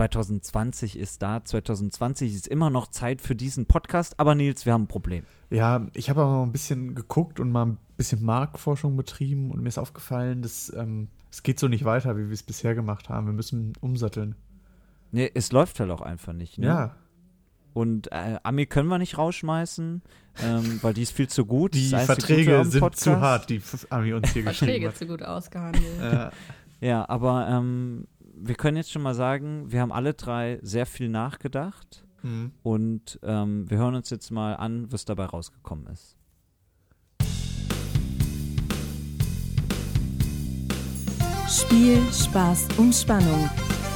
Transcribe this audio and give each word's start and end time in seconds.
2020 0.00 0.98
ist 0.98 1.20
da. 1.20 1.44
2020 1.44 2.34
ist 2.34 2.48
immer 2.48 2.70
noch 2.70 2.86
Zeit 2.86 3.20
für 3.20 3.34
diesen 3.34 3.66
Podcast. 3.66 4.18
Aber 4.18 4.34
Nils, 4.34 4.64
wir 4.64 4.72
haben 4.72 4.84
ein 4.84 4.88
Problem. 4.88 5.24
Ja, 5.50 5.86
ich 5.92 6.08
habe 6.08 6.22
aber 6.22 6.30
mal 6.38 6.42
ein 6.44 6.52
bisschen 6.52 6.94
geguckt 6.94 7.38
und 7.38 7.52
mal 7.52 7.66
ein 7.66 7.78
bisschen 7.98 8.24
Marktforschung 8.24 8.96
betrieben 8.96 9.50
und 9.50 9.60
mir 9.62 9.68
ist 9.68 9.76
aufgefallen, 9.76 10.40
dass 10.40 10.72
ähm, 10.74 11.08
es 11.30 11.42
geht 11.42 11.60
so 11.60 11.68
nicht 11.68 11.84
weiter, 11.84 12.16
wie 12.16 12.28
wir 12.28 12.32
es 12.32 12.42
bisher 12.42 12.74
gemacht 12.74 13.10
haben. 13.10 13.26
Wir 13.26 13.34
müssen 13.34 13.74
umsatteln. 13.82 14.36
Nee, 15.12 15.30
es 15.34 15.52
läuft 15.52 15.78
halt 15.80 15.90
auch 15.90 16.00
einfach 16.00 16.32
nicht. 16.32 16.56
Ne? 16.56 16.66
Ja. 16.66 16.96
Und 17.74 18.10
äh, 18.10 18.38
Ami 18.42 18.64
können 18.64 18.88
wir 18.88 18.98
nicht 18.98 19.18
rausschmeißen, 19.18 20.00
ähm, 20.42 20.78
weil 20.80 20.94
die 20.94 21.02
ist 21.02 21.12
viel 21.12 21.28
zu 21.28 21.44
gut. 21.44 21.74
Die 21.74 21.90
Verträge 21.90 22.64
sind 22.64 22.80
Podcast. 22.80 23.04
zu 23.04 23.20
hart, 23.20 23.50
die 23.50 23.60
Ami 23.90 24.14
uns 24.14 24.32
hier 24.32 24.44
geschrieben 24.44 24.54
Verträge 24.54 24.88
hat. 24.88 24.96
zu 24.96 25.06
gut 25.06 25.22
ausgehandelt. 25.22 25.84
Ja. 26.00 26.30
Ja, 26.80 27.06
aber 27.08 27.46
ähm, 27.48 28.06
wir 28.42 28.54
können 28.54 28.76
jetzt 28.76 28.90
schon 28.92 29.02
mal 29.02 29.14
sagen, 29.14 29.70
wir 29.70 29.80
haben 29.80 29.92
alle 29.92 30.14
drei 30.14 30.58
sehr 30.62 30.86
viel 30.86 31.08
nachgedacht 31.08 32.04
Mhm. 32.22 32.52
und 32.62 33.18
ähm, 33.22 33.70
wir 33.70 33.78
hören 33.78 33.94
uns 33.94 34.10
jetzt 34.10 34.30
mal 34.30 34.54
an, 34.54 34.92
was 34.92 35.06
dabei 35.06 35.24
rausgekommen 35.24 35.86
ist. 35.86 36.16
Spiel, 41.48 42.00
Spaß 42.12 42.68
und 42.78 42.94
Spannung. 42.94 43.48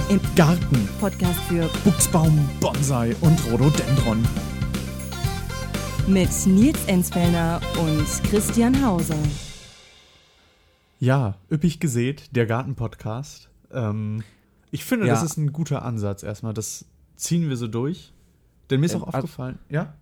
Im 0.08 0.20
Garten, 0.36 0.88
Podcast 1.00 1.38
für 1.40 1.68
Buchsbaum, 1.84 2.48
Bonsai 2.60 3.14
und 3.20 3.38
Rhododendron. 3.50 4.22
mit 6.06 6.28
Nils 6.46 6.84
Enzfellner 6.86 7.60
und 7.80 8.06
Christian 8.28 8.84
Hauser. 8.84 9.16
Ja, 11.00 11.36
üppig 11.50 11.80
gesät, 11.80 12.28
der 12.36 12.44
Garten-Podcast. 12.46 13.48
Ähm, 13.72 14.22
ich 14.74 14.84
finde, 14.84 15.06
Ja. 15.06 15.14
das 15.14 15.22
ist 15.22 15.36
ein 15.36 15.52
guter 15.52 15.82
Ansatz 15.84 16.22
erstmal. 16.22 16.52
Das 16.52 16.84
ziehen 17.16 17.48
wir 17.48 17.56
so 17.56 17.68
durch. 17.68 18.12
Denn 18.70 18.80
mir 18.80 18.86
ist 18.86 18.94
Ähm, 18.94 19.02
auch 19.02 19.06
also- 19.08 19.18
aufgefallen, 19.18 19.58
ja? 19.68 19.94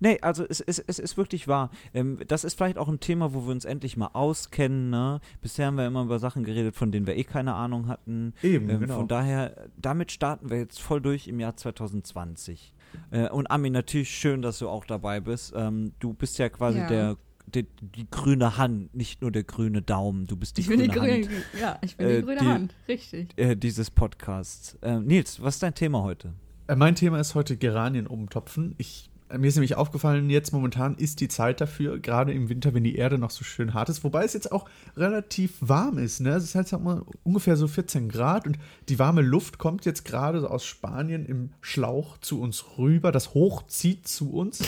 Nee, 0.00 0.18
also 0.22 0.44
es, 0.48 0.60
es, 0.60 0.78
es 0.78 1.00
ist 1.00 1.16
wirklich 1.16 1.48
wahr. 1.48 1.70
Ähm, 1.92 2.18
das 2.28 2.44
ist 2.44 2.54
vielleicht 2.56 2.78
auch 2.78 2.86
ein 2.88 3.00
Thema, 3.00 3.34
wo 3.34 3.44
wir 3.46 3.50
uns 3.50 3.64
endlich 3.64 3.96
mal 3.96 4.10
auskennen. 4.12 4.90
Ne? 4.90 5.20
Bisher 5.42 5.66
haben 5.66 5.76
wir 5.76 5.86
immer 5.88 6.02
über 6.04 6.20
Sachen 6.20 6.44
geredet, 6.44 6.76
von 6.76 6.92
denen 6.92 7.06
wir 7.08 7.16
eh 7.16 7.24
keine 7.24 7.54
Ahnung 7.54 7.88
hatten. 7.88 8.32
Eben, 8.42 8.70
Ähm, 8.70 8.78
genau. 8.80 8.94
Von 8.96 9.08
daher, 9.08 9.68
damit 9.76 10.12
starten 10.12 10.50
wir 10.50 10.58
jetzt 10.58 10.80
voll 10.80 11.00
durch 11.00 11.26
im 11.26 11.40
Jahr 11.40 11.56
2020. 11.56 12.72
Äh, 13.10 13.28
und 13.30 13.50
Ami, 13.50 13.70
natürlich 13.70 14.10
schön, 14.10 14.40
dass 14.40 14.60
du 14.60 14.68
auch 14.68 14.84
dabei 14.84 15.18
bist. 15.20 15.52
Ähm, 15.56 15.92
du 15.98 16.12
bist 16.14 16.38
ja 16.38 16.48
quasi 16.48 16.78
Ja. 16.78 16.86
der, 16.86 17.16
die, 17.54 17.66
die 17.80 18.06
grüne 18.10 18.56
Hand, 18.58 18.94
nicht 18.94 19.20
nur 19.22 19.30
der 19.32 19.44
grüne 19.44 19.82
Daumen. 19.82 20.26
Du 20.26 20.36
bist 20.36 20.56
die 20.56 20.62
Ich 20.62 20.68
bin 20.68 20.78
grüne 20.78 20.92
die 20.92 20.98
grüne, 20.98 21.12
Hand 21.12 21.44
ja, 21.60 21.78
ich 21.82 21.96
bin 21.96 22.06
Äh, 22.06 22.16
die 22.16 22.22
grüne 22.22 22.40
die- 22.40 22.46
Hand, 22.46 22.74
richtig. 22.88 23.28
äh, 23.36 23.56
dieses 23.56 23.90
Podcasts. 23.90 24.78
Ähm, 24.82 25.06
Nils, 25.06 25.42
was 25.42 25.56
ist 25.56 25.62
dein 25.62 25.74
Thema 25.74 26.02
heute? 26.02 26.32
Äh, 26.66 26.76
Mein 26.76 26.94
Thema 26.94 27.18
ist 27.20 27.34
heute 27.34 27.56
Geranien 27.56 28.06
umtopfen. 28.06 28.74
Ich, 28.78 29.10
äh, 29.14 29.17
mir 29.36 29.46
ist 29.48 29.56
nämlich 29.56 29.76
aufgefallen, 29.76 30.30
jetzt 30.30 30.52
momentan 30.52 30.94
ist 30.96 31.20
die 31.20 31.28
Zeit 31.28 31.60
dafür, 31.60 31.98
gerade 31.98 32.32
im 32.32 32.48
Winter, 32.48 32.72
wenn 32.72 32.84
die 32.84 32.96
Erde 32.96 33.18
noch 33.18 33.30
so 33.30 33.44
schön 33.44 33.74
hart 33.74 33.88
ist, 33.88 34.04
wobei 34.04 34.24
es 34.24 34.32
jetzt 34.32 34.50
auch 34.52 34.66
relativ 34.96 35.54
warm 35.60 35.98
ist. 35.98 36.20
Ne? 36.20 36.30
Es 36.30 36.44
ist 36.44 36.54
halt 36.54 36.68
sag 36.68 36.82
mal, 36.82 37.02
ungefähr 37.24 37.56
so 37.56 37.68
14 37.68 38.08
Grad 38.08 38.46
und 38.46 38.58
die 38.88 38.98
warme 38.98 39.22
Luft 39.22 39.58
kommt 39.58 39.84
jetzt 39.84 40.04
gerade 40.04 40.40
so 40.40 40.48
aus 40.48 40.64
Spanien 40.64 41.26
im 41.26 41.50
Schlauch 41.60 42.18
zu 42.18 42.40
uns 42.40 42.64
rüber. 42.78 43.12
Das 43.12 43.34
Hoch 43.34 43.66
zieht 43.66 44.08
zu 44.08 44.32
uns. 44.32 44.62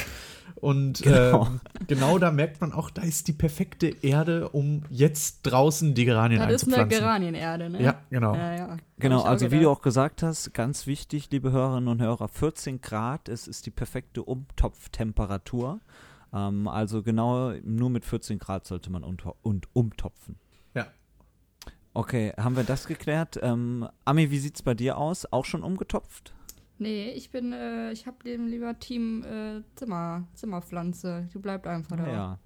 Und 0.56 1.00
Genau. 1.02 1.46
ähm, 1.46 1.60
genau 1.86 2.18
da 2.18 2.30
merkt 2.30 2.60
man 2.60 2.72
auch, 2.72 2.90
da 2.90 3.02
ist 3.02 3.28
die 3.28 3.32
perfekte 3.32 3.88
Erde, 4.02 4.50
um 4.50 4.82
jetzt 4.90 5.40
draußen 5.44 5.94
die 5.94 6.04
Geranien 6.04 6.40
Das 6.40 6.62
ist 6.62 6.68
eine 6.68 6.82
einzupflanzen. 6.82 6.98
Geranienerde, 6.98 7.70
ne? 7.70 7.82
Ja, 7.82 8.00
genau. 8.10 8.34
Ja, 8.34 8.56
ja. 8.56 8.76
Genau, 9.00 9.22
also 9.22 9.50
wie 9.50 9.60
du 9.60 9.70
auch 9.70 9.82
gesagt 9.82 10.22
hast, 10.22 10.52
ganz 10.54 10.86
wichtig, 10.86 11.28
liebe 11.30 11.52
Hörerinnen 11.52 11.88
und 11.88 12.00
Hörer, 12.00 12.28
14 12.28 12.80
Grad, 12.80 13.28
es 13.28 13.48
ist 13.48 13.66
die 13.66 13.70
perfekte 13.70 14.22
Umtopftemperatur. 14.22 15.80
Ähm, 16.32 16.68
also 16.68 17.02
genau 17.02 17.52
nur 17.64 17.90
mit 17.90 18.04
14 18.04 18.38
Grad 18.38 18.66
sollte 18.66 18.90
man 18.90 19.02
und 19.04 19.68
umtopfen. 19.72 20.36
Ja. 20.74 20.86
Okay, 21.94 22.32
haben 22.36 22.56
wir 22.56 22.64
das 22.64 22.86
geklärt? 22.86 23.38
Ähm, 23.42 23.88
Ami, 24.04 24.30
wie 24.30 24.38
sieht's 24.38 24.62
bei 24.62 24.74
dir 24.74 24.98
aus? 24.98 25.30
Auch 25.32 25.44
schon 25.44 25.62
umgetopft? 25.62 26.32
Nee, 26.78 27.10
ich 27.10 27.30
bin, 27.30 27.52
äh, 27.52 27.92
ich 27.92 28.06
hab 28.06 28.22
dem 28.24 28.46
lieber 28.46 28.78
Team 28.78 29.22
äh, 29.24 29.62
Zimmer, 29.74 30.26
Zimmerpflanze. 30.34 31.28
Die 31.34 31.38
bleibt 31.38 31.66
einfach 31.66 31.96
da. 31.96 32.06
Ja. 32.06 32.38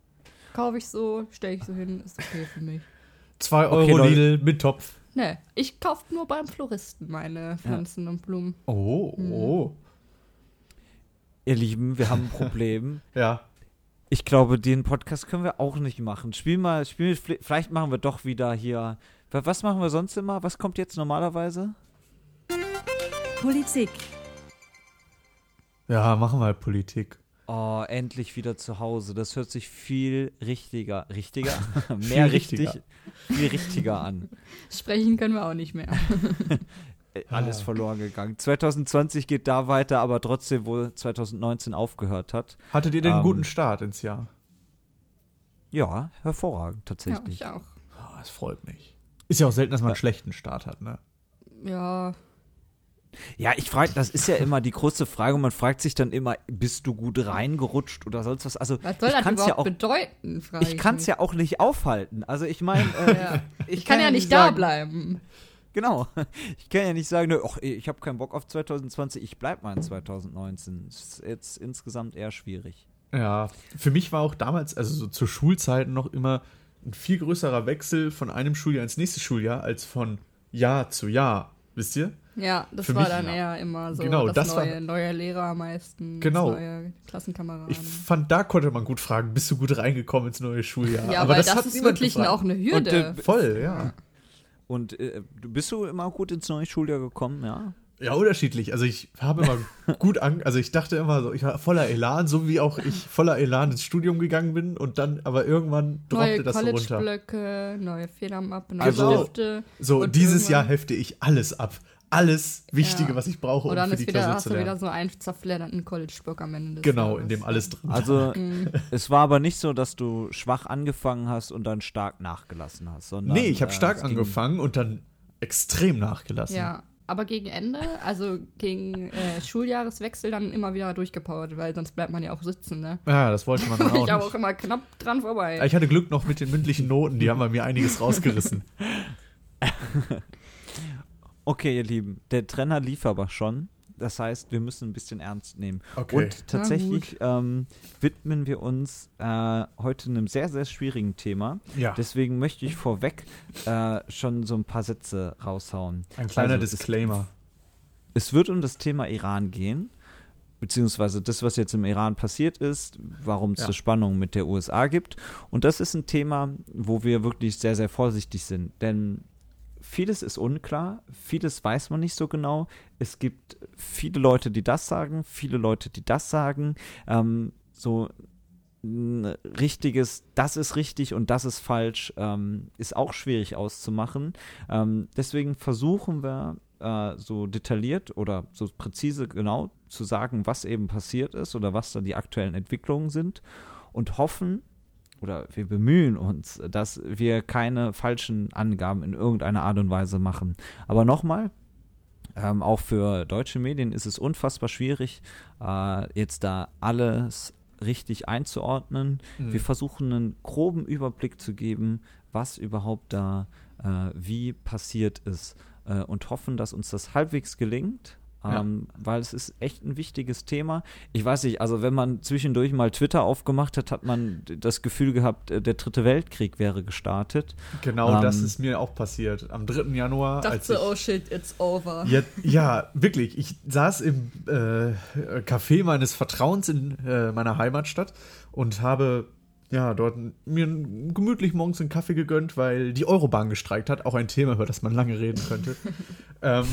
Kaufe 0.55 0.79
ich 0.79 0.89
so, 0.89 1.27
stelle 1.31 1.55
ich 1.55 1.65
so 1.65 1.73
hin, 1.73 2.01
ist 2.05 2.19
okay 2.19 2.45
für 2.45 2.61
mich. 2.61 2.83
Zwei 3.39 3.67
Okay, 3.67 3.93
Euro 3.93 3.99
Leute. 3.99 4.15
Lidl 4.15 4.45
mit 4.45 4.61
Topf. 4.61 4.95
Nee, 5.15 5.39
ich 5.55 5.79
kaufe 5.79 6.13
nur 6.13 6.27
beim 6.27 6.47
Floristen 6.47 7.11
meine 7.11 7.57
Pflanzen 7.59 8.09
und 8.09 8.23
Blumen. 8.23 8.55
Oh, 8.67 9.15
oh. 9.17 9.77
Ihr 11.45 11.55
Lieben, 11.55 11.99
wir 11.99 12.11
haben 12.11 12.25
ein 12.25 12.31
Problem. 12.31 13.01
Ja. 13.15 13.41
Ich 14.11 14.25
glaube, 14.25 14.61
den 14.61 14.85
Podcast 14.85 15.27
können 15.27 15.43
wir 15.43 15.59
auch 15.59 15.77
nicht 15.77 15.99
machen. 15.99 16.33
Spiel 16.33 16.59
mal, 16.59 16.85
spiel, 16.85 17.17
vielleicht 17.17 17.73
machen 17.73 17.91
wir 17.91 17.99
doch 17.99 18.25
wieder 18.25 18.53
hier. 18.53 18.99
Was 19.31 19.65
machen 19.65 19.81
wir 19.81 19.91
sonst 19.91 20.17
immer? 20.17 20.43
Was 20.45 20.59
kommt 20.59 20.79
jetzt 20.79 20.97
normalerweise? 20.97 21.75
Politik. 23.41 23.91
Ja, 25.89 26.15
machen 26.15 26.39
wir 26.39 26.47
halt 26.47 26.61
Politik. 26.61 27.19
Oh, 27.47 27.85
endlich 27.87 28.37
wieder 28.37 28.57
zu 28.57 28.79
Hause. 28.79 29.13
Das 29.13 29.37
hört 29.37 29.51
sich 29.51 29.69
viel 29.69 30.33
richtiger, 30.41 31.07
richtiger, 31.11 31.51
Viel 31.89 31.97
mehr 32.09 32.33
richtig, 32.33 32.61
richtiger. 32.61 32.85
viel 33.29 33.47
richtiger 33.49 34.01
an. 34.01 34.31
Sprechen 34.71 35.17
können 35.19 35.35
wir 35.35 35.45
auch 35.47 35.53
nicht 35.55 35.75
mehr. 35.75 35.89
Alles 37.29 37.61
verloren 37.61 37.99
gegangen. 37.99 38.39
2020 38.39 39.27
geht 39.27 39.47
da 39.47 39.69
weiter, 39.69 40.01
aber 40.01 40.21
trotzdem, 40.21 40.67
wo 40.67 40.89
2019 40.89 41.73
aufgehört 41.75 42.33
hat. 42.35 42.57
Hattet 42.73 42.95
ihr 42.95 43.03
denn 43.03 43.13
einen 43.13 43.21
Ähm, 43.21 43.27
guten 43.27 43.45
Start 43.45 43.83
ins 43.83 44.03
Jahr? 44.03 44.27
Ja, 45.71 46.11
hervorragend 46.23 46.79
ja, 46.81 46.95
tatsächlich. 46.95 47.41
ich 47.41 47.47
auch. 47.47 47.61
Oh, 47.97 48.17
das 48.19 48.31
freut 48.31 48.65
mich. 48.65 48.97
Ist 49.29 49.41
ja 49.41 49.47
auch 49.47 49.53
selten, 49.53 49.71
dass 49.73 49.81
man 49.81 49.91
Ja. 49.91 49.93
einen 49.93 49.99
schlechten 49.99 50.33
Start 50.33 50.67
hat, 50.67 50.81
ne? 50.81 50.99
Ja, 51.65 52.15
Ja, 53.37 53.53
ich 53.57 53.71
frage, 53.71 53.93
das 53.95 54.11
ist 54.11 54.29
ja 54.29 54.37
immer 54.37 54.61
die 54.61 54.71
große 54.71 55.07
Frage. 55.07 55.37
Man 55.39 55.51
fragt 55.51 55.81
sich 55.81 55.95
dann 55.95 56.13
immer, 56.13 56.37
bist 56.47 56.87
du 56.87 56.95
gut 56.95 57.25
reingerutscht 57.25 58.07
oder 58.07 58.23
sonst 58.23 58.45
was? 58.45 58.57
Also 58.57 58.79
was 58.83 58.97
soll 59.01 59.09
ich 59.11 59.15
das 59.17 59.25
kann's 59.25 59.41
überhaupt 59.43 59.49
ja 59.49 59.59
auch, 59.59 59.65
bedeuten? 59.65 60.41
frage 60.43 60.65
ich 60.67 60.77
kann 60.77 60.97
es 60.97 61.07
ja 61.07 61.19
auch 61.19 61.35
nicht 61.35 61.61
aufhalten. 61.61 62.25
Also 62.25 62.45
ich 62.45 62.61
meine, 62.61 62.89
äh, 63.07 63.13
Ja. 63.15 63.43
Ich 63.67 63.85
kann 63.85 64.01
ja 64.01 64.11
nicht 64.11 64.31
da 64.33 64.45
sagen- 64.47 64.57
bleiben. 64.57 65.21
Genau. 65.73 66.07
Ich 66.59 66.69
kann 66.71 66.87
ja 66.87 66.93
nicht 66.93 67.09
sagen, 67.09 67.29
nö, 67.31 67.41
ach, 67.45 67.59
ich 67.61 67.89
habe 67.89 67.99
keinen 68.01 68.19
Bock 68.19 68.33
auf 68.35 68.47
2020, 68.47 69.23
ich 69.23 69.39
bleib 69.39 69.63
mal 69.63 69.77
in 69.77 69.83
2019. 69.83 70.85
Das 70.87 71.01
ist 71.03 71.23
jetzt 71.27 71.57
insgesamt 71.59 72.15
eher 72.17 72.31
schwierig. 72.31 72.87
Ja. 73.13 73.49
Für 73.77 73.91
mich 73.91 74.11
war 74.13 74.21
auch 74.23 74.35
damals, 74.35 74.77
also 74.77 74.95
so 74.95 75.07
zur 75.09 75.29
Schulzeit 75.29 75.89
noch 75.89 76.13
immer 76.13 76.43
ein 76.87 76.95
viel 76.95 77.19
größerer 77.19 77.67
Wechsel 77.67 78.11
von 78.11 78.31
einem 78.31 78.55
Schuljahr 78.55 78.83
ins 78.83 78.97
nächste 78.97 79.19
Schuljahr 79.21 79.63
als 79.63 79.85
von 79.85 80.19
Jahr 80.53 80.91
zu 80.91 81.09
Jahr. 81.09 81.53
Wisst 81.75 81.97
ihr? 81.97 82.13
Ja, 82.37 82.67
das 82.73 82.87
Für 82.87 82.95
war 82.97 83.03
mich- 83.03 83.11
dann 83.11 83.27
eher 83.29 83.59
immer 83.59 83.95
so 83.95 84.03
Genau, 84.03 84.27
das, 84.27 84.35
das 84.49 84.57
war- 84.57 84.67
neue, 84.67 84.81
neue 84.81 85.13
Lehrer 85.13 85.55
meistens, 85.55 86.21
Genau. 86.21 86.51
neue 86.53 86.93
Klassenkameraden. 87.07 87.71
Ich 87.71 87.79
fand, 87.79 88.31
da 88.31 88.43
konnte 88.45 88.71
man 88.71 88.85
gut 88.85 88.99
fragen, 89.01 89.33
bist 89.35 89.51
du 89.51 89.57
gut 89.57 89.77
reingekommen 89.77 90.29
ins 90.29 90.41
neue 90.41 90.63
Schuljahr? 90.63 91.11
ja, 91.13 91.29
weil 91.29 91.37
das, 91.37 91.55
hat 91.55 91.65
ist 91.67 91.83
wirklich 91.85 92.15
gefragt. 92.15 92.31
auch 92.31 92.43
eine 92.43 92.55
Hürde. 92.57 93.11
Und, 93.11 93.19
äh, 93.19 93.23
Voll, 93.23 93.61
ja. 93.63 93.93
Und 94.67 94.99
äh, 94.99 95.21
bist 95.47 95.71
du 95.73 95.85
immer 95.85 96.11
gut 96.11 96.33
ins 96.33 96.49
neue 96.49 96.67
Schuljahr 96.67 96.99
gekommen, 96.99 97.45
ja? 97.45 97.73
Ja, 98.01 98.15
unterschiedlich. 98.15 98.73
Also 98.73 98.85
ich 98.87 99.09
habe 99.21 99.45
immer 99.45 99.59
gut 100.01 100.19
an, 100.19 100.43
also 100.43 100.59
ich 100.59 100.73
dachte 100.73 100.97
immer 100.97 101.23
so, 101.23 101.33
ich 101.33 101.45
war 101.45 101.59
voller 101.59 101.87
Elan, 101.89 102.27
so 102.27 102.49
wie 102.49 102.59
auch 102.59 102.79
ich 102.79 103.07
voller 103.07 103.39
Elan 103.39 103.71
ins 103.71 103.83
Studium 103.85 104.19
gegangen 104.19 104.53
bin 104.53 104.77
und 104.77 104.99
dann 104.99 105.21
aber 105.23 105.47
irgendwann 105.47 106.01
droppte 106.09 106.27
neue 106.27 106.43
das 106.43 106.55
so 106.57 106.67
runter. 106.67 106.97
College-Blöcke, 106.99 107.77
neue 107.81 108.09
Federmappe, 108.09 108.75
neue 108.75 108.87
Also- 108.87 109.23
Stifte. 109.23 109.63
So, 109.79 110.07
dieses 110.07 110.49
Jahr 110.49 110.65
hefte 110.65 110.93
ich 110.95 111.23
alles 111.23 111.59
ab. 111.59 111.75
Alles 112.15 112.65
Wichtige, 112.71 113.11
Ja. 113.11 113.17
was 113.17 113.27
ich 113.27 113.41
brauche, 113.41 113.67
Und 113.69 113.73
um 113.73 113.77
dann 113.77 113.89
für 113.89 113.95
ist 113.95 114.01
die 114.03 114.07
wieder, 114.07 114.21
Klausur 114.21 114.35
hast 114.37 114.47
du 114.51 114.59
wieder 114.59 114.77
so 114.77 114.87
einen 114.87 115.11
zerfledderten 115.19 115.85
College-Block 115.85 116.41
am 116.41 116.55
Ende 116.55 116.75
des 116.77 116.83
Genau, 116.83 117.09
Jahres. 117.11 117.23
in 117.23 117.29
dem 117.29 117.43
alles 117.43 117.71
drin. 117.71 117.91
Also 117.91 118.33
Mhm. 118.37 118.69
es 118.91 119.11
war 119.11 119.21
aber 119.23 119.41
nicht 119.41 119.57
so, 119.57 119.73
dass 119.73 119.97
du 119.97 120.29
schwach 120.31 120.67
angefangen 120.67 121.29
hast 121.29 121.51
und 121.51 121.65
dann 121.65 121.81
stark 121.81 122.21
nachgelassen 122.21 122.91
hast, 122.93 123.09
sondern 123.09 123.37
Nee, 123.37 123.47
ich 123.49 123.63
habe 123.63 123.73
äh, 123.73 123.75
stark 123.75 124.05
angefangen 124.05 124.61
und 124.61 124.77
dann 124.77 125.01
extrem 125.41 125.99
nachgelassen. 125.99 126.57
Ja, 126.57 126.83
aber 127.07 127.25
gegen 127.25 127.47
Ende, 127.47 127.81
also 128.05 128.39
gegen 128.59 129.11
äh, 129.11 129.41
Schuljahreswechsel 129.45 130.31
dann 130.31 130.53
immer 130.53 130.73
wieder 130.73 130.95
durchgepowert, 130.95 131.57
weil 131.57 131.75
sonst 131.75 131.97
bleibt 131.97 132.13
man 132.13 132.23
ja 132.23 132.33
auch 132.33 132.43
sitzen, 132.43 132.81
ne? 132.81 132.99
Ja, 133.07 133.31
das 133.31 133.47
wollte 133.47 133.67
man 133.67 133.79
dann 133.79 133.91
auch 133.93 134.05
ich 134.07 134.11
habe 134.13 134.25
auch 134.25 134.35
immer 134.35 134.55
knapp 134.55 134.81
dran 135.01 135.21
vorbei. 135.21 135.61
Ich 135.67 135.75
hatte 135.75 135.89
Glück 135.89 136.11
noch 136.11 136.25
mit 136.25 136.41
den 136.41 136.51
mündlichen 136.51 136.87
Noten, 136.87 137.19
die 137.19 137.29
haben 137.29 137.39
bei 137.41 137.49
mir 137.49 137.65
einiges 137.65 138.01
rausgerissen. 138.01 138.63
Okay, 141.45 141.77
ihr 141.77 141.85
Lieben, 141.85 142.21
der 142.31 142.47
Trenner 142.47 142.81
lief 142.81 143.05
aber 143.07 143.29
schon. 143.29 143.69
Das 143.97 144.19
heißt, 144.19 144.51
wir 144.51 144.59
müssen 144.59 144.89
ein 144.89 144.93
bisschen 144.93 145.21
ernst 145.21 145.57
nehmen. 145.59 145.81
Okay. 145.95 146.17
Und 146.25 146.49
tatsächlich 146.49 147.17
ähm, 147.21 147.67
widmen 148.01 148.45
wir 148.47 148.61
uns 148.61 149.09
äh, 149.19 149.65
heute 149.79 150.11
einem 150.11 150.27
sehr, 150.27 150.49
sehr 150.49 150.65
schwierigen 150.65 151.15
Thema. 151.15 151.61
Ja, 151.77 151.95
Deswegen 151.97 152.39
möchte 152.41 152.67
ich 152.67 152.75
vorweg 152.75 153.25
äh, 153.67 154.01
schon 154.09 154.43
so 154.47 154.57
ein 154.57 154.65
paar 154.65 154.83
Sätze 154.83 155.37
raushauen. 155.45 156.07
ein 156.17 156.27
kleiner 156.27 156.55
also, 156.55 156.65
es- 156.65 156.71
Disclaimer. 156.71 157.29
es 158.15 158.33
wird 158.33 158.49
um 158.49 158.61
das 158.61 158.79
Thema 158.79 159.07
Iran 159.09 159.53
gehen, 159.53 159.91
beziehungsweise 160.59 161.23
das, 161.23 161.45
was 161.45 161.55
jetzt 161.55 161.73
im 161.75 161.85
Iran 161.85 162.17
passiert 162.17 162.59
ist, 162.59 162.99
warum 163.23 163.53
es 163.53 163.61
Ja. 163.61 163.67
ja. 163.67 163.73
Spannungen 163.75 164.19
mit 164.19 164.35
der 164.35 164.49
USA 164.49 164.89
gibt. 164.89 165.17
Und 165.51 165.63
das 165.65 165.79
ist 165.79 165.95
ein 165.95 166.07
Thema, 166.07 166.49
wo 166.73 167.05
wir 167.05 167.23
wirklich 167.23 167.59
sehr, 167.59 167.77
sehr 167.77 167.89
vorsichtig 167.89 168.43
sind. 168.45 168.73
Denn 168.81 169.23
vieles 169.95 170.23
ist 170.25 170.39
unklar, 170.39 171.03
vieles 171.13 171.63
weiß 171.63 171.91
man 171.91 172.01
nicht 172.01 172.17
so 172.17 172.27
genau. 172.27 172.67
Es 172.99 173.21
gibt 173.21 173.57
viele 173.77 174.19
Leute, 174.19 174.51
die 174.51 174.65
das 174.65 174.89
sagen, 174.89 175.23
viele 175.23 175.57
Leute, 175.57 175.89
die 175.89 176.05
das 176.05 176.31
sagen. 176.31 176.75
Ähm, 177.07 177.53
so 177.71 178.09
ein 178.83 179.25
richtiges, 179.59 180.25
das 180.35 180.57
ist 180.57 180.75
richtig 180.75 181.15
und 181.15 181.31
das 181.31 181.45
ist 181.45 181.61
falsch, 181.61 182.13
ähm, 182.17 182.73
ist 182.77 182.97
auch 182.97 183.13
schwierig 183.13 183.55
auszumachen. 183.55 184.33
Ähm, 184.69 185.09
deswegen 185.17 185.55
versuchen 185.55 186.25
wir 186.25 186.57
äh, 186.81 187.17
so 187.17 187.47
detailliert 187.47 188.17
oder 188.17 188.47
so 188.51 188.69
präzise 188.77 189.29
genau 189.29 189.71
zu 189.89 190.03
sagen, 190.03 190.45
was 190.45 190.65
eben 190.65 190.89
passiert 190.89 191.37
ist 191.37 191.55
oder 191.55 191.73
was 191.73 191.93
da 191.93 192.01
die 192.01 192.17
aktuellen 192.17 192.55
Entwicklungen 192.55 193.11
sind 193.11 193.43
und 193.93 194.19
hoffen 194.19 194.63
oder 195.25 195.49
wir 195.55 195.67
bemühen 195.67 196.17
uns, 196.17 196.61
dass 196.71 197.01
wir 197.05 197.41
keine 197.41 197.95
falschen 197.95 198.53
Angaben 198.53 199.03
in 199.03 199.15
irgendeiner 199.15 199.63
Art 199.63 199.79
und 199.79 199.89
Weise 199.89 200.19
machen. 200.19 200.55
Aber 200.87 201.07
nochmal, 201.07 201.51
ähm, 202.37 202.63
auch 202.63 202.81
für 202.81 203.25
deutsche 203.25 203.59
Medien 203.59 203.91
ist 203.91 204.05
es 204.05 204.19
unfassbar 204.19 204.69
schwierig, 204.69 205.23
äh, 205.61 206.07
jetzt 206.19 206.45
da 206.45 206.69
alles 206.81 207.55
richtig 207.83 208.29
einzuordnen. 208.29 209.21
Mhm. 209.39 209.53
Wir 209.53 209.61
versuchen 209.61 210.13
einen 210.13 210.37
groben 210.43 210.85
Überblick 210.85 211.41
zu 211.41 211.55
geben, 211.55 212.01
was 212.33 212.59
überhaupt 212.59 213.13
da 213.13 213.47
äh, 213.83 214.11
wie 214.15 214.53
passiert 214.53 215.21
ist 215.21 215.57
äh, 215.87 216.03
und 216.03 216.29
hoffen, 216.29 216.57
dass 216.59 216.75
uns 216.75 216.91
das 216.91 217.15
halbwegs 217.15 217.57
gelingt. 217.57 218.19
Ja. 218.45 218.61
Ähm, 218.61 218.89
weil 218.99 219.21
es 219.21 219.33
ist 219.33 219.55
echt 219.61 219.85
ein 219.85 219.97
wichtiges 219.97 220.45
Thema. 220.45 220.83
Ich 221.13 221.25
weiß 221.25 221.45
nicht, 221.45 221.61
also 221.61 221.81
wenn 221.81 221.95
man 221.95 222.23
zwischendurch 222.23 222.73
mal 222.73 222.91
Twitter 222.91 223.23
aufgemacht 223.23 223.79
hat, 223.79 223.91
hat 223.91 224.05
man 224.05 224.43
das 224.59 224.83
Gefühl 224.83 225.13
gehabt, 225.13 225.51
äh, 225.51 225.63
der 225.63 225.75
dritte 225.75 226.05
Weltkrieg 226.05 226.59
wäre 226.59 226.83
gestartet. 226.83 227.55
Genau 227.81 228.21
das 228.21 228.39
Ähm, 228.39 228.45
ist 228.45 228.59
mir 228.59 228.81
auch 228.81 228.95
passiert. 228.95 229.51
Am 229.51 229.67
3. 229.67 229.95
Januar. 229.95 230.45
als 230.45 230.67
Dachte, 230.67 230.75
ich, 230.75 230.79
oh 230.79 230.95
shit, 230.95 231.33
it's 231.33 231.55
over. 231.59 232.05
Ja, 232.07 232.23
ja, 232.43 232.91
wirklich. 232.93 233.39
Ich 233.39 233.57
saß 233.67 234.03
im 234.03 234.31
äh, 234.47 234.93
Café 235.41 235.83
meines 235.83 236.15
Vertrauens 236.15 236.69
in 236.69 236.99
äh, 237.07 237.33
meiner 237.33 237.57
Heimatstadt 237.57 238.13
und 238.53 238.83
habe 238.83 239.27
ja 239.71 239.95
dort 239.95 240.17
mir 240.45 240.67
gemütlich 240.67 241.55
morgens 241.55 241.81
einen 241.81 241.89
Kaffee 241.89 242.15
gegönnt, 242.15 242.57
weil 242.57 242.93
die 242.93 243.07
Eurobahn 243.07 243.49
gestreikt 243.49 243.91
hat. 243.91 244.07
Auch 244.07 244.15
ein 244.15 244.29
Thema, 244.29 244.53
über 244.53 244.67
das 244.67 244.83
man 244.83 244.93
lange 244.93 245.19
reden 245.19 245.43
könnte. 245.49 245.77
ähm, 246.43 246.67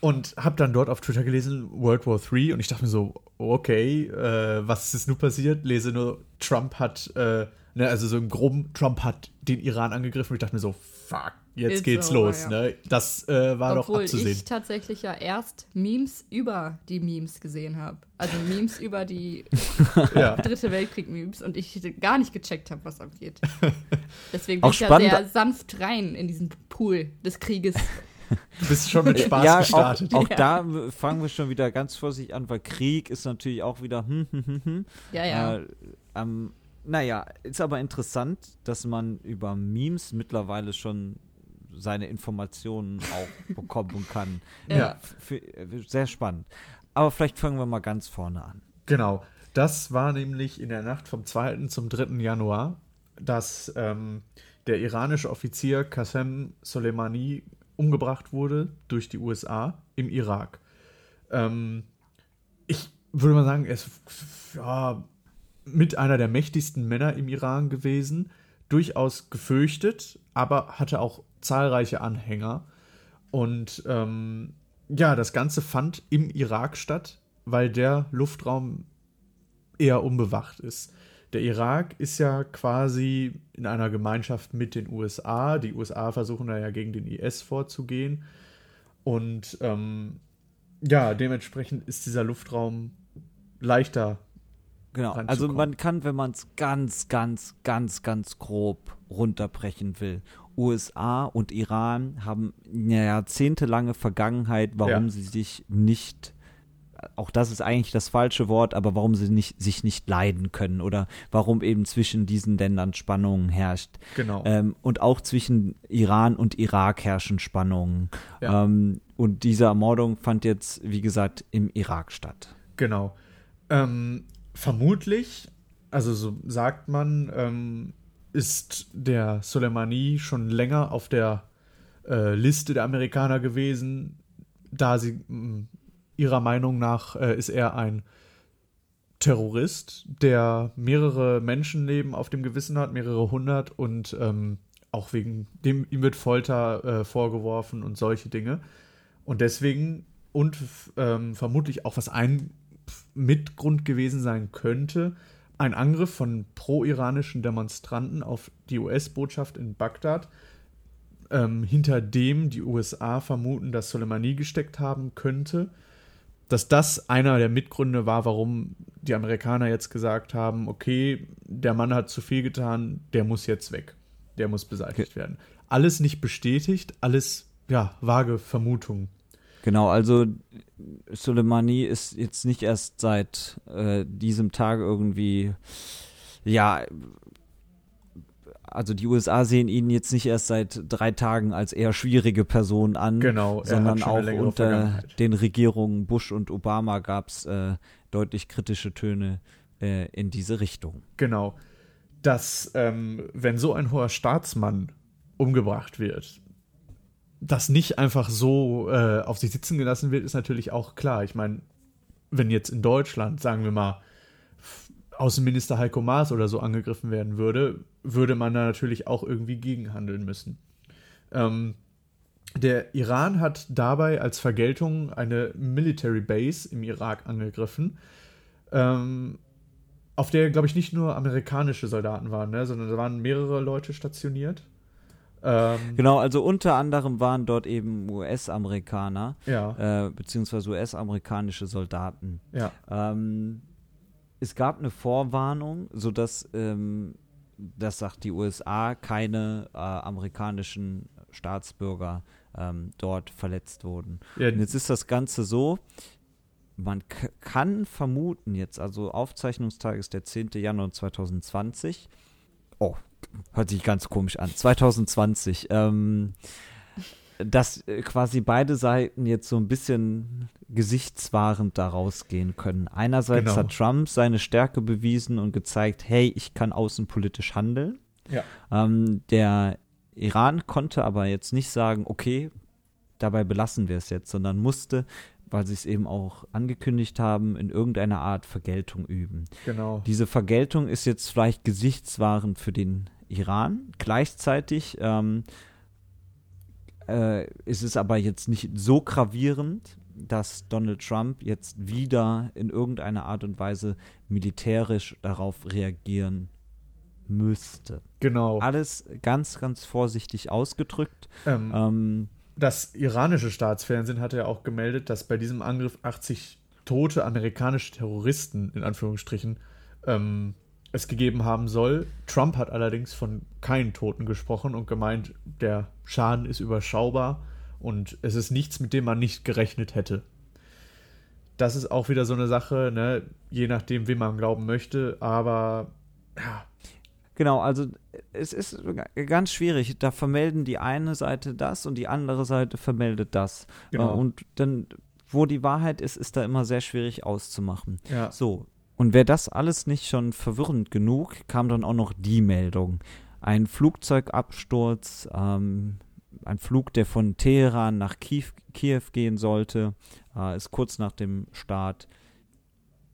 und 0.00 0.34
habe 0.36 0.56
dann 0.56 0.72
dort 0.72 0.88
auf 0.88 1.00
Twitter 1.00 1.24
gelesen 1.24 1.68
World 1.72 2.06
War 2.06 2.20
III 2.32 2.52
und 2.52 2.60
ich 2.60 2.68
dachte 2.68 2.84
mir 2.84 2.88
so, 2.90 3.14
okay, 3.38 4.06
äh, 4.06 4.66
was 4.66 4.94
ist 4.94 5.08
nun 5.08 5.18
passiert? 5.18 5.64
Lese 5.64 5.92
nur, 5.92 6.24
Trump 6.38 6.74
hat, 6.76 7.10
äh, 7.16 7.46
ne, 7.74 7.88
also 7.88 8.06
so 8.06 8.16
im 8.16 8.28
Groben, 8.28 8.70
Trump 8.74 9.00
hat 9.04 9.30
den 9.42 9.60
Iran 9.60 9.92
angegriffen. 9.92 10.32
Und 10.32 10.36
ich 10.36 10.40
dachte 10.40 10.54
mir 10.54 10.60
so, 10.60 10.74
fuck, 11.06 11.32
jetzt 11.56 11.72
It's 11.74 11.82
geht's 11.82 12.10
over, 12.10 12.18
los. 12.26 12.42
ja. 12.44 12.48
Ne? 12.48 12.74
Das 12.88 13.26
äh, 13.28 13.58
war 13.58 13.74
doch 13.74 13.88
Obwohl 13.88 14.02
abzusehen. 14.02 14.28
ich 14.30 14.44
tatsächlich 14.44 15.02
ja 15.02 15.14
erst 15.14 15.66
Memes 15.74 16.24
über 16.30 16.78
die 16.88 17.00
Memes 17.00 17.40
gesehen 17.40 17.76
habe. 17.76 17.98
Also 18.18 18.36
Memes 18.48 18.78
über 18.80 19.04
die 19.04 19.44
ja. 20.14 20.36
Dritte 20.36 20.70
Weltkrieg-Memes 20.70 21.42
und 21.42 21.56
ich 21.56 21.80
gar 22.00 22.18
nicht 22.18 22.32
gecheckt 22.32 22.70
habe, 22.70 22.84
was 22.84 23.00
abgeht. 23.00 23.40
Deswegen 24.32 24.62
Auch 24.62 24.68
bin 24.68 24.74
ich 24.74 24.80
ja 24.80 24.86
spannend- 24.86 25.10
sehr 25.10 25.28
sanft 25.28 25.80
rein 25.80 26.14
in 26.14 26.28
diesen 26.28 26.50
Pool 26.68 27.10
des 27.24 27.40
Krieges. 27.40 27.74
Bist 28.68 28.90
schon 28.90 29.04
mit 29.04 29.20
Spaß 29.24 29.44
ja, 29.44 29.58
gestartet. 29.60 30.14
auch, 30.14 30.24
auch 30.24 30.30
Ja. 30.30 30.36
da 30.36 30.64
fangen 30.90 31.22
wir 31.22 31.28
schon 31.28 31.48
wieder 31.48 31.70
ganz 31.70 31.96
vorsichtig 31.96 32.34
an, 32.34 32.48
weil 32.48 32.60
Krieg 32.60 33.10
ist 33.10 33.24
natürlich 33.24 33.62
auch 33.62 33.82
wieder 33.82 34.06
hm, 34.06 34.26
hm, 34.30 34.44
hm, 34.46 34.60
hm. 34.64 34.86
Ja, 35.12 35.24
ja. 35.24 35.56
Äh, 35.56 35.66
ähm, 36.14 36.52
naja, 36.84 37.26
ist 37.42 37.60
aber 37.60 37.80
interessant, 37.80 38.38
dass 38.64 38.84
man 38.86 39.18
über 39.18 39.54
Memes 39.54 40.12
mittlerweile 40.12 40.72
schon 40.72 41.16
seine 41.72 42.06
Informationen 42.06 43.00
auch 43.00 43.54
bekommen 43.54 44.06
kann. 44.10 44.40
Ja. 44.68 44.98
F- 45.02 45.30
f- 45.30 45.88
sehr 45.88 46.06
spannend. 46.06 46.46
Aber 46.94 47.10
vielleicht 47.10 47.38
fangen 47.38 47.58
wir 47.58 47.66
mal 47.66 47.78
ganz 47.80 48.08
vorne 48.08 48.42
an. 48.44 48.62
Genau. 48.86 49.22
Das 49.54 49.92
war 49.92 50.12
nämlich 50.12 50.60
in 50.60 50.68
der 50.68 50.82
Nacht 50.82 51.08
vom 51.08 51.24
2. 51.24 51.66
zum 51.66 51.88
3. 51.88 52.04
Januar, 52.22 52.80
dass 53.20 53.72
ähm, 53.76 54.22
der 54.66 54.78
iranische 54.80 55.30
Offizier 55.30 55.84
Qasem 55.84 56.54
Soleimani 56.62 57.42
umgebracht 57.78 58.32
wurde 58.32 58.72
durch 58.88 59.08
die 59.08 59.18
USA 59.18 59.82
im 59.96 60.10
Irak. 60.10 60.60
Ähm, 61.30 61.84
ich 62.66 62.90
würde 63.12 63.34
mal 63.34 63.44
sagen, 63.44 63.64
er 63.64 63.74
ist 63.74 63.88
ja, 64.54 65.04
mit 65.64 65.96
einer 65.96 66.18
der 66.18 66.28
mächtigsten 66.28 66.86
Männer 66.88 67.14
im 67.14 67.28
Iran 67.28 67.70
gewesen, 67.70 68.30
durchaus 68.68 69.30
gefürchtet, 69.30 70.18
aber 70.34 70.78
hatte 70.78 71.00
auch 71.00 71.22
zahlreiche 71.40 72.00
Anhänger. 72.00 72.66
Und 73.30 73.82
ähm, 73.86 74.54
ja, 74.88 75.14
das 75.14 75.32
Ganze 75.32 75.62
fand 75.62 76.02
im 76.10 76.30
Irak 76.30 76.76
statt, 76.76 77.20
weil 77.44 77.70
der 77.70 78.06
Luftraum 78.10 78.86
eher 79.78 80.02
unbewacht 80.02 80.60
ist. 80.60 80.92
Der 81.32 81.42
Irak 81.42 81.94
ist 81.98 82.18
ja 82.18 82.44
quasi 82.44 83.32
in 83.52 83.66
einer 83.66 83.90
Gemeinschaft 83.90 84.54
mit 84.54 84.74
den 84.74 84.90
USA. 84.90 85.58
Die 85.58 85.74
USA 85.74 86.10
versuchen 86.12 86.46
da 86.46 86.58
ja 86.58 86.70
gegen 86.70 86.92
den 86.92 87.06
IS 87.06 87.42
vorzugehen. 87.42 88.24
Und 89.04 89.58
ähm, 89.60 90.20
ja, 90.80 91.14
dementsprechend 91.14 91.86
ist 91.88 92.06
dieser 92.06 92.24
Luftraum 92.24 92.92
leichter. 93.60 94.18
Genau, 94.94 95.12
also 95.12 95.48
man 95.48 95.76
kann, 95.76 96.02
wenn 96.02 96.14
man 96.14 96.30
es 96.30 96.48
ganz, 96.56 97.08
ganz, 97.08 97.56
ganz, 97.62 98.02
ganz 98.02 98.38
grob 98.38 98.96
runterbrechen 99.10 100.00
will, 100.00 100.22
USA 100.56 101.24
und 101.24 101.52
Iran 101.52 102.24
haben 102.24 102.52
eine 102.72 103.04
jahrzehntelange 103.04 103.94
Vergangenheit, 103.94 104.72
warum 104.74 105.04
Ja. 105.04 105.08
sie 105.10 105.22
sich 105.22 105.64
nicht, 105.68 106.34
auch 107.16 107.30
das 107.30 107.50
ist 107.50 107.62
eigentlich 107.62 107.92
das 107.92 108.08
falsche 108.08 108.48
Wort, 108.48 108.74
aber 108.74 108.94
warum 108.94 109.14
sie 109.14 109.28
nicht, 109.28 109.60
sich 109.60 109.84
nicht 109.84 110.08
leiden 110.08 110.52
können 110.52 110.80
oder 110.80 111.06
warum 111.30 111.62
eben 111.62 111.84
zwischen 111.84 112.26
diesen 112.26 112.58
Ländern 112.58 112.94
Spannungen 112.94 113.48
herrscht. 113.48 113.90
Genau. 114.16 114.42
Ähm, 114.44 114.74
und 114.82 115.00
auch 115.00 115.20
zwischen 115.20 115.76
Iran 115.88 116.36
und 116.36 116.58
Irak 116.58 117.04
herrschen 117.04 117.38
Spannungen. 117.38 118.10
Ja. 118.40 118.64
Ähm, 118.64 119.00
und 119.16 119.42
diese 119.42 119.64
Ermordung 119.64 120.16
fand 120.16 120.44
jetzt, 120.44 120.80
wie 120.82 121.00
gesagt, 121.00 121.44
im 121.50 121.70
Irak 121.74 122.12
statt. 122.12 122.54
Genau. 122.76 123.16
Ähm, 123.70 124.24
vermutlich, 124.54 125.48
also 125.90 126.14
so 126.14 126.36
sagt 126.46 126.88
man, 126.88 127.30
ähm, 127.34 127.92
ist 128.32 128.88
der 128.92 129.40
Soleimani 129.42 130.18
schon 130.18 130.48
länger 130.48 130.92
auf 130.92 131.08
der 131.08 131.44
äh, 132.08 132.34
Liste 132.34 132.74
der 132.74 132.84
Amerikaner 132.84 133.40
gewesen, 133.40 134.18
da 134.70 134.98
sie 134.98 135.20
ihrer 136.18 136.40
Meinung 136.40 136.78
nach 136.78 137.16
äh, 137.16 137.36
ist 137.36 137.48
er 137.48 137.74
ein 137.74 138.02
Terrorist, 139.20 140.06
der 140.22 140.72
mehrere 140.76 141.40
Menschenleben 141.40 142.14
auf 142.14 142.28
dem 142.28 142.42
Gewissen 142.42 142.78
hat, 142.78 142.92
mehrere 142.92 143.30
hundert 143.30 143.76
und 143.78 144.16
ähm, 144.20 144.58
auch 144.92 145.12
wegen 145.12 145.46
dem 145.64 145.86
ihm 145.90 146.02
wird 146.02 146.16
Folter 146.16 146.84
äh, 146.84 147.04
vorgeworfen 147.04 147.82
und 147.82 147.96
solche 147.96 148.28
Dinge. 148.28 148.60
Und 149.24 149.40
deswegen 149.40 150.06
und 150.32 150.56
ähm, 150.96 151.34
vermutlich 151.34 151.84
auch 151.84 151.96
was 151.96 152.08
ein 152.08 152.50
Mitgrund 153.14 153.84
gewesen 153.84 154.20
sein 154.20 154.52
könnte, 154.52 155.16
ein 155.58 155.74
Angriff 155.74 156.14
von 156.14 156.46
pro-iranischen 156.54 157.42
Demonstranten 157.42 158.22
auf 158.22 158.50
die 158.70 158.78
US-Botschaft 158.78 159.56
in 159.56 159.74
Bagdad, 159.74 160.28
ähm, 161.30 161.64
hinter 161.64 162.00
dem 162.00 162.50
die 162.50 162.62
USA 162.62 163.20
vermuten, 163.20 163.72
dass 163.72 163.90
Soleimani 163.90 164.34
gesteckt 164.34 164.78
haben 164.78 165.14
könnte, 165.14 165.70
dass 166.48 166.68
das 166.68 167.08
einer 167.08 167.38
der 167.38 167.48
Mitgründe 167.48 168.06
war, 168.06 168.24
warum 168.24 168.74
die 169.02 169.14
Amerikaner 169.14 169.68
jetzt 169.68 169.90
gesagt 169.90 170.34
haben, 170.34 170.68
okay, 170.68 171.26
der 171.44 171.74
Mann 171.74 171.94
hat 171.94 172.08
zu 172.10 172.20
viel 172.20 172.42
getan, 172.42 173.00
der 173.12 173.24
muss 173.24 173.46
jetzt 173.46 173.72
weg, 173.72 173.94
der 174.38 174.48
muss 174.48 174.64
beseitigt 174.64 175.16
werden. 175.16 175.38
Alles 175.68 176.00
nicht 176.00 176.20
bestätigt, 176.20 176.94
alles 177.00 177.46
ja 177.68 177.94
vage 178.00 178.38
Vermutungen. 178.38 179.08
Genau, 179.62 179.88
also 179.88 180.24
Soleimani 181.10 181.84
ist 181.84 182.16
jetzt 182.16 182.44
nicht 182.44 182.62
erst 182.62 183.00
seit 183.00 183.60
äh, 183.66 184.04
diesem 184.06 184.52
Tag 184.52 184.78
irgendwie, 184.78 185.52
ja, 186.44 186.86
also 188.70 188.94
die 188.94 189.06
USA 189.06 189.44
sehen 189.44 189.68
ihn 189.68 189.90
jetzt 189.90 190.12
nicht 190.12 190.26
erst 190.26 190.46
seit 190.46 190.80
drei 190.88 191.10
Tagen 191.10 191.52
als 191.52 191.72
eher 191.72 191.92
schwierige 191.92 192.44
Person 192.44 192.96
an, 192.96 193.20
Genau, 193.20 193.60
er 193.60 193.66
sondern 193.66 194.02
auch 194.02 194.26
unter 194.26 195.02
den 195.18 195.32
Regierungen 195.32 196.06
Bush 196.06 196.32
und 196.32 196.50
Obama 196.50 196.98
gab 197.00 197.28
es 197.28 197.46
äh, 197.46 197.76
deutlich 198.10 198.48
kritische 198.48 198.94
Töne 198.94 199.40
äh, 199.80 200.06
in 200.12 200.30
diese 200.30 200.60
Richtung. 200.60 201.02
Genau. 201.16 201.56
Dass, 202.22 202.70
ähm, 202.74 203.28
wenn 203.32 203.58
so 203.58 203.74
ein 203.74 203.90
hoher 203.90 204.08
Staatsmann 204.08 204.92
umgebracht 205.36 205.98
wird, 205.98 206.40
das 207.40 207.68
nicht 207.68 207.98
einfach 207.98 208.28
so 208.28 208.90
äh, 208.90 209.20
auf 209.20 209.38
sich 209.38 209.50
sitzen 209.52 209.78
gelassen 209.78 210.10
wird, 210.10 210.24
ist 210.24 210.34
natürlich 210.34 210.72
auch 210.72 210.94
klar. 210.94 211.22
Ich 211.22 211.34
meine, 211.34 211.60
wenn 212.30 212.50
jetzt 212.50 212.70
in 212.70 212.82
Deutschland, 212.82 213.40
sagen 213.40 213.64
wir 213.64 213.70
mal, 213.70 214.00
Außenminister 215.18 215.78
Heiko 215.78 216.00
Maas 216.00 216.32
oder 216.32 216.48
so 216.48 216.60
angegriffen 216.60 217.10
werden 217.10 217.38
würde, 217.38 217.80
würde 218.02 218.34
man 218.34 218.54
da 218.54 218.64
natürlich 218.64 219.06
auch 219.06 219.22
irgendwie 219.22 219.56
gegenhandeln 219.56 220.24
müssen. 220.24 220.58
Ähm, 221.32 221.74
der 222.56 222.94
Iran 222.94 223.40
hat 223.40 223.66
dabei 223.68 224.20
als 224.20 224.38
Vergeltung 224.38 225.12
eine 225.12 225.52
Military 225.54 226.20
Base 226.20 226.68
im 226.70 226.82
Irak 226.82 227.26
angegriffen, 227.26 227.98
ähm, 228.72 229.38
auf 230.16 230.30
der, 230.30 230.50
glaube 230.50 230.66
ich, 230.66 230.74
nicht 230.74 230.92
nur 230.92 231.14
amerikanische 231.14 231.86
Soldaten 231.86 232.30
waren, 232.30 232.50
ne, 232.50 232.66
sondern 232.66 232.88
da 232.88 232.96
waren 232.96 233.20
mehrere 233.20 233.60
Leute 233.60 233.92
stationiert. 233.92 234.64
Ähm, 235.42 235.78
genau, 235.96 236.18
also 236.18 236.42
unter 236.42 236.74
anderem 236.74 237.20
waren 237.20 237.46
dort 237.46 237.66
eben 237.66 238.10
US-Amerikaner, 238.10 239.36
ja. 239.46 240.06
äh, 240.06 240.10
beziehungsweise 240.10 240.70
US-amerikanische 240.70 241.66
Soldaten. 241.66 242.40
Ja. 242.52 242.72
Ähm, 242.90 243.62
es 244.40 244.54
gab 244.54 244.78
eine 244.78 244.90
Vorwarnung, 244.90 245.88
sodass, 245.92 246.48
ähm, 246.54 247.14
das 247.56 247.98
sagt 247.98 248.24
die 248.24 248.30
USA, 248.30 248.94
keine 248.94 249.68
äh, 249.74 249.78
amerikanischen 249.78 251.08
Staatsbürger 251.30 252.22
ähm, 252.56 252.92
dort 252.98 253.30
verletzt 253.30 253.84
wurden. 253.84 254.20
Ja. 254.36 254.48
Und 254.48 254.60
jetzt 254.60 254.74
ist 254.74 254.90
das 254.90 255.06
Ganze 255.06 255.44
so, 255.44 255.78
man 256.76 257.02
kann 257.40 257.84
vermuten 257.84 258.54
jetzt, 258.54 258.78
also 258.78 259.10
Aufzeichnungstag 259.10 259.96
ist 259.96 260.14
der 260.14 260.24
10. 260.24 260.50
Januar 260.54 260.92
2020. 260.92 262.08
Oh, 262.78 262.94
hört 263.52 263.70
sich 263.70 263.82
ganz 263.82 264.08
komisch 264.08 264.38
an. 264.38 264.54
2020. 264.54 265.66
Ähm, 265.70 266.34
dass 267.38 267.86
äh, 267.86 268.02
quasi 268.02 268.40
beide 268.40 268.76
Seiten 268.76 269.26
jetzt 269.26 269.48
so 269.48 269.56
ein 269.56 269.68
bisschen 269.68 270.48
gesichtswahrend 270.68 271.78
da 271.78 271.88
rausgehen 271.88 272.56
können. 272.56 272.88
Einerseits 272.88 273.46
genau. 273.46 273.56
hat 273.56 273.74
Trump 273.74 274.08
seine 274.08 274.38
Stärke 274.38 274.80
bewiesen 274.80 275.38
und 275.38 275.52
gezeigt, 275.52 276.08
hey, 276.08 276.32
ich 276.36 276.54
kann 276.54 276.72
außenpolitisch 276.72 277.54
handeln. 277.54 277.98
Ja. 278.30 278.44
Ähm, 278.70 279.22
der 279.30 279.78
Iran 280.14 280.66
konnte 280.66 281.04
aber 281.04 281.26
jetzt 281.26 281.52
nicht 281.52 281.70
sagen, 281.70 282.04
okay, 282.06 282.50
dabei 283.18 283.44
belassen 283.44 283.88
wir 283.88 283.96
es 283.96 284.10
jetzt, 284.10 284.30
sondern 284.30 284.58
musste, 284.58 285.06
weil 285.46 285.66
sie 285.66 285.74
es 285.74 285.86
eben 285.86 286.06
auch 286.06 286.44
angekündigt 286.52 287.18
haben, 287.18 287.56
in 287.56 287.70
irgendeiner 287.70 288.18
Art 288.18 288.44
Vergeltung 288.44 289.06
üben. 289.06 289.44
Genau. 289.64 290.02
Diese 290.06 290.26
Vergeltung 290.26 290.88
ist 290.88 291.04
jetzt 291.06 291.30
vielleicht 291.30 291.64
gesichtswahrend 291.64 292.58
für 292.58 292.72
den 292.72 293.08
Iran. 293.28 293.92
Gleichzeitig 293.98 294.98
ähm, 295.00 295.44
äh, 297.08 297.48
ist 297.64 297.82
es 297.82 297.96
aber 297.96 298.16
jetzt 298.16 298.48
nicht 298.48 298.70
so 298.74 299.00
gravierend, 299.00 299.96
dass 300.14 300.68
Donald 300.68 301.06
Trump 301.06 301.42
jetzt 301.42 301.76
wieder 301.88 302.50
in 302.54 302.70
irgendeiner 302.70 303.26
Art 303.26 303.44
und 303.44 303.58
Weise 303.58 303.96
militärisch 304.28 305.16
darauf 305.22 305.56
reagieren 305.72 306.48
müsste. 307.28 308.02
Genau. 308.20 308.58
Alles 308.58 309.04
ganz, 309.22 309.58
ganz 309.58 309.84
vorsichtig 309.84 310.50
ausgedrückt. 310.50 311.28
Ähm, 311.46 311.72
ähm, 311.74 312.28
das 312.56 312.94
iranische 312.94 313.50
Staatsfernsehen 313.50 314.20
hatte 314.20 314.38
ja 314.38 314.46
auch 314.46 314.64
gemeldet, 314.64 315.10
dass 315.10 315.24
bei 315.24 315.36
diesem 315.36 315.62
Angriff 315.62 315.98
80 316.02 316.58
tote 316.84 317.24
amerikanische 317.24 317.92
Terroristen 317.92 318.72
in 318.74 318.82
Anführungsstrichen 318.82 319.58
ähm, 320.06 320.54
es 320.92 321.08
gegeben 321.08 321.44
haben 321.44 321.68
soll. 321.68 322.06
Trump 322.26 322.56
hat 322.56 322.70
allerdings 322.70 323.12
von 323.12 323.42
keinen 323.60 323.92
Toten 323.92 324.24
gesprochen 324.26 324.74
und 324.74 324.86
gemeint, 324.86 325.34
der 325.44 325.88
Schaden 326.04 326.46
ist 326.46 326.60
überschaubar 326.60 327.42
und 327.80 328.18
es 328.22 328.34
ist 328.34 328.50
nichts, 328.50 328.80
mit 328.80 328.92
dem 328.92 329.04
man 329.04 329.18
nicht 329.18 329.44
gerechnet 329.44 329.94
hätte. 329.94 330.22
Das 331.56 331.76
ist 331.76 331.90
auch 331.90 332.08
wieder 332.08 332.24
so 332.24 332.34
eine 332.34 332.46
Sache, 332.46 332.90
ne? 332.92 333.22
je 333.50 333.66
nachdem, 333.66 334.06
wem 334.06 334.18
man 334.18 334.38
glauben 334.38 334.64
möchte, 334.66 335.16
aber 335.20 335.88
ja. 336.36 336.64
Genau, 337.34 337.60
also 337.60 337.86
es 338.32 338.52
ist 338.52 338.82
ganz 339.14 339.52
schwierig. 339.52 339.96
Da 340.00 340.10
vermelden 340.10 340.64
die 340.64 340.78
eine 340.78 341.14
Seite 341.14 341.54
das 341.54 341.86
und 341.86 341.94
die 341.94 342.08
andere 342.08 342.44
Seite 342.44 342.76
vermeldet 342.78 343.28
das. 343.36 343.68
Genau. 343.92 344.12
Und 344.12 344.44
dann, 344.56 344.88
wo 345.28 345.46
die 345.46 345.62
Wahrheit 345.62 346.00
ist, 346.00 346.16
ist 346.16 346.36
da 346.36 346.44
immer 346.44 346.64
sehr 346.64 346.80
schwierig 346.80 347.24
auszumachen. 347.24 348.00
Ja. 348.10 348.32
So, 348.32 348.66
und 348.98 349.14
wäre 349.14 349.24
das 349.24 349.48
alles 349.48 349.86
nicht 349.86 350.06
schon 350.06 350.32
verwirrend 350.32 350.90
genug, 350.90 351.36
kam 351.46 351.68
dann 351.68 351.84
auch 351.84 351.94
noch 351.94 352.12
die 352.12 352.42
Meldung. 352.42 352.98
Ein 353.40 353.68
Flugzeugabsturz, 353.68 355.28
ähm, 355.32 355.98
ein 356.44 356.58
Flug, 356.58 356.92
der 356.92 357.06
von 357.06 357.36
Teheran 357.36 357.96
nach 357.96 358.18
Kiew, 358.18 358.46
Kiew 358.74 359.02
gehen 359.12 359.36
sollte, 359.36 359.94
äh, 360.36 360.56
ist 360.56 360.72
kurz 360.72 360.98
nach 360.98 361.12
dem 361.12 361.46
Start 361.52 362.08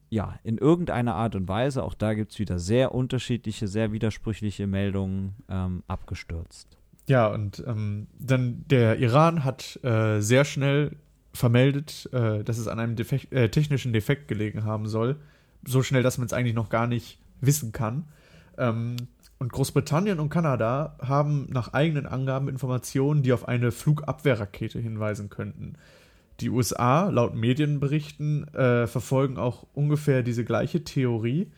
ja, 0.09 0.39
in 0.43 0.57
irgendeiner 0.57 1.17
Art 1.17 1.35
und 1.35 1.49
Weise, 1.49 1.83
auch 1.83 1.95
da 1.95 2.15
gibt 2.15 2.33
es 2.33 2.39
wieder 2.39 2.59
sehr 2.59 2.95
unterschiedliche, 2.95 3.69
sehr 3.69 3.93
widersprüchliche 3.93 4.67
Meldungen 4.67 5.35
ähm, 5.51 5.83
abgestürzt. 5.87 6.79
Ja, 7.09 7.27
und 7.27 7.63
ähm, 7.67 8.07
dann 8.19 8.65
der 8.69 8.99
Iran 9.01 9.45
hat 9.45 9.79
äh, 9.83 10.21
sehr 10.21 10.47
schnell 10.47 10.97
vermeldet, 11.35 12.09
äh, 12.13 12.43
dass 12.43 12.57
es 12.57 12.69
an 12.69 12.79
einem 12.79 12.97
Defekt, 12.97 13.33
äh, 13.33 13.51
technischen 13.51 13.93
Defekt 13.93 14.29
gelegen 14.29 14.65
haben 14.65 14.87
soll 14.87 15.19
so 15.67 15.83
schnell, 15.83 16.03
dass 16.03 16.19
man 16.19 16.27
es 16.27 16.33
eigentlich 16.33 16.55
noch 16.55 16.69
gar 16.69 16.87
nicht 16.87 17.19
wissen 17.41 17.73
kann. 17.73 18.07
Ähm, 18.59 18.97
und 19.39 19.53
Großbritannien 19.53 20.21
und 20.21 20.31
Kanada 20.31 20.97
haben 21.03 21.47
nach 21.51 21.73
eigenen 21.73 22.07
Angaben 22.07 22.49
Informationen, 22.49 23.23
die 23.23 23.33
auf 23.33 23.49
eine 23.49 23.73
Flugabwehrrakete 23.73 24.79
hinweisen 24.79 25.29
könnten. 25.29 25.75
Die 26.41 26.51
USA, 26.51 27.11
laut 27.11 27.35
Medienberichten, 27.35 28.49
äh, 28.55 28.87
verfolgen 28.87 29.37
auch 29.37 29.67
ungefähr 29.75 30.23
diese 30.23 30.45
gleiche 30.45 30.83
Theorie, 30.83 31.51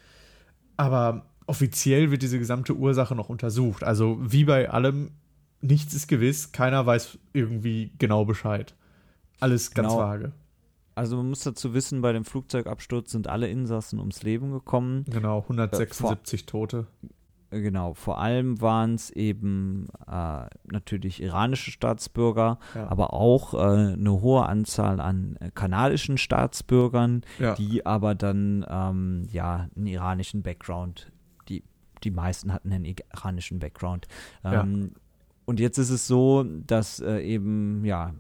aber 0.77 1.27
offiziell 1.47 2.11
wird 2.11 2.23
diese 2.23 2.39
gesamte 2.39 2.75
Ursache 2.75 3.15
noch 3.15 3.29
untersucht. 3.29 3.85
Also 3.85 4.19
wie 4.21 4.45
bei 4.45 4.71
allem, 4.71 5.13
nichts 5.61 5.95
ist 5.95 6.09
gewiss, 6.09 6.53
keiner 6.53 6.85
weiß 6.85 7.19
irgendwie 7.33 7.93
genau 7.99 8.25
Bescheid. 8.25 8.75
Alles 9.41 9.71
ganz 9.73 9.89
genau. 9.89 10.01
vage. 10.01 10.33
Also 10.97 11.17
man 11.19 11.29
muss 11.29 11.41
dazu 11.41 11.75
wissen, 11.75 12.01
bei 12.01 12.15
dem 12.15 12.25
Flugzeugabsturz 12.25 13.13
sind 13.13 13.29
alle 13.29 13.49
Insassen 13.49 13.99
ums 13.99 14.23
Leben 14.23 14.51
gekommen. 14.51 15.05
Genau, 15.05 15.43
176 15.43 16.41
äh, 16.41 16.43
vor, 16.43 16.47
Tote. 16.47 16.87
Äh, 17.51 17.61
genau, 17.61 17.93
vor 17.93 18.19
allem 18.19 18.63
waren 18.63 18.95
es 18.95 19.11
eben 19.11 19.89
äh, 20.11 20.47
natürlich 20.65 21.23
iranische 21.23 21.71
Staatsbürger, 21.71 22.59
ja. 22.75 22.89
aber 22.89 23.13
auch 23.13 23.53
äh, 23.53 23.93
eine 23.93 24.23
hohe 24.23 24.47
Anzahl 24.47 24.99
an 25.01 25.39
kanadischen 25.55 26.17
Staatsbürgern, 26.17 27.21
ja. 27.39 27.55
die 27.55 27.85
aber 27.85 28.15
dann 28.15 28.65
ähm, 28.67 29.29
ja 29.31 29.69
einen 29.77 29.87
iranischen 29.87 30.43
Background, 30.43 31.13
die, 31.51 31.63
die 32.05 32.11
meisten 32.11 32.55
hatten 32.55 32.73
einen 32.73 32.87
iranischen 32.87 33.59
Background. 33.59 34.09
Ähm, 34.45 34.93
ja. 34.95 35.01
Und 35.45 35.61
jetzt 35.61 35.77
ist 35.77 35.91
es 35.91 36.07
so, 36.07 36.43
dass 36.43 37.01
äh, 37.01 37.21
eben 37.21 37.85
ja 37.85 38.15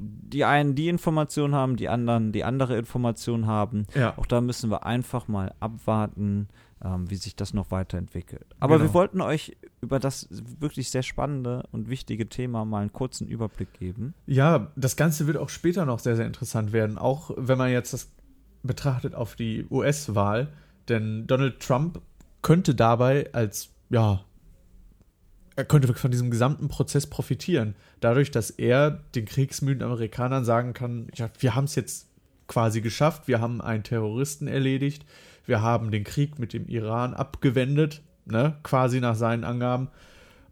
die 0.00 0.44
einen 0.44 0.74
die 0.74 0.88
Information 0.88 1.54
haben, 1.54 1.76
die 1.76 1.88
anderen 1.88 2.32
die 2.32 2.44
andere 2.44 2.76
Information 2.76 3.46
haben. 3.46 3.86
Ja. 3.94 4.16
Auch 4.16 4.26
da 4.26 4.40
müssen 4.40 4.70
wir 4.70 4.84
einfach 4.84 5.28
mal 5.28 5.54
abwarten, 5.60 6.48
ähm, 6.84 7.10
wie 7.10 7.16
sich 7.16 7.36
das 7.36 7.54
noch 7.54 7.70
weiterentwickelt. 7.70 8.46
Aber 8.60 8.78
genau. 8.78 8.88
wir 8.88 8.94
wollten 8.94 9.20
euch 9.20 9.56
über 9.80 9.98
das 9.98 10.28
wirklich 10.30 10.90
sehr 10.90 11.02
spannende 11.02 11.64
und 11.72 11.88
wichtige 11.88 12.28
Thema 12.28 12.64
mal 12.64 12.80
einen 12.80 12.92
kurzen 12.92 13.26
Überblick 13.26 13.72
geben. 13.74 14.14
Ja, 14.26 14.70
das 14.76 14.96
Ganze 14.96 15.26
wird 15.26 15.36
auch 15.36 15.48
später 15.48 15.84
noch 15.84 15.98
sehr, 15.98 16.16
sehr 16.16 16.26
interessant 16.26 16.72
werden, 16.72 16.98
auch 16.98 17.30
wenn 17.36 17.58
man 17.58 17.70
jetzt 17.70 17.92
das 17.92 18.10
betrachtet 18.62 19.14
auf 19.14 19.34
die 19.34 19.66
US-Wahl. 19.70 20.48
Denn 20.88 21.26
Donald 21.26 21.60
Trump 21.60 22.00
könnte 22.42 22.74
dabei 22.74 23.28
als 23.32 23.70
ja, 23.90 24.20
er 25.58 25.64
könnte 25.64 25.92
von 25.92 26.12
diesem 26.12 26.30
gesamten 26.30 26.68
Prozess 26.68 27.08
profitieren. 27.08 27.74
Dadurch, 27.98 28.30
dass 28.30 28.50
er 28.50 29.02
den 29.16 29.24
kriegsmüden 29.24 29.82
Amerikanern 29.82 30.44
sagen 30.44 30.72
kann, 30.72 31.08
ja, 31.16 31.28
wir 31.40 31.56
haben 31.56 31.64
es 31.64 31.74
jetzt 31.74 32.06
quasi 32.46 32.80
geschafft, 32.80 33.26
wir 33.26 33.40
haben 33.40 33.60
einen 33.60 33.82
Terroristen 33.82 34.46
erledigt, 34.46 35.04
wir 35.46 35.60
haben 35.60 35.90
den 35.90 36.04
Krieg 36.04 36.38
mit 36.38 36.52
dem 36.52 36.68
Iran 36.68 37.12
abgewendet, 37.12 38.02
ne, 38.24 38.56
quasi 38.62 39.00
nach 39.00 39.16
seinen 39.16 39.42
Angaben. 39.42 39.88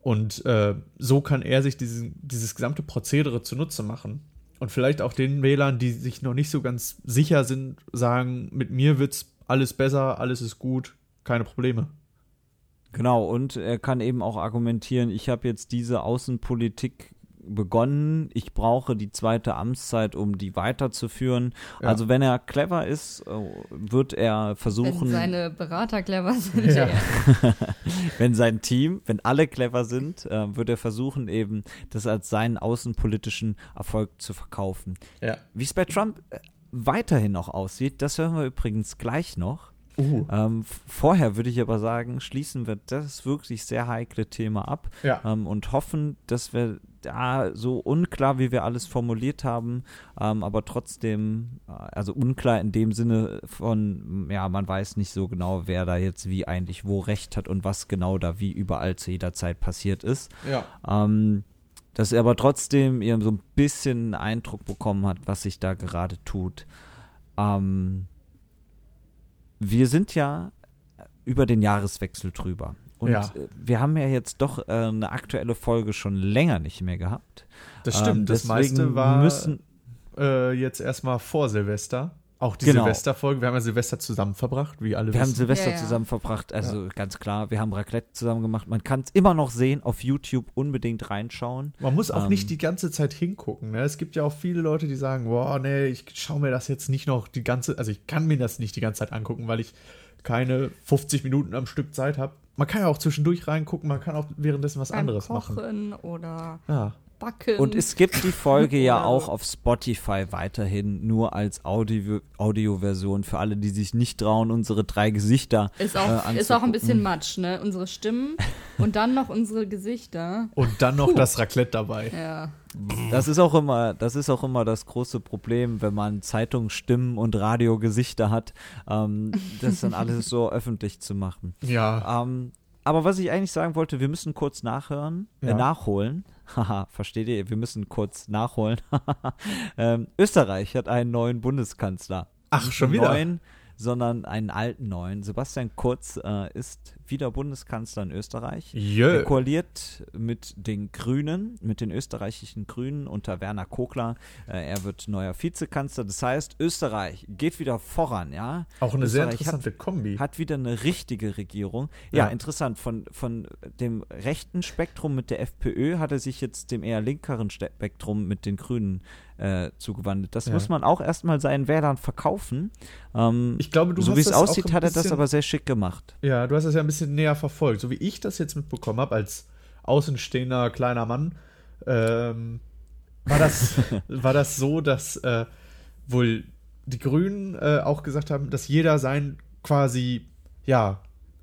Und 0.03 0.45
äh, 0.45 0.75
so 0.99 1.21
kann 1.21 1.43
er 1.43 1.63
sich 1.63 1.77
diesen, 1.77 2.17
dieses 2.21 2.57
gesamte 2.57 2.83
Prozedere 2.83 3.43
zunutze 3.43 3.85
machen. 3.85 4.23
Und 4.59 4.73
vielleicht 4.73 5.01
auch 5.01 5.13
den 5.13 5.41
Wählern, 5.41 5.79
die 5.79 5.93
sich 5.93 6.21
noch 6.21 6.35
nicht 6.35 6.51
so 6.51 6.63
ganz 6.63 6.97
sicher 7.05 7.45
sind, 7.45 7.77
sagen, 7.93 8.49
mit 8.51 8.73
mir 8.73 8.99
wird's 8.99 9.27
alles 9.47 9.73
besser, 9.73 10.19
alles 10.19 10.41
ist 10.41 10.59
gut, 10.59 10.97
keine 11.23 11.45
Probleme. 11.45 11.87
Genau, 12.97 13.27
und 13.27 13.57
er 13.57 13.79
kann 13.79 14.01
eben 14.01 14.23
auch 14.23 14.39
argumentieren, 14.39 15.11
ich 15.11 15.29
habe 15.29 15.47
jetzt 15.47 15.71
diese 15.73 16.03
Außenpolitik 16.03 17.15
begonnen. 17.47 18.31
Ich 18.33 18.55
brauche 18.55 18.97
die 18.97 19.13
zweite 19.13 19.55
Amtszeit, 19.55 20.17
um 20.17 20.39
die 20.39 20.57
weiterzuführen. 20.57 21.55
Ja. 21.83 21.89
Also 21.89 22.09
wenn 22.09 22.23
er 22.23 22.39
clever 22.39 22.87
ist, 22.87 23.21
äh, 23.27 23.33
wird 23.71 24.15
er 24.15 24.49
Wenn 24.49 24.57
versuchen, 24.57 25.11
seine 25.11 25.51
Berater 25.51 26.03
clever 26.03 26.33
sind. 26.33 26.65
Ja. 26.73 26.89
Ja. 26.89 27.55
wenn 28.19 28.35
sein 28.35 28.63
Team, 28.63 29.03
wenn 29.05 29.21
alle 29.21 29.47
clever 29.47 29.85
sind, 29.85 30.25
äh, 30.25 30.57
wird 30.57 30.71
er 30.71 30.79
versuchen, 30.79 31.29
eben 31.29 31.65
das 31.91 32.07
als 32.07 32.31
seinen 32.31 32.57
außenpolitischen 32.57 33.57
Erfolg 33.75 34.11
zu 34.23 34.33
verkaufen. 34.33 34.95
Ja. 35.23 35.37
Wie 35.53 35.65
es 35.65 35.75
bei 35.75 35.85
Trump 35.85 36.23
äh, 36.31 36.39
weiterhin 36.73 37.33
noch 37.33 37.51
aussieht, 37.51 38.01
das 38.01 38.17
hören 38.17 38.37
wir 38.37 38.47
übrigens 38.47 38.97
gleich 38.97 39.37
noch. 39.37 39.76
Uh. 39.99 40.27
Ähm, 40.31 40.65
vorher 40.87 41.37
würde 41.37 41.49
ich 41.49 41.61
aber 41.61 41.79
sagen, 41.79 42.21
schließen 42.21 42.67
wir 42.67 42.77
das 42.87 43.25
wirklich 43.25 43.65
sehr 43.65 43.87
heikle 43.87 44.27
Thema 44.27 44.69
ab 44.69 44.91
Ja. 45.03 45.23
ähm, 45.25 45.47
und 45.47 45.73
hoffen, 45.73 46.17
dass 46.27 46.53
wir 46.53 46.81
da 47.01 47.55
so 47.55 47.79
unklar, 47.79 48.39
wie 48.39 48.51
wir 48.51 48.65
alles 48.65 48.87
formuliert 48.87 49.45
haben, 49.45 49.85
ähm, 50.21 50.43
aber 50.45 50.65
trotzdem, 50.65 51.61
äh, 51.69 51.73
also 51.73 52.13
unklar 52.13 52.61
in 52.61 52.73
dem 52.73 52.93
Sinne 52.93 53.41
von, 53.45 54.29
ja, 54.31 54.49
man 54.49 54.69
weiß 54.69 54.97
nicht 54.97 55.11
so 55.11 55.29
genau, 55.29 55.67
wer 55.67 55.87
da 55.87 55.97
jetzt 55.97 56.29
wie 56.29 56.47
eigentlich 56.47 56.85
wo 56.85 57.01
recht 57.01 57.37
hat 57.37 57.49
und 57.49 57.65
was 57.65 57.89
genau 57.89 58.19
da 58.19 58.39
wie 58.39 58.53
überall 58.53 58.97
zu 58.97 59.13
jeder 59.13 59.33
Zeit 59.33 59.61
passiert 59.61 60.05
ist. 60.05 60.31
Ja. 60.51 60.65
Ähm, 60.87 61.45
dass 61.95 62.13
er 62.13 62.21
aber 62.21 62.37
trotzdem 62.37 63.01
ihr 63.01 63.19
so 63.23 63.31
ein 63.31 63.41
bisschen 63.55 64.13
einen 64.13 64.15
Eindruck 64.15 64.67
bekommen 64.67 65.07
hat, 65.07 65.19
was 65.25 65.43
sich 65.43 65.59
da 65.59 65.73
gerade 65.73 66.23
tut. 66.25 66.67
Ähm, 67.39 68.07
wir 69.59 69.87
sind 69.87 70.15
ja 70.15 70.53
über 71.25 71.47
den 71.47 71.63
Jahreswechsel 71.63 72.31
drüber. 72.33 72.75
Und 72.99 73.11
Ja. 73.11 73.23
äh, 73.35 73.49
wir 73.57 73.81
haben 73.81 73.97
ja 73.97 74.07
jetzt 74.07 74.41
doch 74.41 74.67
äh, 74.69 74.73
eine 74.73 75.11
aktuelle 75.13 75.55
Folge 75.55 75.93
schon 75.93 76.15
länger 76.15 76.59
nicht 76.59 76.81
mehr 76.83 76.99
gehabt. 76.99 77.47
Das 77.85 77.99
stimmt. 77.99 78.19
Ähm, 78.21 78.27
das 78.27 78.45
meiste 78.45 78.95
war 78.95 79.23
müssen, 79.23 79.61
äh, 80.17 80.53
jetzt 80.53 80.81
erstmal 80.81 81.19
vor 81.19 81.49
Silvester. 81.49 82.15
Auch 82.39 82.55
die 82.57 82.67
Genau. 82.67 82.83
Silvesterfolge. 82.83 83.41
Wir 83.41 83.49
haben 83.49 83.55
ja 83.55 83.61
Silvester 83.63 83.99
zusammen 83.99 84.35
verbracht, 84.35 84.83
wie 84.83 84.95
alle 84.95 85.13
wir 85.13 85.21
haben 85.21 85.29
wissen. 85.29 85.37
Silvester 85.37 85.71
Ja, 85.71 85.77
ja. 85.77 85.83
zusammen 85.83 86.05
verbracht, 86.05 86.53
also 86.53 86.89
ganz 86.95 87.19
klar, 87.19 87.51
wir 87.51 87.59
haben 87.61 87.73
Raclette 87.73 88.13
zusammen 88.13 88.43
gemacht. 88.43 88.69
Man 88.69 88.85
kann 88.85 89.01
es 89.01 89.11
immer 89.15 89.33
noch 89.33 89.51
sehen, 89.51 89.83
auf 89.83 90.05
YouTube 90.05 90.47
unbedingt 90.55 91.09
reinschauen. 91.09 91.73
Man 91.81 91.95
muss 91.95 92.11
auch 92.11 92.25
Ähm, 92.25 92.29
nicht 92.29 92.51
die 92.51 92.59
ganze 92.59 92.91
Zeit 92.91 93.15
hingucken. 93.15 93.71
Ne? 93.71 93.81
Es 93.81 93.97
gibt 93.97 94.17
ja 94.17 94.23
auch 94.25 94.35
viele 94.35 94.61
Leute, 94.61 94.87
die 94.87 94.97
sagen, 94.97 95.25
boah, 95.25 95.59
nee, 95.59 95.87
ich 95.87 96.05
schaue 96.13 96.41
mir 96.41 96.51
das 96.51 96.69
jetzt 96.69 96.91
nicht 96.91 97.07
noch 97.07 97.27
die 97.27 97.43
ganze, 97.43 97.79
also 97.79 97.91
ich 97.91 98.07
kann 98.07 98.27
mir 98.27 98.37
das 98.37 98.59
nicht 98.59 98.77
die 98.77 98.81
ganze 98.81 98.99
Zeit 98.99 99.13
angucken, 99.15 99.49
weil 99.49 99.61
ich 99.61 99.73
keine 100.23 100.71
50 100.85 101.25
Minuten 101.25 101.55
am 101.55 101.67
Stück 101.67 101.95
Zeit 101.95 102.19
habe. 102.19 102.35
Man 102.57 102.67
kann 102.67 102.81
ja 102.83 102.89
auch 102.89 102.99
zwischendurch 102.99 103.47
reingucken, 103.49 103.89
man 103.89 104.01
kann 104.01 104.17
auch 104.17 104.27
währenddessen 104.37 104.81
was 104.81 104.91
Beim 104.91 105.01
anderes 105.01 105.29
Kochen 105.29 105.55
machen. 105.91 105.93
oder 106.03 106.59
Ja. 106.69 106.95
Backen. 107.19 107.59
Und 107.59 107.75
es 107.75 107.97
gibt 107.97 108.23
die 108.25 108.33
Folge 108.33 108.79
ja 108.79 109.05
auch 109.05 109.29
auf 109.29 109.43
Spotify 109.45 110.27
weiterhin 110.31 111.07
nur 111.07 111.35
als 111.35 111.65
Audio 111.65 112.21
Audioversion 112.39 113.25
für 113.25 113.39
alle, 113.39 113.57
die 113.57 113.71
sich 113.71 113.95
nicht 113.95 114.21
trauen, 114.21 114.51
unsere 114.51 114.85
drei 114.85 115.11
Gesichter 115.11 115.71
ist 115.79 115.95
äh, 115.95 115.99
auch, 115.99 116.33
ist 116.33 116.53
auch 116.53 116.63
ein 116.63 116.73
bisschen. 116.73 117.03
Matsch, 117.03 117.39
ne? 117.39 117.61
Unsere 117.63 117.87
Stimmen 117.87 118.37
und 118.79 118.97
dann 118.97 119.15
noch 119.15 119.29
unsere 119.29 119.67
Gesichter. 119.67 120.49
Und 120.55 120.83
dann 120.83 120.97
noch 120.97 121.13
das 121.15 121.39
Raclette 121.39 121.71
dabei. 121.73 122.11
Ja. 122.15 122.51
Das 123.11 123.27
ist 123.27 123.39
auch 123.39 123.55
immer, 123.55 123.95
das 123.95 124.17
ist 124.17 124.29
auch 124.29 124.45
immer 124.45 124.65
das 124.67 124.85
große 124.85 125.21
Problem, 125.21 125.81
wenn 125.81 125.95
man 125.95 126.21
Zeitungsstimmen 126.21 127.17
und 127.17 127.35
Radiogesichter 127.35 128.31
hat, 128.31 128.53
ähm, 128.89 129.33
das 129.61 129.81
dann 129.81 129.95
alles 129.95 130.29
so 130.29 130.51
öffentlich 130.53 131.01
zu 131.01 131.15
machen. 131.15 131.55
Ja. 131.63 132.23
Ähm, 132.23 132.53
aber 132.85 133.03
was 133.05 133.19
ich 133.19 133.31
eigentlich 133.31 133.51
sagen 133.51 133.75
wollte, 133.75 133.99
wir 133.99 134.09
müssen 134.09 134.35
kurz 134.35 134.63
nachhören, 134.63 135.27
äh, 135.43 135.49
Ja. 135.49 135.55
nachholen. 135.55 136.25
Haha, 136.55 136.87
versteht 136.91 137.29
ihr? 137.29 137.49
Wir 137.49 137.57
müssen 137.57 137.89
kurz 137.89 138.29
nachholen. 138.29 138.81
ähm, 139.79 140.09
Österreich 140.19 140.77
hat 140.77 140.89
einen 140.89 141.11
neuen 141.11 141.41
Bundeskanzler. 141.41 142.29
Ach, 142.51 142.71
schon 142.71 142.93
wieder? 142.93 143.09
Neuen, 143.09 143.41
sondern 143.77 144.25
einen 144.25 144.51
alten 144.51 144.89
neuen. 144.89 145.23
Sebastian 145.23 145.71
Kurz 145.75 146.19
äh, 146.23 146.53
ist 146.53 146.96
wieder 147.11 147.31
Bundeskanzler 147.31 148.03
in 148.05 148.11
Österreich. 148.13 148.75
Er 148.75 148.81
Jö. 148.81 149.23
koaliert 149.25 150.05
mit 150.17 150.55
den 150.57 150.91
Grünen, 150.93 151.59
mit 151.61 151.81
den 151.81 151.91
österreichischen 151.91 152.67
Grünen 152.67 153.07
unter 153.07 153.41
Werner 153.41 153.65
Kogler. 153.67 154.17
Äh, 154.49 154.67
er 154.69 154.85
wird 154.85 155.09
neuer 155.09 155.35
Vizekanzler. 155.39 156.05
Das 156.05 156.23
heißt, 156.23 156.57
Österreich 156.61 157.27
geht 157.29 157.59
wieder 157.59 157.79
voran, 157.79 158.33
ja. 158.33 158.67
Auch 158.81 158.95
eine 158.95 159.07
sehr 159.07 159.25
Österreich 159.25 159.41
interessante 159.41 159.73
Kombi. 159.73 160.17
Hat 160.19 160.39
wieder 160.39 160.55
eine 160.57 160.83
richtige 160.85 161.37
Regierung. 161.37 161.89
Ja, 162.13 162.27
Ja. 162.27 162.31
interessant. 162.31 162.79
Von, 162.79 163.05
von 163.11 163.47
dem 163.81 164.05
rechten 164.11 164.63
Spektrum 164.63 165.15
mit 165.15 165.31
der 165.31 165.41
FPÖ 165.41 165.99
hat 165.99 166.13
er 166.13 166.19
sich 166.19 166.41
jetzt 166.41 166.71
dem 166.71 166.83
eher 166.83 167.01
linkeren 167.01 167.51
Spektrum 167.51 168.27
mit 168.27 168.47
den 168.47 168.57
Grünen 168.57 169.03
äh, 169.39 169.71
zugewandelt. 169.77 170.35
Das 170.35 170.47
Ja. 170.47 170.55
muss 170.55 170.71
man 170.71 170.83
auch 170.83 171.03
erstmal 171.03 171.43
seinen 171.43 171.69
Wählern 171.69 171.99
verkaufen. 171.99 172.71
Ähm, 173.15 173.57
Ich 173.59 173.71
glaube, 173.71 173.93
du 173.93 174.01
so 174.01 174.17
wie 174.17 174.21
es 174.21 174.33
aussieht, 174.33 174.73
hat 174.73 174.83
er 174.83 174.91
das 174.91 175.13
aber 175.13 175.27
sehr 175.27 175.43
schick 175.43 175.67
gemacht. 175.67 176.17
Ja, 176.23 176.47
du 176.47 176.57
hast 176.57 176.65
das 176.65 176.73
ja 176.75 176.81
ein 176.81 176.87
bisschen 176.87 176.96
näher 177.03 177.35
verfolgt. 177.37 177.81
So 177.81 177.91
wie 177.91 177.97
ich 177.97 178.21
das 178.21 178.39
jetzt 178.39 178.57
mitbekommen 178.57 179.01
habe, 179.01 179.15
als 179.15 179.47
außenstehender 179.83 180.71
kleiner 180.71 181.07
Mann, 181.07 181.35
ähm, 181.87 182.61
war, 183.25 183.39
das, 183.39 183.75
war 184.09 184.33
das 184.33 184.57
so, 184.57 184.81
dass 184.81 185.17
äh, 185.19 185.47
wohl 186.07 186.45
die 186.87 186.99
Grünen 186.99 187.55
äh, 187.55 187.81
auch 187.85 188.03
gesagt 188.03 188.31
haben, 188.31 188.51
dass 188.51 188.69
jeder 188.69 188.99
sein 188.99 189.39
quasi, 189.63 190.27
ja, 190.65 191.01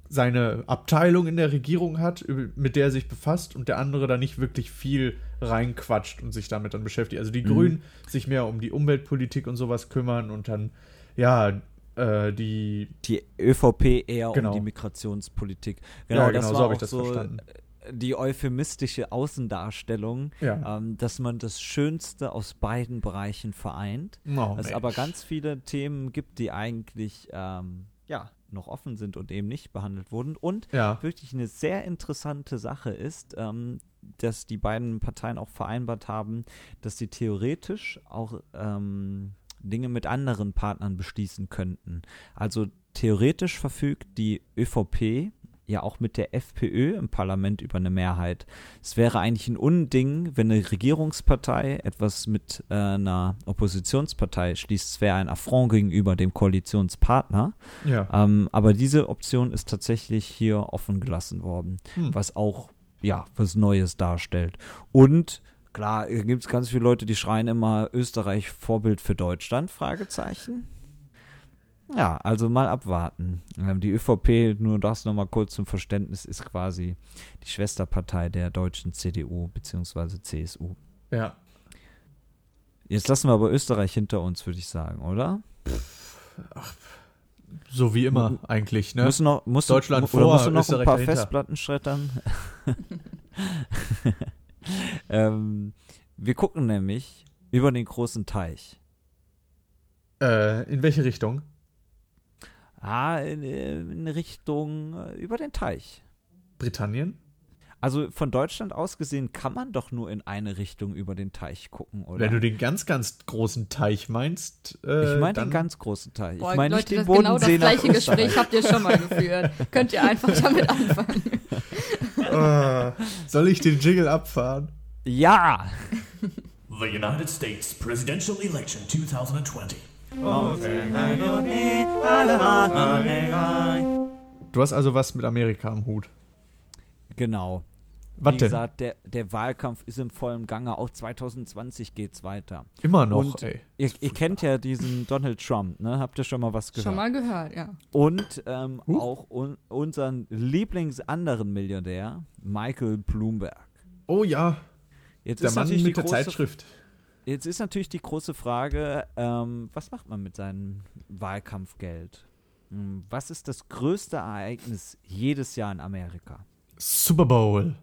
seine 0.10 0.64
Abteilung 0.68 1.26
in 1.28 1.38
der 1.38 1.52
Regierung 1.52 2.00
hat, 2.00 2.24
mit 2.56 2.76
der 2.76 2.86
er 2.86 2.92
sich 2.92 3.08
befasst 3.08 3.56
und 3.56 3.68
der 3.68 3.80
andere 3.80 4.06
da 4.06 4.18
nicht 4.18 4.38
wirklich 4.38 4.70
viel 4.70 5.16
reinquatscht 5.42 6.22
und 6.22 6.34
sich 6.34 6.48
damit 6.48 6.76
dann 6.76 6.84
beschäftigt. 6.84 7.20
Also 7.20 7.32
die 7.32 7.42
Mhm. 7.42 7.48
Grünen 7.48 7.82
sich 8.08 8.28
mehr 8.28 8.46
um 8.46 8.60
die 8.62 8.72
Umweltpolitik 8.72 9.48
und 9.48 9.56
sowas 9.56 9.90
kümmern 9.90 10.30
und 10.30 10.48
dann, 10.48 10.70
ja, 11.16 11.62
äh, 11.96 12.32
die 12.34 12.90
die 13.06 13.24
ÖVP 13.40 14.04
eher 14.08 14.32
Genau. 14.32 14.50
um 14.50 14.56
die 14.56 14.62
Migrationspolitik. 14.62 15.82
Ja, 16.10 16.32
das 16.32 16.34
genau, 16.34 16.48
so 16.50 16.54
war 16.56 16.62
habe 16.64 16.74
ich 16.74 16.80
das 16.80 16.90
so 16.90 17.04
verstanden. 17.04 17.38
äh, 17.40 17.94
die 17.94 18.16
euphemistische 18.16 19.12
Außendarstellung, 19.12 20.32
Ja. 20.40 20.78
ähm, 20.78 20.98
dass 20.98 21.20
man 21.20 21.38
das 21.40 21.62
Schönste 21.62 22.32
aus 22.32 22.54
beiden 22.54 23.02
Bereichen 23.02 23.54
vereint. 23.54 24.20
Oh, 24.38 24.56
es 24.58 24.72
aber 24.72 24.94
ganz 24.94 25.24
viele 25.24 25.62
Themen 25.62 26.12
gibt, 26.14 26.40
die 26.40 26.52
eigentlich 26.52 27.28
ähm, 27.32 27.88
ja 28.08 28.32
noch 28.50 28.68
offen 28.68 28.96
sind 28.98 29.18
und 29.18 29.32
eben 29.32 29.48
nicht 29.48 29.74
behandelt 29.74 30.12
wurden. 30.12 30.36
Und 30.38 30.68
Ja. 30.72 31.02
wirklich 31.02 31.34
eine 31.34 31.48
sehr 31.48 31.84
interessante 31.86 32.58
Sache 32.60 32.92
ist, 32.92 33.34
ähm, 33.38 33.80
dass 34.20 34.46
die 34.46 34.58
beiden 34.58 35.00
Parteien 35.00 35.38
auch 35.38 35.50
vereinbart 35.50 36.08
haben, 36.08 36.46
dass 36.82 36.98
sie 36.98 37.08
theoretisch 37.08 38.00
auch 38.06 38.42
ähm, 38.54 39.34
Dinge 39.64 39.90
mit 39.90 40.06
anderen 40.06 40.54
Partnern 40.54 40.98
beschließen 40.98 41.50
könnten. 41.50 42.02
Also 42.36 42.68
theoretisch 42.94 43.58
verfügt 43.60 44.18
die 44.18 44.42
ÖVP 44.58 45.32
ja 45.66 45.82
auch 45.82 46.02
mit 46.02 46.18
der 46.18 46.36
FPÖ 46.36 46.98
im 46.98 47.08
Parlament 47.08 47.62
über 47.62 47.78
eine 47.78 47.90
Mehrheit. 47.90 48.46
Es 48.82 48.98
wäre 48.98 49.20
eigentlich 49.20 49.48
ein 49.48 49.56
Unding, 49.56 50.32
wenn 50.36 50.52
eine 50.52 50.70
Regierungspartei 50.72 51.78
etwas 51.84 52.28
mit 52.28 52.64
äh, 52.70 52.74
einer 52.76 53.38
Oppositionspartei 53.46 54.56
schließt. 54.56 54.90
Es 54.96 55.02
wäre 55.02 55.16
ein 55.16 55.30
Affront 55.30 55.72
gegenüber 55.72 56.18
dem 56.18 56.34
Koalitionspartner. 56.34 57.54
Ja. 57.86 58.08
Ähm, 58.12 58.50
aber 58.52 58.74
diese 58.74 59.08
Option 59.08 59.52
ist 59.54 59.70
tatsächlich 59.70 60.26
hier 60.26 60.60
offen 60.74 61.00
gelassen 61.00 61.44
worden, 61.44 61.78
Hm. 61.96 62.14
was 62.14 62.36
auch 62.36 62.70
ja 63.02 63.26
was 63.36 63.56
Neues 63.56 63.96
darstellt. 63.98 64.58
Und 64.92 65.42
klar, 65.74 66.08
gibt 66.08 66.44
es 66.44 66.50
ganz 66.50 66.70
viele 66.70 66.84
Leute, 66.84 67.06
die 67.06 67.16
schreien 67.16 67.48
immer 67.48 67.90
Österreich 67.94 68.50
Vorbild 68.52 69.02
für 69.02 69.16
Deutschland? 69.16 69.70
Fragezeichen. 69.72 70.68
Ja, 71.96 72.18
also 72.18 72.50
mal 72.50 72.68
abwarten. 72.70 73.42
Ähm, 73.60 73.80
die 73.80 73.92
ÖVP, 73.92 74.60
nur 74.60 74.80
das 74.80 75.06
nochmal 75.06 75.28
kurz 75.28 75.54
zum 75.54 75.66
Verständnis, 75.66 76.26
ist 76.26 76.44
quasi 76.46 76.96
die 77.44 77.50
Schwesterpartei 77.50 78.30
der 78.30 78.50
deutschen 78.50 78.94
CDU 78.94 79.50
bzw. 79.50 80.20
CSU. 80.22 80.76
Ja. 81.12 81.36
Jetzt 82.88 83.08
lassen 83.10 83.28
wir 83.28 83.34
aber 83.34 83.52
Österreich 83.52 83.94
hinter 83.94 84.22
uns, 84.22 84.46
würde 84.46 84.60
ich 84.60 84.68
sagen, 84.68 85.02
oder? 85.02 85.42
So 87.70 87.94
wie 87.94 88.06
immer 88.08 88.40
eigentlich, 88.48 88.96
ne? 88.96 89.04
Musst 89.04 89.20
du 89.20 89.24
noch, 89.26 89.46
musst 89.46 89.70
du- 89.70 89.74
Deutschland 89.76 90.04
oder 90.04 90.08
vor, 90.24 90.34
musst 90.34 90.48
du 90.48 90.52
noch 90.52 90.62
Österreich 90.62 90.80
ein 90.82 90.86
paar 90.86 90.96
dahinter. 90.98 91.16
Festplatten 91.16 91.56
schreddern? 91.56 92.10
ähm, 95.10 95.74
wir 96.18 96.34
gucken 96.34 96.66
nämlich 96.66 97.26
über 97.52 97.72
den 97.72 97.86
großen 97.86 98.26
Teich. 98.26 98.80
Äh, 100.22 100.72
in 100.72 100.84
welche 100.84 101.04
Richtung? 101.04 101.42
Ah, 102.80 103.20
in, 103.20 103.44
in 103.44 104.08
Richtung 104.08 104.94
äh, 104.94 105.14
über 105.14 105.38
den 105.38 105.52
Teich. 105.52 106.04
Britannien? 106.60 107.18
Also 107.84 108.10
von 108.12 108.32
Deutschland 108.32 108.72
aus 108.72 108.98
gesehen 108.98 109.34
kann 109.34 109.54
man 109.54 109.74
doch 109.74 109.92
nur 109.92 110.10
in 110.10 110.22
eine 110.22 110.58
Richtung 110.58 110.96
über 110.96 111.16
den 111.16 111.34
Teich 111.34 111.70
gucken, 111.70 112.06
oder? 112.06 112.22
Wenn 112.22 112.32
du 112.32 112.40
den 112.40 112.58
ganz, 112.58 112.86
ganz 112.86 113.18
großen 113.26 113.68
Teich 113.68 114.08
meinst, 114.08 114.80
äh, 114.86 115.16
ich 115.16 115.20
meine 115.20 115.34
den 115.34 115.50
ganz 115.50 115.78
großen 115.80 116.14
Teich. 116.14 116.40
Boah, 116.40 116.52
ich 116.52 116.56
meine 116.56 116.78
nicht 116.78 116.90
den 116.90 117.00
das 117.00 117.08
genau 117.08 117.22
das 117.34 117.42
Bodensee 117.42 117.58
nach 117.58 117.72
gleiche 117.72 117.90
Gespräch 117.90 118.38
habt 118.38 118.54
ihr 118.54 118.64
schon 118.64 118.84
mal 118.84 118.98
geführt. 118.98 119.52
Könnt 119.72 119.92
ihr 119.92 120.02
einfach 120.02 120.32
damit 120.42 120.70
anfangen. 120.70 121.24
Äh, 122.32 122.92
soll 123.28 123.48
ich 123.48 123.60
den 123.60 123.80
Jingle 123.80 124.08
abfahren? 124.08 124.70
Ja! 125.06 125.66
The 126.70 126.86
United 126.88 127.30
States 127.30 127.74
presidential 127.74 128.38
election 128.42 128.82
2020. 128.88 129.78
Du 134.52 134.62
hast 134.62 134.74
also 134.74 134.94
was 134.94 135.16
mit 135.16 135.26
Amerika 135.26 135.70
am 135.70 135.86
Hut. 135.86 136.10
Genau. 137.16 137.64
Was 138.18 138.36
Wie 138.36 138.38
gesagt, 138.38 138.80
der, 138.80 138.96
der 139.06 139.32
Wahlkampf 139.32 139.84
ist 139.86 139.98
im 140.00 140.10
vollen 140.10 140.46
Gange. 140.46 140.78
Auch 140.78 140.90
2020 140.90 141.96
geht's 141.96 142.24
weiter. 142.24 142.66
Immer 142.82 143.06
noch, 143.06 143.18
Und 143.18 143.44
ey. 143.44 143.60
ihr, 143.78 143.92
ihr 144.00 144.10
kennt 144.12 144.42
ja 144.42 144.58
diesen 144.58 145.08
Donald 145.08 145.46
Trump, 145.46 145.80
ne? 145.80 146.00
Habt 146.00 146.18
ihr 146.20 146.24
schon 146.24 146.42
mal 146.42 146.54
was 146.54 146.72
gehört? 146.72 146.84
Schon 146.86 146.96
mal 146.96 147.12
gehört, 147.12 147.56
ja. 147.56 147.76
Und 147.92 148.44
ähm, 148.46 148.82
Huch. 148.88 149.02
auch 149.02 149.30
un 149.30 149.58
unseren 149.68 150.28
Lieblings-anderen 150.30 151.52
Milliardär, 151.52 152.24
Michael 152.42 152.98
Bloomberg. 152.98 153.68
Oh 154.08 154.24
ja, 154.24 154.58
Jetzt 155.24 155.42
der 155.42 155.50
ist 155.50 155.56
Mann 155.56 155.64
natürlich 155.66 155.84
mit 155.84 155.90
die 155.92 155.94
der 156.02 156.04
große, 156.04 156.16
Zeitschrift. 156.26 156.66
Jetzt 157.26 157.46
ist 157.46 157.60
natürlich 157.60 157.90
die 157.90 158.00
große 158.02 158.34
Frage, 158.34 159.08
ähm, 159.16 159.70
was 159.74 159.90
macht 159.92 160.08
man 160.10 160.22
mit 160.22 160.36
seinem 160.36 160.82
Wahlkampfgeld? 161.08 162.28
Hm, 162.70 163.04
Was 163.10 163.32
ist 163.32 163.48
das 163.48 163.68
größte 163.70 164.18
Ereignis 164.18 164.98
jedes 165.04 165.56
Jahr 165.56 165.72
in 165.72 165.80
Amerika? 165.80 166.46
Super 166.78 167.26
Bowl. 167.26 167.76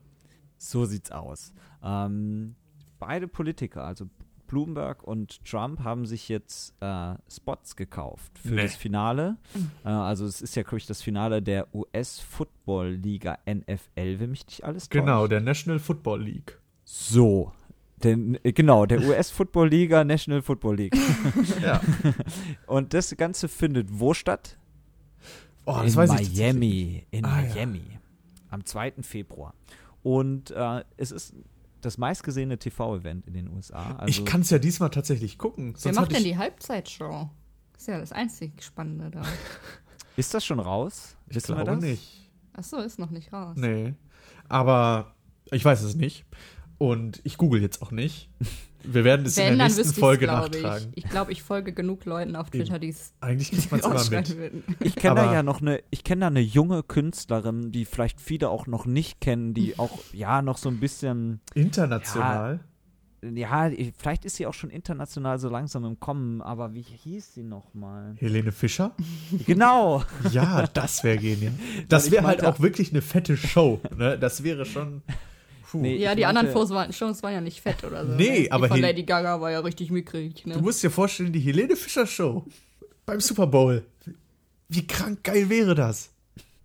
So 0.62 0.84
sieht's 0.84 1.10
aus. 1.10 1.54
Ähm, 1.82 2.54
beide 2.98 3.26
Politiker, 3.28 3.84
also 3.84 4.04
Bloomberg 4.46 5.02
und 5.04 5.42
Trump, 5.44 5.80
haben 5.84 6.04
sich 6.04 6.28
jetzt 6.28 6.74
äh, 6.82 7.14
Spots 7.30 7.76
gekauft 7.76 8.38
für 8.40 8.48
Nee. 8.54 8.62
das 8.64 8.74
Finale. 8.74 9.38
Äh, 9.84 9.88
also 9.88 10.26
es 10.26 10.42
ist 10.42 10.56
ja, 10.56 10.62
glaube 10.62 10.76
ich, 10.78 10.86
das 10.86 11.00
Finale 11.00 11.40
der 11.40 11.74
US-Football-Liga 11.74 13.38
NFL, 13.48 14.18
wenn 14.20 14.30
mich 14.30 14.46
nicht 14.46 14.64
alles 14.64 14.88
täuscht. 14.88 14.92
Genau, 15.04 15.26
der 15.26 15.40
National 15.40 15.78
Football 15.78 16.22
League. 16.24 16.58
So. 16.84 17.52
Den, 18.02 18.38
äh, 18.44 18.52
genau, 18.52 18.86
der 18.86 19.00
US-Football-Liga, 19.02 20.04
National 20.04 20.42
Football 20.42 20.76
League. 20.76 20.96
Ja. 21.62 21.80
Und 22.66 22.92
das 22.92 23.16
Ganze 23.16 23.48
findet 23.48 23.88
wo 23.90 24.14
statt? 24.14 24.58
Oh, 25.64 25.76
in 25.78 25.84
das 25.84 25.96
weiß 25.96 26.20
ich 26.20 26.36
Miami. 26.36 27.06
In 27.10 27.24
Ah, 27.24 27.40
ja. 27.42 27.54
Miami. 27.54 27.82
Am 28.50 28.64
2. 28.64 28.94
Februar. 29.02 29.54
Und 30.02 30.50
äh, 30.50 30.84
es 30.96 31.10
ist 31.10 31.34
das 31.80 31.98
meistgesehene 31.98 32.58
TV-Event 32.58 33.26
in 33.26 33.34
den 33.34 33.48
USA. 33.48 33.96
Also, 33.96 34.06
ich 34.08 34.24
kann 34.24 34.42
es 34.42 34.50
ja 34.50 34.58
diesmal 34.58 34.90
tatsächlich 34.90 35.38
gucken. 35.38 35.74
Wer 35.82 35.94
macht 35.94 36.12
denn 36.12 36.24
die 36.24 36.36
Halbzeitshow? 36.36 37.30
ist 37.80 37.88
ja 37.88 37.98
das 37.98 38.12
einzig 38.12 38.62
Spannende 38.62 39.10
da. 39.10 39.22
ist 40.16 40.34
das 40.34 40.44
schon 40.44 40.60
raus? 40.60 41.16
ich 41.28 41.36
Wissen 41.36 41.54
glaube 41.54 41.72
das? 41.72 41.80
nicht. 41.80 42.30
Achso, 42.52 42.78
ist 42.78 42.98
noch 42.98 43.10
nicht 43.10 43.32
raus. 43.32 43.56
Nee. 43.56 43.94
Aber 44.48 45.14
ich 45.50 45.64
weiß 45.64 45.82
es 45.82 45.94
nicht. 45.94 46.26
Und 46.80 47.20
ich 47.24 47.36
google 47.36 47.60
jetzt 47.60 47.82
auch 47.82 47.90
nicht. 47.90 48.30
Wir 48.82 49.04
werden 49.04 49.26
es 49.26 49.36
in 49.36 49.58
der 49.58 49.68
nächsten 49.68 49.92
Folge 49.92 50.24
ich 50.24 50.30
glaube 50.30 50.50
nachtragen. 50.62 50.92
ich. 50.94 51.04
Ich 51.04 51.10
glaube, 51.10 51.30
ich 51.30 51.42
folge 51.42 51.74
genug 51.74 52.06
Leuten 52.06 52.34
auf 52.36 52.48
Twitter, 52.48 52.78
die 52.78 52.88
es 52.88 53.12
Eigentlich 53.20 53.50
kriegt 53.50 53.70
man 53.70 53.80
es 53.80 53.86
immer 53.86 53.94
ausschreiben 53.96 54.28
mit. 54.30 54.38
würden. 54.38 54.64
Ich 54.80 54.96
kenne 54.96 55.16
da 55.16 55.30
ja 55.34 55.42
noch 55.42 55.60
eine, 55.60 55.82
ich 55.90 56.04
kenne 56.04 56.20
da 56.22 56.26
eine 56.28 56.40
junge 56.40 56.82
Künstlerin, 56.82 57.70
die 57.70 57.84
vielleicht 57.84 58.18
viele 58.22 58.48
auch 58.48 58.66
noch 58.66 58.86
nicht 58.86 59.20
kennen, 59.20 59.52
die 59.52 59.74
auch 59.78 59.98
ja 60.14 60.40
noch 60.40 60.56
so 60.56 60.70
ein 60.70 60.80
bisschen, 60.80 61.40
International. 61.52 62.60
ja, 63.22 63.68
ich- 63.68 63.92
vielleicht 63.98 64.24
ist 64.24 64.36
sie 64.36 64.46
auch 64.46 64.54
schon 64.54 64.70
international 64.70 65.38
so 65.38 65.50
langsam 65.50 65.84
im 65.84 66.00
Kommen, 66.00 66.40
aber 66.40 66.72
wie 66.72 66.80
hieß 66.80 67.34
sie 67.34 67.42
nochmal? 67.42 68.14
Helene 68.16 68.52
Fischer? 68.52 68.92
genau. 69.46 70.02
Ja, 70.32 70.66
das 70.66 71.04
wäre 71.04 71.18
genial. 71.18 71.52
Das 71.90 72.10
wäre 72.10 72.26
halt 72.26 72.42
auch 72.46 72.60
wirklich 72.60 72.90
eine 72.92 73.02
fette 73.02 73.36
Show. 73.36 73.82
Ne? 73.94 74.18
Das 74.18 74.42
wäre 74.42 74.64
schon. 74.64 75.02
Puh. 75.70 75.78
Nee, 75.80 75.96
Ja, 75.98 76.10
ich 76.10 76.16
die 76.16 76.26
anderen 76.26 76.46
meinte- 76.48 76.58
Shows 76.60 76.70
waren, 76.70 76.92
Shows 76.92 77.22
waren 77.22 77.32
ja 77.34 77.40
nicht 77.40 77.60
fett 77.60 77.84
oder 77.84 78.04
so. 78.06 78.14
Nee, 78.14 78.28
ne? 78.30 78.36
Die 78.40 78.52
aber 78.52 78.66
von 78.68 78.76
Hel- 78.78 78.86
Lady 78.86 79.04
Gaga 79.04 79.40
war 79.40 79.50
ja 79.52 79.60
richtig 79.60 79.90
mickrig. 79.90 80.44
Ne? 80.46 80.54
Du 80.54 80.60
musst 80.62 80.82
dir 80.82 80.90
vorstellen, 80.90 81.32
die 81.32 81.40
Helene 81.40 81.76
Fischer 81.76 82.06
Show 82.06 82.44
beim 83.06 83.20
Super 83.20 83.46
Bowl. 83.46 83.84
Wie 84.68 84.86
krank 84.86 85.22
geil 85.24 85.48
wäre 85.48 85.74
das? 85.74 86.10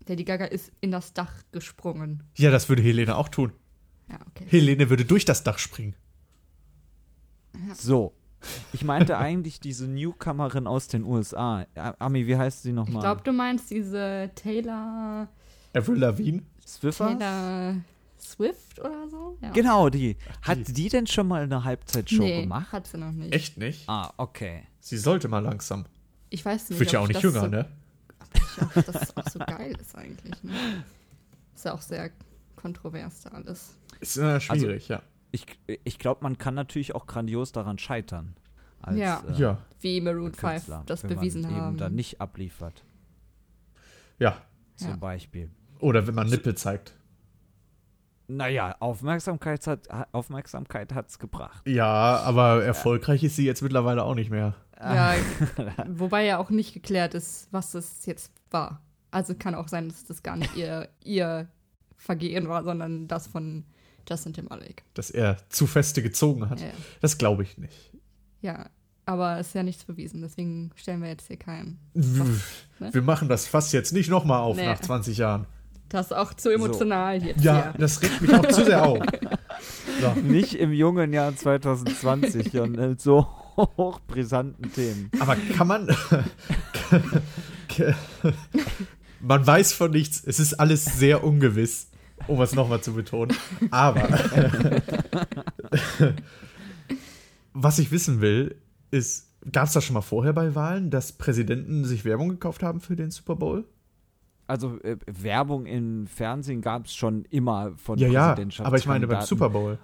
Lady 0.07 0.23
Gaga 0.23 0.45
ist 0.45 0.71
in 0.81 0.91
das 0.91 1.13
Dach 1.13 1.33
gesprungen. 1.51 2.23
Ja, 2.35 2.49
das 2.51 2.67
würde 2.69 2.81
Helene 2.81 3.15
auch 3.15 3.29
tun. 3.29 3.51
Ja, 4.09 4.19
okay. 4.29 4.45
Helene 4.47 4.89
würde 4.89 5.05
durch 5.05 5.25
das 5.25 5.43
Dach 5.43 5.57
springen. 5.59 5.95
So. 7.73 8.13
Ich 8.73 8.83
meinte 8.83 9.17
eigentlich 9.17 9.59
diese 9.59 9.87
Newcomerin 9.87 10.67
aus 10.67 10.87
den 10.87 11.03
USA. 11.03 11.65
Ami, 11.99 12.27
wie 12.27 12.35
heißt 12.35 12.63
sie 12.63 12.69
Ich 12.69 12.75
nochmal? 12.75 13.01
glaube, 13.01 13.21
du 13.23 13.31
meinst 13.33 13.71
diese 13.71 14.29
Taylor, 14.35 15.27
Avril 15.73 15.97
Lavigne? 15.97 16.43
Swiffer? 16.65 17.17
Taylor 17.17 17.77
Swift 18.25 18.79
oder 18.79 19.07
so? 19.09 19.37
Ja. 19.41 19.51
Genau, 19.51 19.89
die. 19.89 20.17
Hat 20.41 20.59
die 20.67 20.89
denn 20.89 21.07
schon 21.07 21.27
mal 21.27 21.43
eine 21.43 21.63
Halbzeitshow 21.63 22.23
nee, 22.23 22.41
gemacht? 22.41 22.71
hat 22.71 22.87
sie 22.87 22.97
noch 22.97 23.11
nicht. 23.11 23.33
Echt 23.33 23.57
nicht? 23.57 23.87
Ah, 23.87 24.13
okay. 24.17 24.63
Sie 24.79 24.97
sollte 24.97 25.27
mal 25.27 25.39
langsam. 25.39 25.85
Ich 26.29 26.43
weiß 26.43 26.69
nicht. 26.69 26.79
Wird 26.79 26.91
ja 26.91 26.99
ob 26.99 27.05
auch 27.05 27.09
ich 27.09 27.15
nicht 27.15 27.23
das 27.25 27.33
jünger, 27.33 27.41
so, 27.45 27.47
ne? 27.47 27.71
Ob 28.75 28.85
das 28.85 29.17
auch 29.17 29.29
so 29.29 29.39
geil 29.39 29.75
ist 29.79 29.95
eigentlich. 29.95 30.43
Ne? 30.43 30.51
Ist 31.53 31.65
ja 31.65 31.73
auch 31.73 31.81
sehr 31.81 32.11
kontrovers 32.55 33.21
da 33.21 33.29
alles. 33.31 33.77
Ist 33.99 34.17
äh, 34.17 34.39
schwierig, 34.41 34.87
ja. 34.89 35.01
Ich, 35.31 35.45
ich 35.83 35.99
glaube, 35.99 36.23
man 36.23 36.37
kann 36.37 36.53
natürlich 36.55 36.95
auch 36.95 37.07
grandios 37.07 37.51
daran 37.51 37.77
scheitern. 37.77 38.35
Als, 38.81 38.97
Ja. 38.97 39.23
äh, 39.29 39.33
Ja, 39.39 39.57
Wie 39.81 40.01
Maroon 40.01 40.33
5 40.33 40.37
Künstler, 40.41 40.83
das 40.85 41.03
wenn 41.03 41.15
bewiesen 41.15 41.41
man 41.43 41.55
haben. 41.55 41.67
eben 41.69 41.77
dann 41.77 41.95
nicht 41.95 42.19
abliefert, 42.21 42.83
ja. 44.19 44.41
zum 44.75 44.89
Ja. 44.91 44.95
Beispiel. 44.97 45.49
Oder 45.79 46.07
wenn 46.07 46.15
man 46.15 46.27
Nippel 46.29 46.55
zeigt. 46.55 46.93
Naja, 48.27 48.75
Aufmerksamkeit 48.79 49.65
hat 49.67 49.87
Aufmerksamkeit 50.13 50.93
hat's 50.93 51.19
gebracht. 51.19 51.61
Ja, 51.67 52.17
aber 52.19 52.63
erfolgreich 52.63 53.23
ist 53.23 53.35
sie 53.35 53.45
jetzt 53.45 53.61
mittlerweile 53.61 54.03
auch 54.03 54.15
nicht 54.15 54.31
mehr. 54.31 54.55
Ja, 54.79 55.13
wobei 55.87 56.25
ja 56.25 56.37
auch 56.37 56.49
nicht 56.49 56.73
geklärt 56.73 57.13
ist, 57.13 57.47
was 57.51 57.73
es 57.75 58.05
jetzt 58.05 58.31
war. 58.51 58.81
Also 59.11 59.35
kann 59.35 59.55
auch 59.55 59.67
sein, 59.67 59.87
dass 59.89 60.03
das 60.05 60.23
gar 60.23 60.35
nicht 60.35 60.55
ihr, 60.55 60.89
ihr 61.03 61.47
Vergehen 61.97 62.49
war, 62.49 62.63
sondern 62.63 63.07
das 63.07 63.27
von 63.27 63.63
Justin 64.09 64.33
Timberlake. 64.33 64.83
Dass 64.93 65.09
er 65.11 65.37
zu 65.49 65.65
feste 65.67 66.03
gezogen 66.03 66.49
hat. 66.49 66.59
Ja, 66.59 66.67
Das 67.01 67.17
glaube 67.17 67.43
ich 67.43 67.57
nicht. 67.57 67.91
ja, 68.41 68.69
aber 69.07 69.39
es 69.39 69.47
ist 69.49 69.53
ja 69.53 69.61
nichts 69.63 69.83
bewiesen, 69.85 70.21
deswegen 70.21 70.71
stellen 70.75 71.01
wir 71.01 71.09
jetzt 71.09 71.27
hier 71.27 71.37
keinen. 71.37 71.79
Ne? 71.93 72.39
Wir 72.91 73.01
machen 73.03 73.29
das 73.29 73.47
Fass 73.47 73.71
jetzt 73.71 73.93
nicht 73.93 74.09
nochmal 74.09 74.41
auf 74.41 74.57
Nee. 74.57 74.65
nach 74.65 74.79
20 74.81 75.17
Jahren. 75.19 75.45
Das 75.95 76.07
ist 76.07 76.11
auch 76.11 76.33
zu 76.33 76.49
emotional 76.49 77.23
jetzt 77.23 77.41
Ja, 77.41 77.71
hier. 77.71 77.73
das 77.77 78.01
regt 78.01 78.21
mich 78.21 78.33
auch 78.33 78.45
zu 78.47 78.65
sehr 78.65 78.85
auf. 78.85 78.99
So. 80.01 80.11
Nicht 80.21 80.55
im 80.55 80.73
jungen 80.73 81.13
Jahr 81.13 81.33
2020 81.33 82.59
und 82.59 82.75
mit 82.75 82.99
so 82.99 83.25
hochbrisanten 83.55 84.73
Themen. 84.73 85.09
Aber 85.21 85.37
kann 85.55 85.67
man. 85.67 85.87
man 89.21 89.47
weiß 89.47 89.71
von 89.71 89.91
nichts. 89.91 90.21
Es 90.25 90.41
ist 90.41 90.55
alles 90.55 90.83
sehr 90.83 91.23
ungewiss, 91.23 91.87
um 92.27 92.41
es 92.41 92.53
nochmal 92.53 92.81
zu 92.81 92.93
betonen. 92.93 93.37
Aber. 93.71 94.09
was 97.53 97.79
ich 97.79 97.89
wissen 97.91 98.19
will, 98.19 98.57
ist: 98.91 99.29
Gab 99.49 99.67
es 99.67 99.73
das 99.73 99.85
schon 99.85 99.93
mal 99.93 100.01
vorher 100.01 100.33
bei 100.33 100.55
Wahlen, 100.55 100.89
dass 100.89 101.13
Präsidenten 101.13 101.85
sich 101.85 102.03
Werbung 102.03 102.27
gekauft 102.27 102.63
haben 102.63 102.81
für 102.81 102.97
den 102.97 103.11
Super 103.11 103.37
Bowl? 103.37 103.63
Also 104.47 104.79
äh, 104.81 104.97
Werbung 105.07 105.65
im 105.65 106.07
Fernsehen 106.07 106.61
gab 106.61 106.85
es 106.85 106.95
schon 106.95 107.25
immer 107.31 107.73
von 107.77 107.97
Ja, 107.97 108.07
ja, 108.07 108.27
Präsidentschaftskandidaten. 108.29 108.65
aber 108.67 108.77
ich 108.77 108.85
meine 108.87 109.07
beim 109.07 109.21
Super 109.25 109.49
Bowl. 109.49 109.79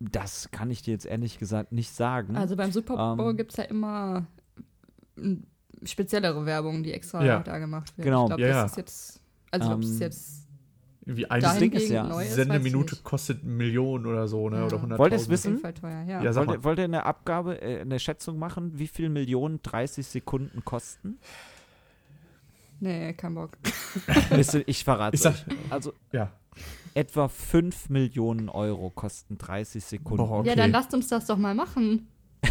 Das 0.00 0.50
kann 0.50 0.70
ich 0.70 0.82
dir 0.82 0.90
jetzt 0.92 1.06
ehrlich 1.06 1.38
gesagt 1.38 1.72
nicht 1.72 1.94
sagen. 1.94 2.36
Also 2.36 2.56
beim 2.56 2.72
Super 2.72 3.14
Bowl 3.16 3.30
Ähm, 3.30 3.36
gibt 3.36 3.52
es 3.52 3.56
ja 3.56 3.64
immer 3.64 4.26
m, 5.16 5.44
speziellere 5.84 6.44
Werbung, 6.44 6.82
die 6.82 6.92
extra 6.92 7.24
Ja. 7.24 7.40
da 7.40 7.58
gemacht 7.58 7.96
wird. 7.96 8.04
Genau. 8.06 8.24
Ich 8.24 8.28
glaube, 8.28 8.42
Ja, 8.42 8.48
ja. 8.48 8.62
das 8.62 8.72
ist 8.72 8.76
jetzt. 8.78 9.20
Also, 9.50 9.72
ob 9.72 9.82
es 9.82 9.92
Ähm, 9.92 10.00
jetzt 10.00 10.48
eine 11.28 11.42
dahin 11.42 11.60
Ding 11.60 11.72
ist 11.72 11.88
ja, 11.88 12.20
ist, 12.20 12.34
Sendeminute 12.34 12.96
kostet 13.02 13.42
Millionen 13.44 14.06
oder 14.06 14.28
so, 14.28 14.48
ne? 14.48 14.58
Ja. 14.58 14.64
Oder 14.66 14.76
100.000. 14.78 14.98
Wollt 14.98 15.12
ihr 15.12 15.16
es 15.16 15.28
wissen? 15.28 15.60
teuer, 15.60 16.04
ja. 16.06 16.22
Ja, 16.22 16.32
sag 16.32 16.46
wollt, 16.46 16.64
wollt 16.64 16.78
ihr 16.78 16.84
eine 16.84 17.04
Abgabe, 17.06 17.60
äh, 17.60 17.80
eine 17.80 17.98
Schätzung 17.98 18.38
machen, 18.38 18.78
wie 18.78 18.86
viel 18.86 19.08
Millionen 19.08 19.60
30 19.62 20.06
Sekunden 20.06 20.64
kosten? 20.64 21.18
Nee, 22.82 23.12
kein 23.12 23.34
Bock. 23.34 23.52
Ich 24.66 24.82
verrate 24.82 25.14
Ich 25.14 25.20
sag- 25.22 25.34
euch. 25.34 25.56
Also 25.70 25.92
Ja. 26.10 26.32
etwa 26.94 27.28
5 27.28 27.88
Millionen 27.90 28.48
Euro 28.48 28.90
kosten 28.90 29.38
30 29.38 29.84
Sekunden. 29.84 30.26
Boah, 30.26 30.40
okay. 30.40 30.48
Ja, 30.48 30.56
dann 30.56 30.72
lasst 30.72 30.92
uns 30.92 31.06
das 31.08 31.26
doch 31.26 31.36
mal 31.38 31.54
machen. 31.54 32.08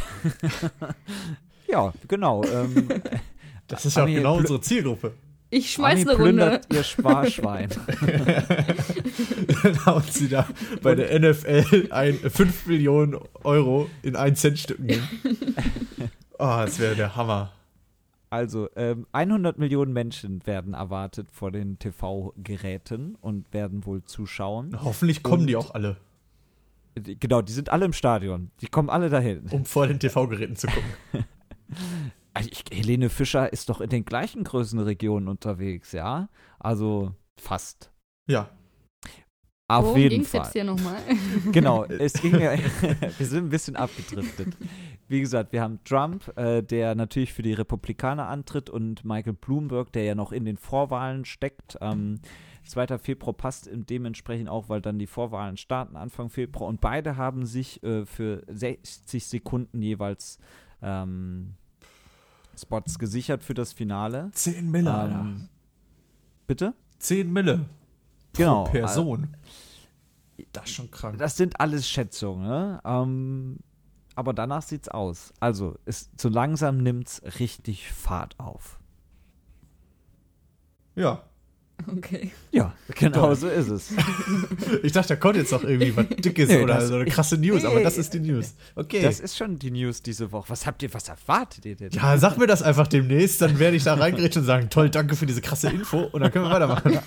Ja, 1.68 1.94
genau. 2.08 2.44
Ähm, 2.46 2.88
Das 3.68 3.86
ist 3.86 3.96
ja 3.96 4.04
auch 4.04 4.08
genau 4.08 4.36
unsere 4.38 4.60
Zielgruppe. 4.60 5.14
Ich 5.50 5.72
schmeiß 5.72 6.02
Ami 6.02 6.10
eine 6.12 6.18
Runde. 6.20 6.62
ihr 6.74 6.84
Sparschwein. 6.84 7.70
Dann 9.64 9.86
hauen 9.86 10.04
sie 10.10 10.28
da 10.28 10.46
bei 10.82 10.96
der 10.96 11.18
NFL 11.20 11.88
ein 11.92 12.16
5 12.16 12.66
Millionen 12.68 13.18
Euro 13.44 13.90
in 14.02 14.16
1 14.18 14.40
Cent 14.42 14.60
Stücken. 14.60 14.88
Oh, 16.38 16.64
das 16.66 16.80
wäre 16.80 16.96
der 16.96 17.16
Hammer. 17.16 17.52
Also, 18.32 18.70
ähm, 18.78 19.06
100 19.12 19.60
Millionen 19.60 19.92
Menschen 19.94 20.46
werden 20.48 20.74
erwartet 20.74 21.30
vor 21.32 21.52
den 21.52 21.78
TV-Geräten 21.80 23.16
und 23.22 23.54
werden 23.54 23.86
wohl 23.86 24.04
zuschauen. 24.04 24.76
Hoffentlich 24.84 25.22
kommen 25.22 25.42
Und- 25.42 25.48
die 25.48 25.56
auch 25.58 25.74
alle. 25.76 25.98
genau, 26.96 27.42
die 27.42 27.52
sind 27.54 27.70
alle 27.70 27.86
im 27.86 27.94
Stadion. 27.94 28.52
Die 28.62 28.68
kommen 28.68 28.90
alle 28.90 29.10
dahin. 29.10 29.48
Um 29.52 29.66
vor 29.66 29.86
den 29.88 30.00
TV-Geräten 30.00 30.56
zu 30.56 30.68
gucken. 30.68 30.84
Also 32.34 32.50
ich, 32.50 32.64
Helene 32.72 33.10
Fischer 33.10 33.52
ist 33.52 33.68
doch 33.68 33.82
in 33.82 33.90
den 33.90 34.06
gleichen 34.06 34.46
Größenregionen 34.46 35.28
unterwegs, 35.28 35.92
ja? 35.92 36.30
Also 36.60 37.14
fast. 37.38 37.92
Ja. 38.30 38.50
Auf 39.72 39.86
Worum 39.86 39.98
jeden 39.98 40.26
Fall. 40.26 40.42
jetzt 40.42 40.54
hier 40.54 40.64
nochmal? 40.66 40.98
Genau, 41.52 41.86
es 41.86 42.14
ging 42.14 42.40
ja, 42.40 42.54
wir 43.18 43.26
sind 43.26 43.46
ein 43.46 43.50
bisschen 43.50 43.76
abgedriftet. 43.76 44.50
Wie 45.08 45.22
gesagt, 45.22 45.54
wir 45.54 45.62
haben 45.62 45.80
Trump, 45.86 46.38
äh, 46.38 46.62
der 46.62 46.94
natürlich 46.96 47.32
für 47.32 47.42
die 47.42 47.54
Republikaner 47.54 48.28
antritt 48.28 48.70
und 48.70 49.06
Michael 49.06 49.34
Bloomberg, 49.34 49.92
der 49.94 50.04
ja 50.04 50.16
noch 50.16 50.32
in 50.32 50.46
den 50.46 50.58
Vorwahlen 50.58 51.24
steckt. 51.26 51.78
Ähm, 51.80 52.20
2. 52.66 52.98
Februar 53.00 53.34
passt 53.34 53.70
dementsprechend 53.72 54.50
auch, 54.50 54.70
weil 54.70 54.82
dann 54.82 55.00
die 55.00 55.08
Vorwahlen 55.08 55.58
starten 55.58 55.96
Anfang 55.96 56.30
Februar 56.30 56.68
und 56.68 56.82
beide 56.82 57.18
haben 57.18 57.46
sich 57.46 57.82
äh, 57.84 58.06
für 58.06 58.44
60 58.48 59.26
Sekunden 59.26 59.82
jeweils 59.82 60.38
ähm, 60.82 61.54
Spots 62.58 63.00
gesichert 63.00 63.44
für 63.44 63.54
das 63.54 63.74
Finale. 63.74 64.32
10 64.34 64.70
Mille. 64.70 64.90
Ähm, 64.90 65.50
bitte? 66.46 66.74
10 67.00 67.32
Mille. 67.32 67.66
Genau. 68.34 68.64
Pro 68.66 68.72
Person. 68.72 69.36
Das 70.54 70.66
ist 70.66 70.72
schon 70.76 70.90
krank. 70.92 71.18
Das 71.20 71.38
sind 71.38 71.60
alles 71.60 71.88
Schätzungen, 71.88 72.48
ne? 72.48 72.82
Ähm, 72.84 73.58
aber 74.16 74.34
danach 74.34 74.62
sieht's 74.64 74.90
aus. 74.90 75.34
Also, 75.40 75.78
es, 75.86 76.10
so 76.20 76.30
langsam 76.30 76.78
nimmt's 76.78 77.22
richtig 77.40 77.92
Fahrt 77.92 78.40
auf. 78.40 78.80
Ja. 80.96 81.24
Okay. 81.98 82.32
Ja, 82.52 82.74
genau 82.96 83.22
Toll. 83.28 83.36
so 83.36 83.48
ist 83.48 83.68
es. 83.70 83.92
Ich 84.84 84.92
dachte, 84.92 85.10
da 85.10 85.16
kommt 85.16 85.36
jetzt 85.36 85.52
noch 85.52 85.64
irgendwie 85.64 85.96
was 85.98 86.06
Dickes 86.20 86.48
Nee, 86.50 86.62
oder 86.64 86.76
das- 86.76 86.90
so 86.90 86.96
eine 86.96 87.06
krasse 87.06 87.38
News, 87.40 87.66
aber 87.66 87.82
das 87.82 87.98
ist 87.98 88.14
die 88.14 88.20
News. 88.20 88.54
Okay. 88.76 89.02
Das 89.02 89.20
ist 89.20 89.36
schon 89.36 89.58
die 89.58 89.72
News 89.72 90.04
diese 90.04 90.32
Woche. 90.32 90.50
Was 90.50 90.68
habt 90.68 90.84
ihr, 90.84 90.94
was 90.94 91.10
erwartet 91.10 91.66
ihr 91.66 91.76
denn? 91.76 91.90
ja, 91.92 92.18
sag 92.20 92.38
mir 92.38 92.46
das 92.46 92.62
einfach 92.62 92.88
demnächst, 92.88 93.42
dann 93.42 93.58
werde 93.58 93.78
ich 93.78 93.84
da 93.84 93.96
reingrätschen 93.96 94.42
und 94.44 94.46
sagen, 94.46 94.70
toll, 94.70 94.90
danke 94.92 95.16
für 95.16 95.26
diese 95.26 95.42
krasse 95.42 95.70
Info 95.72 96.02
und 96.02 96.22
dann 96.22 96.32
können 96.32 96.46
wir 96.46 96.52
weitermachen. 96.52 97.00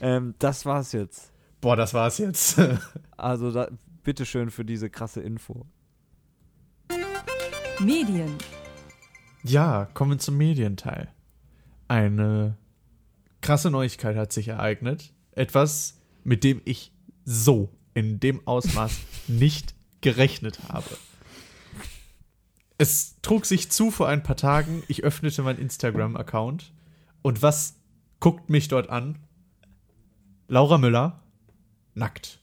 Ähm, 0.00 0.34
das 0.38 0.66
war's 0.66 0.92
jetzt. 0.92 1.32
Boah, 1.60 1.76
das 1.76 1.94
war's 1.94 2.18
jetzt. 2.18 2.60
Also, 3.16 3.52
da, 3.52 3.68
bitteschön 4.02 4.50
für 4.50 4.64
diese 4.64 4.90
krasse 4.90 5.20
Info. 5.20 5.66
Medien, 7.80 8.36
Ja, 9.42 9.88
kommen 9.94 10.12
wir 10.12 10.18
zum 10.18 10.36
Medienteil. 10.36 11.12
Eine 11.88 12.56
krasse 13.40 13.70
Neuigkeit 13.70 14.16
hat 14.16 14.32
sich 14.32 14.48
ereignet. 14.48 15.12
Etwas, 15.32 16.00
mit 16.22 16.44
dem 16.44 16.60
ich 16.64 16.92
so 17.24 17.70
in 17.94 18.20
dem 18.20 18.46
Ausmaß 18.46 18.98
nicht 19.28 19.74
gerechnet 20.00 20.58
habe. 20.68 20.96
Es 22.78 23.20
trug 23.22 23.46
sich 23.46 23.70
zu 23.70 23.90
vor 23.90 24.08
ein 24.08 24.22
paar 24.22 24.36
Tagen. 24.36 24.82
Ich 24.88 25.04
öffnete 25.04 25.42
meinen 25.42 25.58
Instagram-Account. 25.58 26.72
Und 27.22 27.42
was 27.42 27.76
guckt 28.20 28.50
mich 28.50 28.68
dort 28.68 28.90
an? 28.90 29.18
Laura 30.46 30.76
Müller, 30.76 31.22
nackt. 31.94 32.38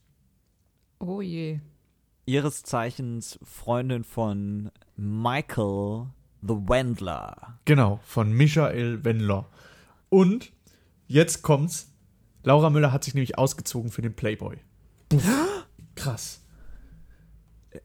Oh 0.99 1.21
je. 1.21 1.59
Ihres 2.25 2.63
Zeichens 2.63 3.37
Freundin 3.43 4.03
von 4.03 4.71
Michael 4.95 6.07
the 6.41 6.55
Wendler. 6.55 7.59
Genau, 7.65 7.99
von 8.03 8.33
Michael 8.33 9.03
Wendler. 9.03 9.47
Und 10.09 10.51
jetzt 11.07 11.43
kommt's. 11.43 11.93
Laura 12.43 12.71
Müller 12.71 12.91
hat 12.91 13.03
sich 13.03 13.13
nämlich 13.13 13.37
ausgezogen 13.37 13.91
für 13.91 14.01
den 14.01 14.15
Playboy. 14.15 14.57
Puff. 15.09 15.67
Krass. 15.93 16.41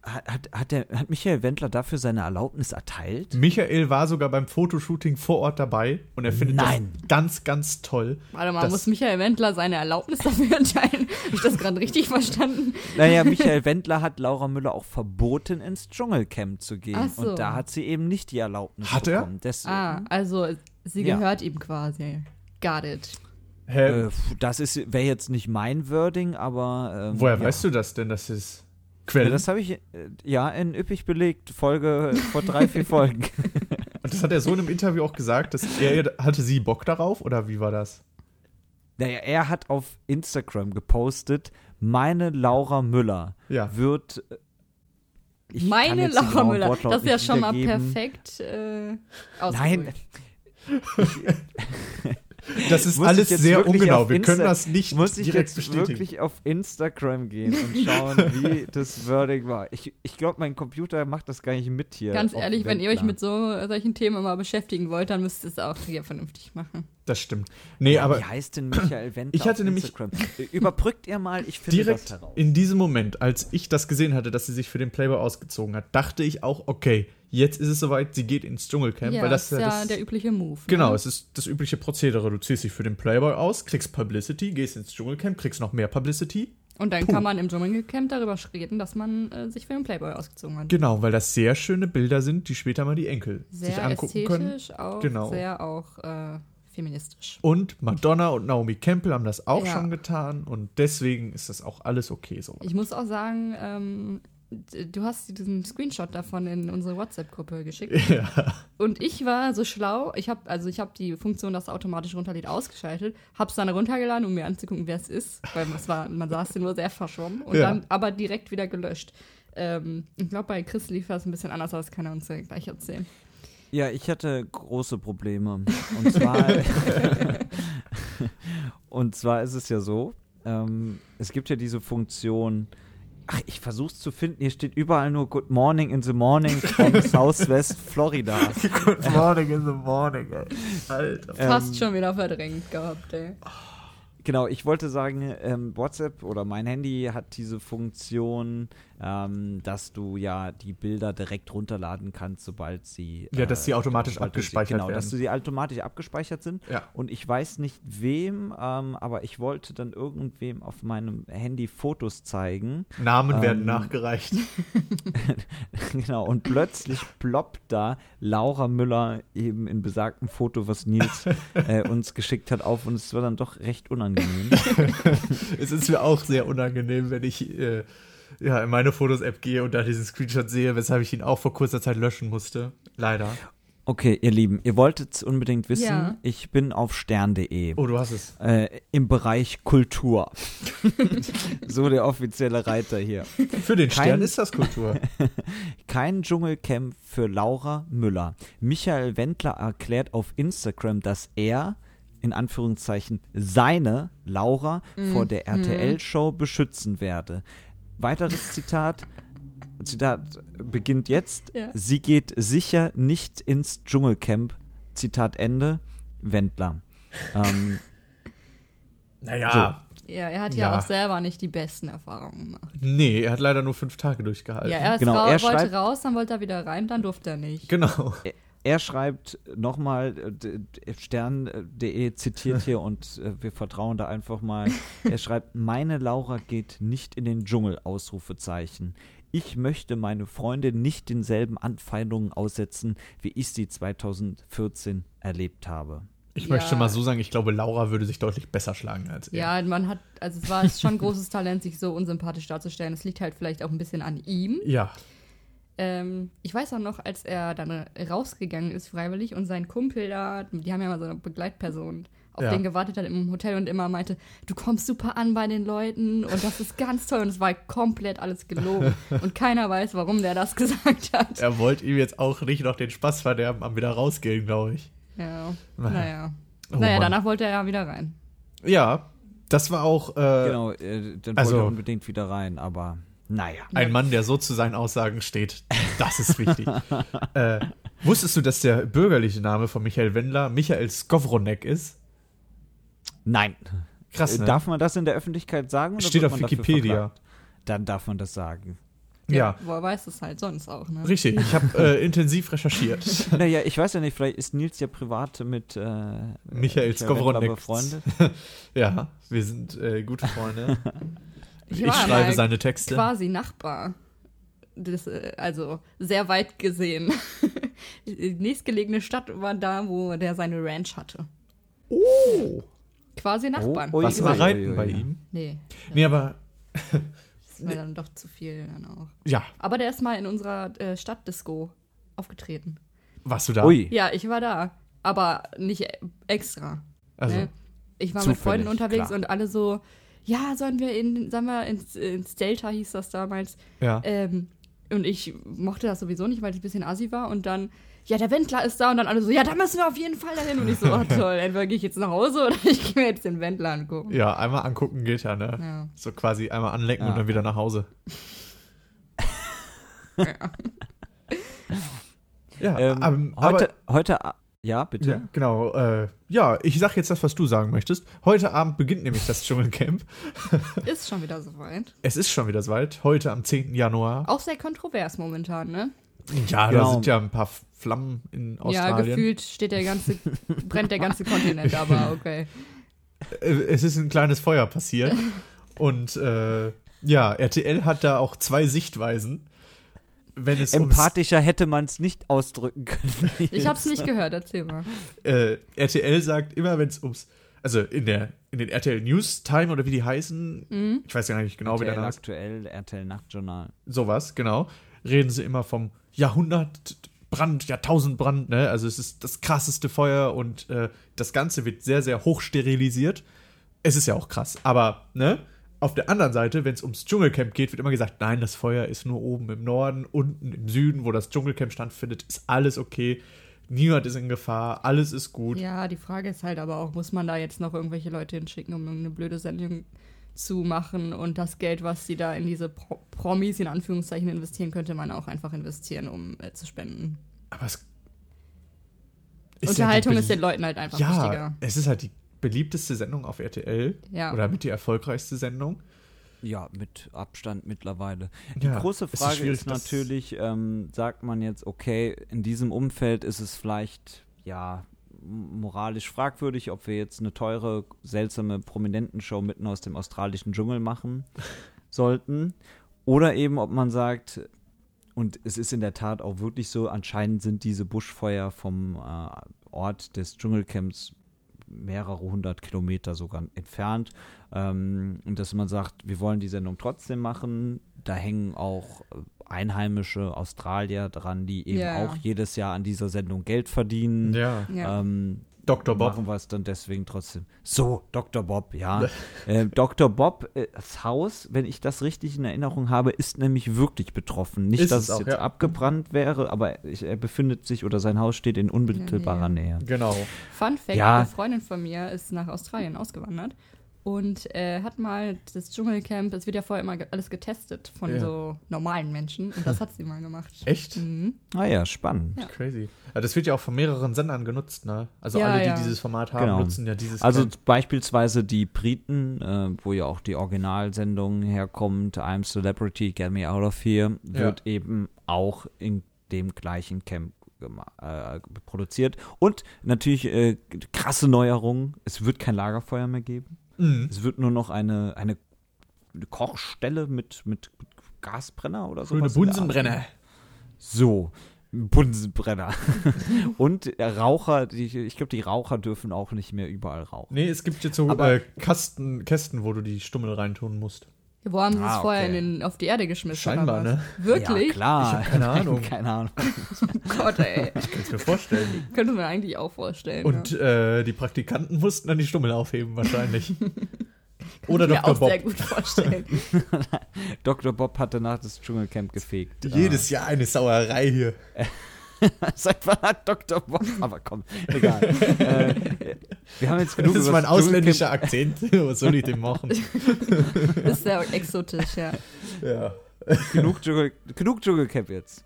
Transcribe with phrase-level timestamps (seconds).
[0.02, 3.34] Hat, hat, hat, der, hat Michael Wendler dafür seine Erlaubnis erteilt?
[3.34, 6.90] Michael war sogar beim Fotoshooting vor Ort dabei und er findet Nein.
[6.94, 8.18] das ganz, ganz toll.
[8.32, 11.06] Warte mal, muss Michael Wendler seine Erlaubnis dafür entscheiden?
[11.26, 12.74] Habe ich das gerade richtig verstanden?
[12.96, 16.96] Naja, Michael Wendler hat Laura Müller auch verboten, ins Dschungelcamp zu gehen.
[16.98, 17.30] Ach so.
[17.30, 19.20] Und da hat sie eben nicht die Erlaubnis Hat er?
[19.20, 19.40] bekommen.
[19.42, 20.48] Deswegen, Ah, also
[20.84, 21.16] sie Ja.
[21.16, 22.24] gehört ihm quasi.
[22.60, 23.12] Got it.
[23.68, 24.02] Hä?
[24.06, 24.08] äh,
[24.40, 27.10] das wäre jetzt nicht mein Wording, aber.
[27.12, 27.44] Ähm, Woher ja.
[27.44, 28.08] weißt du das denn?
[28.08, 28.64] Das ist
[29.06, 29.30] Ja, Quelle.
[29.30, 29.80] das habe ich äh,
[30.24, 33.22] ja in üppig belegt, Folge vor drei, vier Folgen.
[34.02, 36.84] und das hat er so in einem Interview auch gesagt, dass er hatte sie Bock
[36.84, 38.02] darauf oder wie war das?
[38.98, 43.74] Naja, er hat auf Instagram gepostet, meine Laura Müller Ja.
[43.76, 44.24] wird.
[44.30, 44.36] äh,
[45.52, 46.68] ich Meine Laura Müller.
[46.68, 48.96] Wortlaut Das ist ja schon mal perfekt äh,
[49.52, 50.06] Nein, ausgedrückt.
[52.70, 54.08] Das ist Muss alles sehr ungenau.
[54.08, 55.88] Wir können das nicht muss ich direkt jetzt bestätigen.
[55.88, 59.72] wirklich auf Instagram gehen und schauen, wie das Wording war.
[59.72, 62.12] Ich, ich glaube, mein Computer macht das gar nicht mit hier.
[62.12, 65.48] Ganz ehrlich, wenn ihr euch mit so solchen Themen mal beschäftigen wollt, dann müsst ihr
[65.50, 66.84] es auch hier vernünftig machen.
[67.04, 67.48] Das stimmt.
[67.78, 70.10] Nee, Ja, aber wie heißt denn Michael Wendler Ich hatte auf nämlich- Instagram?
[70.52, 72.32] Überbrückt ihr mal, ich finde direkt das heraus.
[72.36, 75.76] in diesem Moment, als ich das gesehen hatte, dass sie sich für den Playboy ausgezogen
[75.76, 79.30] hat, dachte ich auch, okay, jetzt ist es soweit, sie geht ins Dschungelcamp, ja, weil
[79.30, 80.60] das ist ja das, der übliche Move.
[80.66, 80.94] Genau, Ne?
[80.96, 82.30] es ist das übliche Prozedere.
[82.30, 85.88] Du ziehst dich für den Playboy aus, kriegst Publicity, gehst ins Dschungelcamp, kriegst noch mehr
[85.88, 86.52] Publicity.
[86.78, 87.12] Und dann Puh.
[87.12, 90.68] kann man im Dschungelcamp darüber reden, dass man äh, sich für den Playboy ausgezogen hat.
[90.68, 94.24] Genau, weil das sehr schöne Bilder sind, die später mal die Enkel Sehr sich angucken
[94.26, 94.46] können.
[94.48, 95.30] ästhetisch, auch Genau.
[95.30, 97.38] sehr auch äh, feministisch.
[97.40, 99.72] Und Madonna und Naomi Campbell haben das auch Ja.
[99.72, 102.58] schon getan und deswegen ist das auch alles okay so.
[102.60, 107.94] Ich muss auch sagen, ähm, du hast diesen Screenshot davon in unsere WhatsApp-Gruppe geschickt.
[108.08, 108.28] Ja.
[108.78, 112.14] Und ich war so schlau, ich habe also ich habe die Funktion, dass es automatisch
[112.14, 116.08] runterlädt, ausgeschaltet, habe es dann runtergeladen, um mir anzugucken, wer es ist, weil es war,
[116.08, 117.62] man saß nur sehr verschwommen und Ja.
[117.72, 119.12] dann aber direkt wieder gelöscht.
[119.56, 122.28] Ähm, ich glaube, bei Chris lief das ein bisschen anders, aber das kann er uns
[122.28, 123.06] ja gleich erzählen.
[123.72, 125.64] Ja, ich hatte große Probleme.
[126.04, 126.46] Und zwar,
[128.88, 132.68] und zwar ist es ja so, ähm, es gibt ja diese Funktion,
[133.26, 137.00] ach, ich versuch's zu finden, hier steht überall nur Good Morning in the Morning from
[137.02, 138.38] Southwest Florida.
[138.84, 140.46] Good morning in the morning, ey.
[140.88, 141.34] Alter.
[141.34, 143.36] Fast Ähm, schon wieder verdrängt gehabt, ey.
[144.24, 148.68] Genau, ich wollte sagen, ähm, WhatsApp oder mein Handy hat diese Funktion,
[149.02, 153.28] ähm, dass du ja die Bilder direkt runterladen kannst, sobald sie.
[153.34, 155.18] Ja, dass sie automatisch sobald du sie- abgespeichert Genau, dass werden.
[155.18, 156.62] sie automatisch abgespeichert sind.
[156.70, 156.82] Ja.
[156.94, 162.22] Und ich weiß nicht wem, ähm, aber ich wollte dann irgendwem auf meinem Handy Fotos
[162.24, 162.86] zeigen.
[163.02, 164.34] Namen werden Ähm, nachgereicht.
[165.92, 172.14] genau, und plötzlich ploppt da Laura Müller eben in besagtem Foto, was Nils äh, uns
[172.14, 174.50] geschickt hat, auf und es war dann doch recht unangenehm.
[175.58, 177.84] es ist mir auch sehr unangenehm, wenn ich äh,
[178.40, 181.52] ja, in meine Fotos-App gehe und da diesen Screenshot sehe, weshalb ich ihn auch vor
[181.54, 182.72] kurzer Zeit löschen musste.
[182.96, 183.28] Leider.
[183.88, 185.84] Okay, ihr Lieben, ihr wolltet es unbedingt wissen.
[185.84, 186.16] Ja.
[186.22, 187.74] Ich bin auf stern.de.
[187.76, 188.34] Oh, du hast es.
[188.40, 190.32] Äh, Im Bereich Kultur.
[191.68, 193.24] so der offizielle Reiter hier.
[193.24, 194.98] Für den Kein- Stern ist das Kultur.
[195.86, 198.34] Kein Dschungelcamp für Laura Müller.
[198.60, 201.76] Michael Wendler erklärt auf Instagram, dass er,
[202.22, 207.44] in Anführungszeichen, seine Laura vor der RTL-Show beschützen werde.
[207.98, 209.02] Weiteres Zitat.
[209.84, 210.20] Zitat
[210.58, 211.52] beginnt jetzt.
[211.54, 211.68] Ja.
[211.74, 214.54] Sie geht sicher nicht ins Dschungelcamp.
[214.94, 215.80] Zitat Ende.
[216.22, 216.80] Wendler.
[217.34, 217.78] Ähm,
[219.20, 220.70] Naja, Ja, er hat ja.
[220.70, 220.78] Ja.
[220.78, 222.74] auch selber nicht die besten Erfahrungen gemacht.
[222.80, 224.70] nee, er hat leider nur fünf Tage durchgehalten.
[224.70, 227.36] Ja, er Genau, er wollte schreibt- raus, dann wollte er wieder rein, dann durfte er
[227.36, 227.68] nicht.
[227.68, 228.14] Genau.
[228.66, 230.14] Er schreibt nochmal,
[230.98, 234.68] stern.de zitiert hier und äh, wir vertrauen da einfach mal.
[235.04, 238.94] Er schreibt, meine Laura geht nicht in den Dschungel, Ausrufezeichen.
[239.30, 246.02] Ich möchte meine Freundin nicht denselben Anfeindungen aussetzen, wie ich sie 2014 erlebt habe.
[246.34, 246.54] Ich Ja.
[246.56, 249.38] möchte mal so sagen, ich glaube, Laura würde sich deutlich besser schlagen als er.
[249.60, 252.92] Ja, man hat, also es war schon ein großes Talent, sich so unsympathisch darzustellen.
[252.92, 254.60] Es liegt halt vielleicht auch ein bisschen an ihm.
[254.64, 254.90] Ja.
[255.78, 260.44] Ähm, ich weiß auch noch, als er dann rausgegangen ist, freiwillig, und sein Kumpel da,
[260.50, 262.50] die haben ja mal so eine Begleitperson, auf Ja.
[262.50, 266.22] den gewartet hat im Hotel und immer meinte, du kommst super an bei den Leuten
[266.24, 267.20] und das ist ganz toll.
[267.20, 268.94] Und es war komplett alles gelogen.
[269.22, 271.38] und keiner weiß, warum der das gesagt hat.
[271.40, 274.90] Er wollte ihm jetzt auch nicht noch den Spaß verderben am wieder rausgehen, glaube ich.
[275.16, 275.90] Ja, Naja.
[275.90, 276.30] naja.
[276.72, 277.10] Oh naja, Mann.
[277.12, 278.14] danach wollte er ja wieder rein.
[278.64, 279.08] Ja,
[279.48, 283.62] das war auch äh, Genau, äh, dann also- wollte er unbedingt wieder rein, aber naja.
[283.74, 285.64] ein Mann, der so zu seinen Aussagen steht.
[285.98, 286.66] Das ist wichtig.
[287.34, 287.60] äh,
[288.02, 291.98] wusstest du, dass der bürgerliche Name von Michael Wendler Michael Skowronek ist?
[293.24, 293.56] Nein.
[294.12, 294.44] Krass, Äh, ne?
[294.44, 295.96] Darf man das in der Öffentlichkeit sagen?
[295.96, 297.12] Oder Steht auf Wikipedia.
[297.64, 298.78] Dann darf man das sagen.
[299.28, 301.06] Ja, Woher weiß es halt sonst auch, ne?
[301.08, 301.36] richtig.
[301.36, 303.04] Ich habe äh, intensiv recherchiert.
[303.36, 306.12] Naja, ich weiß ja nicht, vielleicht ist Nils ja privat mit äh,
[306.52, 307.50] Michael Skowronek.
[307.50, 308.04] befreundet.
[308.76, 310.78] ja, wir sind äh, gute Freunde.
[311.68, 312.94] Ich, war schreibe mal seine Texte.
[312.94, 313.94] Quasi Nachbar.
[314.76, 317.12] Das, äh, also sehr weit gesehen.
[318.06, 321.26] Die nächstgelegene Stadt war da, wo der seine Ranch hatte.
[321.88, 322.62] Oh,
[323.16, 323.94] Quasi Nachbarn.
[323.94, 325.18] ui, was ui, reiten bei ihm?
[325.32, 325.56] Nee,
[325.94, 326.34] Nee, aber
[327.48, 329.08] das war dann doch zu viel dann auch.
[329.24, 331.70] ja, Aber der ist mal in unserer äh, Stadtdisco
[332.16, 332.76] aufgetreten.
[333.24, 333.64] warst du da?
[333.64, 333.88] Ui.
[333.90, 334.72] Ja, ich war da.
[335.02, 335.86] Aber nicht
[336.26, 336.82] extra.
[337.16, 337.48] Also, ne?
[337.98, 339.16] Ich war zufällig, mit Freunden unterwegs klar.
[339.18, 339.80] und alle so,
[340.26, 343.56] ja, sollen wir in, sollen wir ins, ins Delta hieß das damals.
[343.80, 344.00] ja.
[344.04, 344.48] Ähm,
[344.92, 347.28] und ich mochte das sowieso nicht, weil ich ein bisschen assi war.
[347.28, 347.70] Und dann,
[348.04, 348.92] ja, der Wendler ist da.
[348.92, 350.60] Und dann alle so, ja, da müssen wir auf jeden Fall dahin.
[350.60, 353.08] Und ich so, oh toll, entweder gehe ich jetzt nach Hause oder ich gehe mir
[353.10, 354.12] jetzt den Wendler angucken.
[354.14, 355.58] ja, einmal angucken geht ja, ne?
[355.60, 355.88] Ja.
[355.96, 357.10] So quasi einmal anlecken Ja.
[357.12, 357.84] und dann wieder nach Hause.
[362.60, 364.34] Ja, Ähm, ähm, heute, aber, heute, a-
[364.66, 365.10] ja, bitte.
[365.10, 365.72] ja, genau.
[365.74, 368.04] Äh, ja, ich sag jetzt das, was du sagen möchtest.
[368.24, 370.02] Heute Abend beginnt nämlich das Dschungelcamp.
[370.84, 371.94] Ist schon wieder soweit.
[372.02, 373.00] Es ist schon wieder soweit.
[373.04, 373.74] Heute am 10.
[373.74, 374.28] Januar.
[374.28, 375.90] Auch sehr kontrovers momentan, ne?
[376.48, 376.92] Ja, da Genau.
[376.94, 377.48] sind ja ein paar
[377.78, 379.06] Flammen in Ja, Australien.
[379.16, 380.18] gefühlt steht der ganze,
[380.68, 382.46] brennt der ganze Kontinent, aber okay.
[383.40, 385.14] Äh, es ist ein kleines Feuer passiert.
[385.78, 389.46] und äh, ja, RTL hat da auch zwei Sichtweisen.
[390.38, 393.30] Wenn es Empathischer hätte man es nicht ausdrücken können.
[393.50, 394.84] Ich hab's nicht gehört, erzähl mal.
[395.24, 397.26] äh, RTL sagt immer, wenn es ums,
[397.62, 401.04] also in der in den RTL News Time oder wie die heißen, Mhm.
[401.06, 403.70] ich weiß ja gar nicht genau, wie der RTL Name aktuell, RTL Nachtjournal.
[403.86, 404.68] sowas, genau,
[405.04, 408.68] reden sie immer vom Jahrhundertbrand, Jahrtausendbrand, ne?
[408.70, 413.24] Also es ist das krasseste Feuer und äh, das Ganze wird sehr, sehr hoch sterilisiert.
[413.82, 415.38] Es ist ja auch krass, aber, ne?
[415.78, 418.86] Auf der anderen Seite, wenn es ums Dschungelcamp geht, wird immer gesagt, nein, das Feuer
[418.86, 423.22] ist nur oben im Norden, unten im Süden, wo das Dschungelcamp stattfindet, ist alles okay.
[423.68, 425.58] Niemand ist in Gefahr, alles ist gut.
[425.58, 428.72] Ja, die Frage ist halt aber auch, muss man da jetzt noch irgendwelche Leute hinschicken,
[428.74, 429.84] um eine blöde Sendung
[430.34, 434.70] zu machen und das Geld, was sie da in diese Pro Promis in Anführungszeichen investieren,
[434.70, 437.18] könnte man auch einfach investieren, um äh, zu spenden.
[437.50, 437.82] Aber es
[439.66, 441.56] Unterhaltung ja ist den Leuten halt einfach Ja, wichtiger.
[441.60, 444.32] es ist halt die beliebteste Sendung auf RTL Ja.
[444.32, 445.82] oder mit die erfolgreichste Sendung.
[446.42, 448.30] Ja, mit Abstand mittlerweile.
[448.56, 452.72] Die Ja, große ist Frage ist, das- natürlich, ähm, sagt man jetzt, okay, in diesem
[452.72, 454.84] Umfeld ist es vielleicht, ja,
[455.22, 461.24] moralisch fragwürdig, ob wir jetzt eine teure, seltsame Prominentenshow mitten aus dem australischen Dschungel machen
[461.90, 462.52] sollten.
[463.06, 464.48] Oder eben, ob man sagt,
[465.14, 469.28] und es ist in der Tat auch wirklich so, anscheinend sind diese Buschfeuer vom äh,
[469.70, 471.12] Ort des Dschungelcamps
[471.68, 474.10] mehrere hundert Kilometer sogar entfernt.
[474.52, 477.80] Ähm, und dass man sagt, wir wollen die Sendung trotzdem machen.
[478.04, 479.16] Da hängen auch äh,
[479.48, 482.04] einheimische Australier dran, die eben Ja.
[482.06, 484.32] auch jedes Jahr an dieser Sendung Geld verdienen.
[484.34, 484.66] Ja.
[484.72, 485.00] Ja.
[485.00, 485.96] Ähm, Dr.
[485.96, 486.12] Bob.
[486.12, 487.44] Machen wir es dann deswegen trotzdem.
[487.62, 488.42] So, Dr.
[488.42, 489.08] Bob, ja.
[489.46, 490.08] äh, Dr.
[490.08, 494.68] Bob, äh, das Haus, wenn ich das richtig in Erinnerung habe, ist nämlich wirklich betroffen.
[494.68, 495.38] Nicht, Ist dass es es auch, jetzt ja.
[495.38, 499.78] abgebrannt wäre, aber ich, er befindet sich oder sein Haus steht in unmittelbarer Nähe.
[499.84, 500.16] Genau.
[500.52, 501.18] Fun Fact: Ja.
[501.18, 503.54] Eine Freundin von mir ist nach Australien ausgewandert
[504.06, 508.20] und äh, hat mal das Dschungelcamp, es wird ja vorher immer alles getestet von Ja.
[508.20, 510.52] so normalen Menschen und das hat sie mal gemacht.
[510.64, 510.96] Echt?
[510.96, 511.34] Mhm.
[511.56, 512.38] Ah ja, spannend.
[512.38, 512.46] Ja.
[512.46, 512.88] Crazy.
[513.16, 515.08] Ja, das wird ja auch von mehreren Sendern genutzt, ne?
[515.20, 515.74] Also Ja, alle, die ja.
[515.76, 516.60] dieses Format haben, Genau.
[516.60, 517.64] nutzen ja dieses Also Camp.
[517.64, 523.64] beispielsweise die Briten, äh, wo ja auch die Originalsendung herkommt, I'm Celebrity, Get Me Out
[523.64, 527.32] of Here, wird eben auch in dem gleichen Camp
[528.02, 529.16] äh, produziert.
[529.40, 530.58] Und natürlich äh,
[530.92, 533.56] krasse Neuerung, es wird kein Lagerfeuer mehr geben.
[533.78, 534.08] Mhm.
[534.10, 535.36] Es wird nur noch eine, eine
[536.30, 537.70] Kochstelle mit, mit
[538.20, 539.16] Gasbrenner oder so.
[539.16, 540.04] Schöne Bunsenbrenner.
[540.78, 541.30] So,
[541.72, 542.72] Bunsenbrenner.
[543.58, 547.34] Und Raucher, die, ich glaube, die Raucher dürfen auch nicht mehr überall rauchen.
[547.34, 551.08] Nee, es gibt jetzt so Aber- äh, Kasten, Kästen, wo du die Stummel reintun musst.
[551.48, 552.38] Wo haben sie es Ah, vorher okay.
[552.38, 553.40] in den, auf die Erde geschmissen?
[553.40, 553.98] Scheinbar, oder was?
[553.98, 554.04] ne?
[554.18, 554.68] Wirklich?
[554.68, 555.20] Ja, klar.
[555.22, 555.80] Ich keine Ahnung.
[555.82, 556.30] keine Ahnung.
[557.18, 557.70] Gott, ey.
[557.72, 558.88] Kannst mir vorstellen.
[558.94, 560.24] Könnte man eigentlich auch vorstellen.
[560.26, 560.98] Und ja.
[560.98, 563.54] äh, die Praktikanten mussten dann die Stummel aufheben, wahrscheinlich.
[564.68, 565.14] Oder Kann ich mir Dr.
[565.14, 565.28] auch Bob.
[565.30, 566.24] sehr gut vorstellen.
[567.44, 567.72] Dr.
[567.72, 569.64] Bob hat danach das Dschungelcamp gefegt.
[569.64, 571.34] Jedes Jahr eine Sauerei hier.
[572.54, 573.60] Seit wann hat Dr.
[573.60, 573.84] Bob?
[574.00, 575.02] Aber komm, egal.
[575.04, 575.74] äh,
[576.60, 578.60] wir haben jetzt genug Das ist mein ausländischer Akzent.
[578.72, 579.70] Was soll ich denn machen?
[580.84, 582.12] ist sehr exotisch, ja.
[582.62, 582.94] Ja.
[583.52, 585.44] Genug, Dschungel, genug Dschungelcamp jetzt.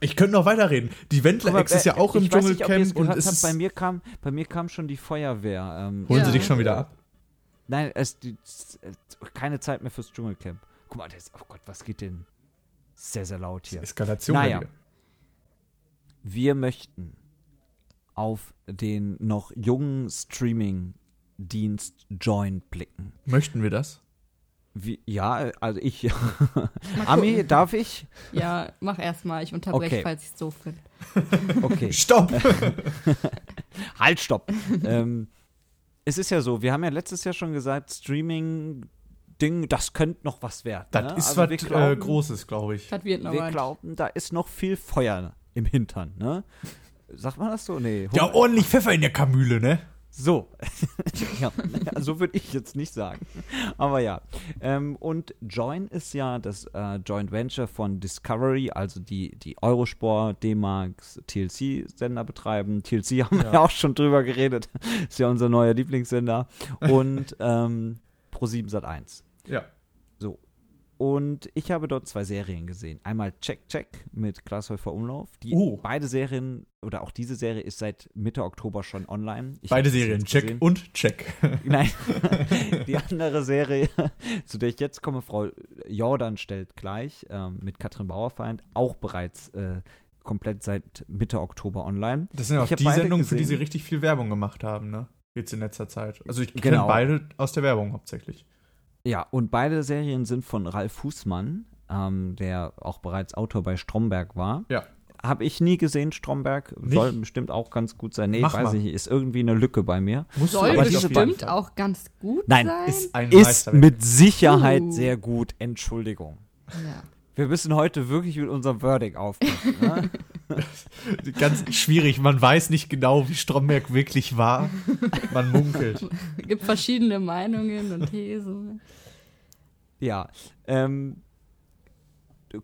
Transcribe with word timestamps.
Ich 0.00 0.16
könnte 0.16 0.32
noch 0.32 0.44
weiterreden. 0.46 0.90
Die 1.12 1.22
Wendler-Ex 1.22 1.72
ist 1.72 1.86
ja 1.86 1.96
auch 1.96 2.16
im 2.16 2.22
nicht, 2.22 2.32
Dschungelcamp 2.32 2.96
und 2.96 3.08
es 3.10 3.26
habt, 3.26 3.34
ist. 3.36 3.42
bei 3.42 3.52
mir 3.54 3.70
kam, 3.70 4.00
bei 4.20 4.32
mir 4.32 4.46
kam 4.46 4.68
schon 4.68 4.88
die 4.88 4.96
Feuerwehr. 4.96 5.76
Ähm, 5.88 6.06
Holen 6.08 6.20
Ja. 6.20 6.24
sie 6.26 6.32
dich 6.32 6.44
schon 6.44 6.58
wieder 6.58 6.76
ab? 6.78 6.90
Nein, 7.68 7.92
es 7.94 8.18
die, 8.18 8.36
es- 8.42 8.78
keine 9.34 9.60
Zeit 9.60 9.82
mehr 9.82 9.90
fürs 9.92 10.10
Dschungelcamp. 10.12 10.58
Guck 10.88 10.98
mal, 10.98 11.08
das, 11.08 11.30
oh 11.38 11.44
Gott, 11.46 11.60
was 11.66 11.84
geht 11.84 12.00
denn? 12.00 12.24
Sehr, 12.96 13.24
sehr 13.24 13.38
laut 13.38 13.66
hier. 13.68 13.82
Eskalation. 13.82 14.34
Naja. 14.34 14.58
bei 14.58 14.64
dir. 14.64 14.70
Wir 16.22 16.54
möchten 16.54 17.14
auf 18.14 18.54
den 18.66 19.16
noch 19.20 19.50
jungen 19.56 20.08
Streaming-Dienst 20.10 22.06
Join 22.20 22.60
blicken. 22.70 23.12
Möchten 23.24 23.62
wir 23.62 23.70
das? 23.70 24.00
Wie, 24.74 25.00
ja, 25.04 25.50
also 25.60 25.80
ich. 25.82 26.10
Ami, 27.06 27.44
darf 27.46 27.74
ich? 27.74 28.06
Ja, 28.32 28.72
mach 28.80 28.98
erst 28.98 29.24
mal. 29.26 29.42
Ich 29.42 29.52
unterbreche, 29.52 29.96
Okay. 29.96 30.02
falls 30.02 30.22
ich 30.22 30.28
es 30.30 30.34
doof 30.36 30.54
finde. 30.62 30.80
Okay. 31.62 31.92
Stopp! 31.92 32.32
halt, 33.98 34.20
stopp. 34.20 34.50
ähm, 34.84 35.28
es 36.04 36.16
ist 36.18 36.30
ja 36.30 36.40
so, 36.40 36.62
wir 36.62 36.72
haben 36.72 36.84
ja 36.84 36.90
letztes 36.90 37.24
Jahr 37.24 37.34
schon 37.34 37.52
gesagt, 37.52 37.92
Streaming-Ding, 37.92 39.68
das 39.68 39.92
könnte 39.92 40.20
noch 40.24 40.40
was 40.42 40.64
werden. 40.64 40.86
Das 40.90 41.02
ne? 41.12 41.18
ist 41.18 41.28
Also 41.38 41.42
wir 41.42 41.50
was 41.56 41.62
äh, 41.64 41.66
glauben- 41.66 42.00
Großes, 42.00 42.46
glaube 42.46 42.76
ich. 42.76 42.88
Das 42.88 43.04
wird 43.04 43.22
noch 43.22 43.32
Wir 43.32 43.40
was. 43.40 43.52
glauben, 43.52 43.94
da 43.96 44.06
ist 44.06 44.32
noch 44.32 44.48
viel 44.48 44.76
Feuer 44.76 45.34
im 45.54 45.64
Hintern, 45.64 46.12
ne? 46.18 46.44
Sagt 47.14 47.38
man 47.38 47.50
das 47.50 47.64
so? 47.66 47.78
Nee. 47.78 48.08
Ja, 48.12 48.32
ordentlich 48.32 48.66
Pfeffer 48.66 48.92
in 48.92 49.00
der 49.02 49.12
Kamüle, 49.12 49.60
ne? 49.60 49.78
So. 50.14 50.48
ja, 51.40 51.50
so 51.98 52.20
würde 52.20 52.36
ich 52.36 52.52
jetzt 52.52 52.76
nicht 52.76 52.92
sagen. 52.92 53.24
Aber 53.78 54.00
ja. 54.00 54.20
Ähm, 54.60 54.96
und 54.96 55.34
Join 55.40 55.88
ist 55.88 56.12
ja 56.12 56.38
das 56.38 56.66
äh, 56.74 56.96
Joint 56.96 57.32
Venture 57.32 57.66
von 57.66 57.98
Discovery, 57.98 58.70
also 58.70 59.00
die, 59.00 59.34
die 59.38 59.56
Eurosport, 59.62 60.42
D-Max, 60.42 61.18
TLC-Sender 61.26 62.24
betreiben. 62.24 62.82
TLC 62.82 63.24
haben 63.24 63.38
wir 63.38 63.44
Ja. 63.46 63.52
ja 63.54 63.60
auch 63.60 63.70
schon 63.70 63.94
drüber 63.94 64.22
geredet. 64.22 64.68
ist 65.08 65.18
ja 65.18 65.28
unser 65.28 65.48
neuer 65.48 65.72
Lieblingssender. 65.72 66.46
Und 66.80 67.34
ähm, 67.40 67.98
Pro7 68.34 68.68
Sat1. 68.70 69.22
Ja. 69.46 69.64
Und 71.02 71.50
ich 71.54 71.72
habe 71.72 71.88
dort 71.88 72.06
zwei 72.06 72.22
Serien 72.22 72.68
gesehen. 72.68 73.00
Einmal 73.02 73.32
Check 73.40 73.66
Check 73.68 73.88
mit 74.12 74.44
Glashäufer 74.44 74.92
Umlauf. 74.92 75.30
Die 75.42 75.52
Oh. 75.52 75.80
beide 75.82 76.06
Serien 76.06 76.64
oder 76.80 77.02
auch 77.02 77.10
diese 77.10 77.34
Serie 77.34 77.60
ist 77.62 77.80
seit 77.80 78.08
Mitte 78.14 78.44
Oktober 78.44 78.84
schon 78.84 79.08
online. 79.08 79.54
Ich 79.62 79.70
Beide 79.70 79.90
Serien, 79.90 80.22
Check 80.24 80.42
gesehen. 80.42 80.58
und 80.60 80.94
Check. 80.94 81.24
Nein. 81.64 81.90
Die 82.86 82.96
andere 82.96 83.42
Serie, 83.42 83.88
zu 84.46 84.58
der 84.58 84.68
ich 84.68 84.78
jetzt 84.78 85.02
komme, 85.02 85.22
Frau 85.22 85.48
Jordan 85.88 86.36
stellt 86.36 86.76
gleich 86.76 87.26
ähm, 87.30 87.58
mit 87.60 87.80
Katrin 87.80 88.06
Bauerfeind, 88.06 88.62
auch 88.72 88.94
bereits 88.94 89.48
äh, 89.54 89.80
komplett 90.22 90.62
seit 90.62 91.04
Mitte 91.08 91.40
Oktober 91.40 91.84
online. 91.84 92.28
Das 92.32 92.46
sind 92.46 92.58
ja 92.58 92.62
auch 92.62 92.68
die 92.68 92.84
Sendungen, 92.84 93.24
für 93.26 93.34
die 93.34 93.42
sie 93.44 93.56
richtig 93.56 93.82
viel 93.82 94.02
Werbung 94.02 94.30
gemacht 94.30 94.62
haben, 94.62 94.90
ne? 94.90 95.08
Jetzt 95.34 95.52
in 95.52 95.58
letzter 95.58 95.88
Zeit. 95.88 96.20
Also 96.28 96.42
ich 96.42 96.54
kenne 96.54 96.76
Genau. 96.76 96.86
beide 96.86 97.26
aus 97.38 97.50
der 97.50 97.64
Werbung 97.64 97.92
hauptsächlich. 97.92 98.46
Ja, 99.04 99.26
und 99.30 99.50
beide 99.50 99.82
Serien 99.82 100.24
sind 100.24 100.44
von 100.44 100.66
Ralf 100.66 100.92
Fußmann, 100.92 101.64
ähm, 101.90 102.36
der 102.36 102.72
auch 102.80 102.98
bereits 102.98 103.34
Autor 103.34 103.62
bei 103.62 103.76
Stromberg 103.76 104.36
war. 104.36 104.64
Ja. 104.68 104.84
Habe 105.22 105.44
ich 105.44 105.60
nie 105.60 105.76
gesehen, 105.78 106.10
Stromberg. 106.10 106.74
Nicht? 106.80 106.94
Soll 106.94 107.12
bestimmt 107.12 107.50
auch 107.52 107.70
ganz 107.70 107.96
gut 107.96 108.12
sein. 108.12 108.30
Nee, 108.30 108.40
Mach 108.40 108.54
weiß 108.54 108.64
mal. 108.70 108.76
ich 108.76 108.82
nicht. 108.84 108.94
Ist 108.94 109.06
irgendwie 109.06 109.38
eine 109.40 109.54
Lücke 109.54 109.84
bei 109.84 110.00
mir. 110.00 110.26
Musst 110.36 110.52
Soll 110.52 110.70
aber 110.70 110.82
bestimmt 110.82 111.46
auch 111.46 111.76
ganz 111.76 112.06
gut 112.18 112.42
Nein, 112.48 112.66
sein. 112.66 112.88
Ist 112.88 113.14
ein 113.14 113.30
Ist 113.30 113.44
Meisterwerk. 113.44 113.80
mit 113.84 114.02
Sicherheit 114.02 114.82
Uh. 114.82 114.90
sehr 114.90 115.16
gut. 115.16 115.54
Entschuldigung. 115.60 116.38
ja. 116.72 117.02
Wir 117.34 117.46
müssen 117.46 117.74
heute 117.74 118.08
wirklich 118.08 118.36
mit 118.36 118.48
unserem 118.48 118.82
Wording 118.82 119.16
aufpassen. 119.16 119.74
Ne? 119.80 120.10
Ganz 121.38 121.74
schwierig. 121.74 122.18
Man 122.18 122.40
weiß 122.40 122.68
nicht 122.68 122.90
genau, 122.90 123.28
wie 123.28 123.34
Stromberg 123.34 123.92
wirklich 123.92 124.36
war. 124.36 124.68
Man 125.32 125.50
munkelt. 125.50 126.06
Gibt 126.36 126.62
verschiedene 126.62 127.20
Meinungen 127.20 127.92
und 127.92 128.10
Thesen. 128.10 128.80
ja. 129.98 130.28
Ähm, 130.66 131.22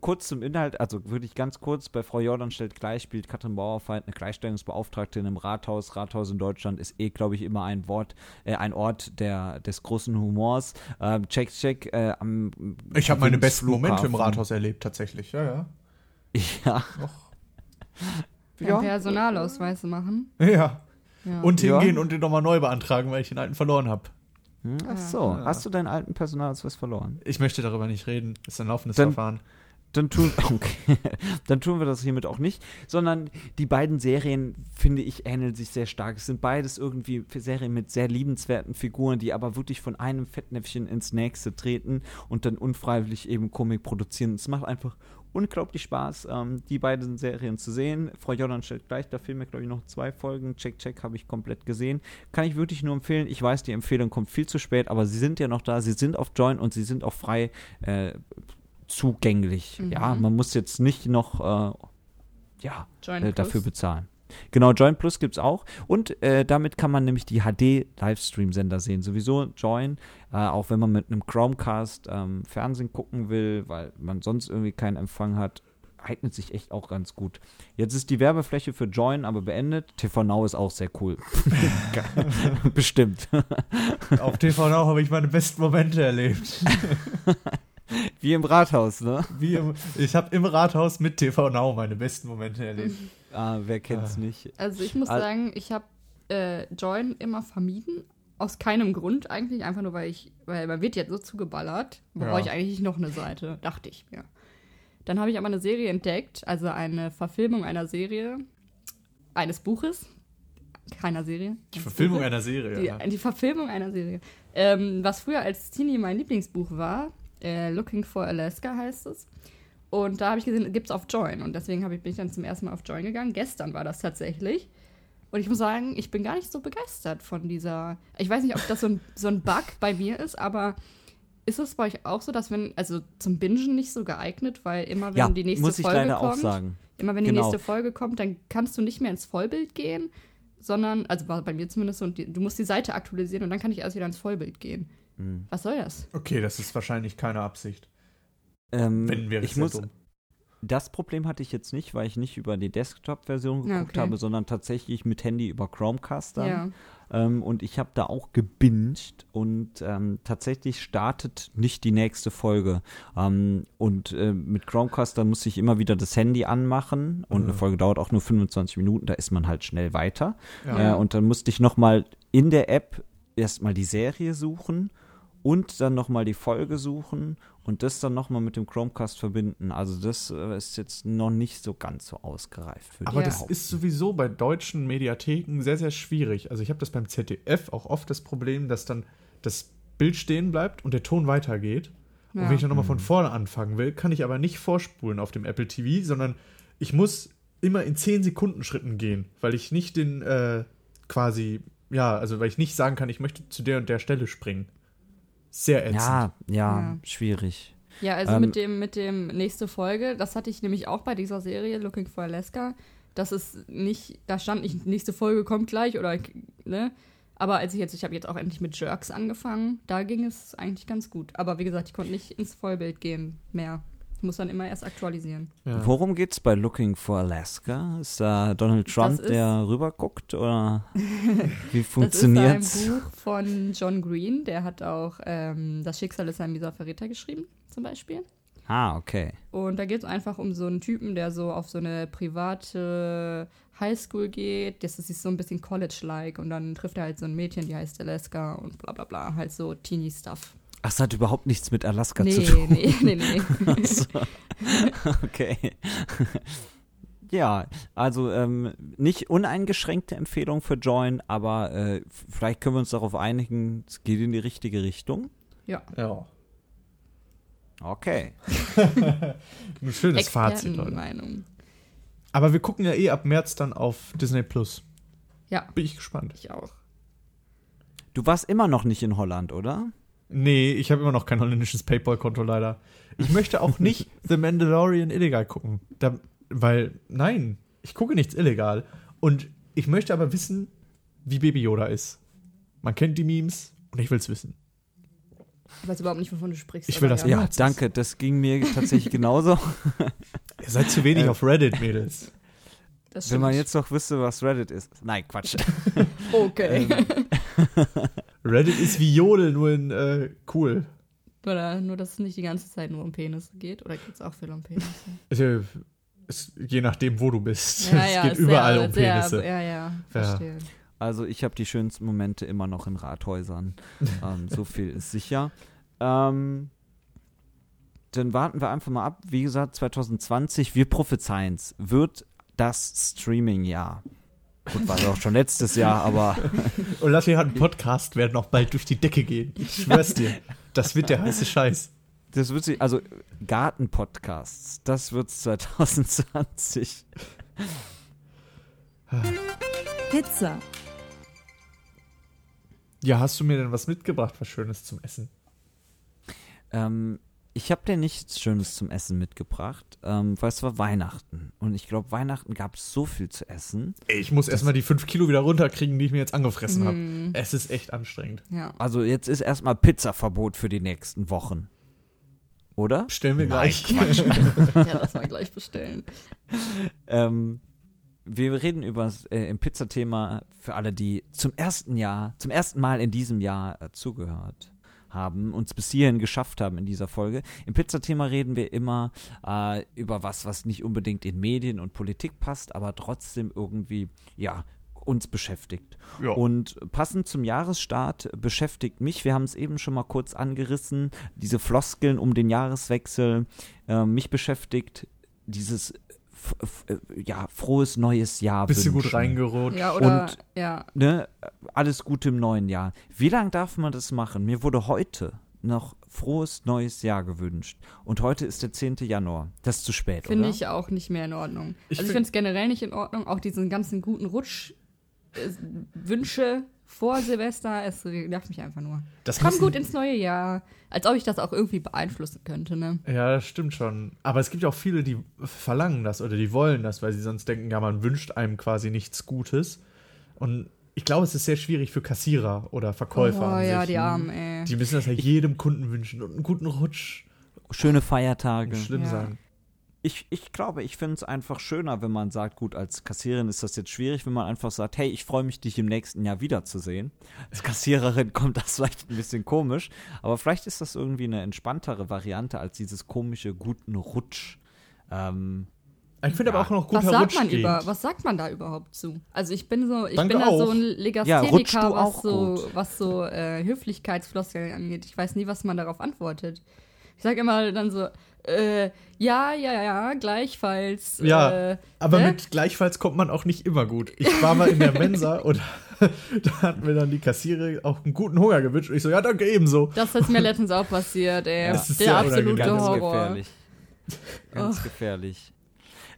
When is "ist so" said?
244.98-245.28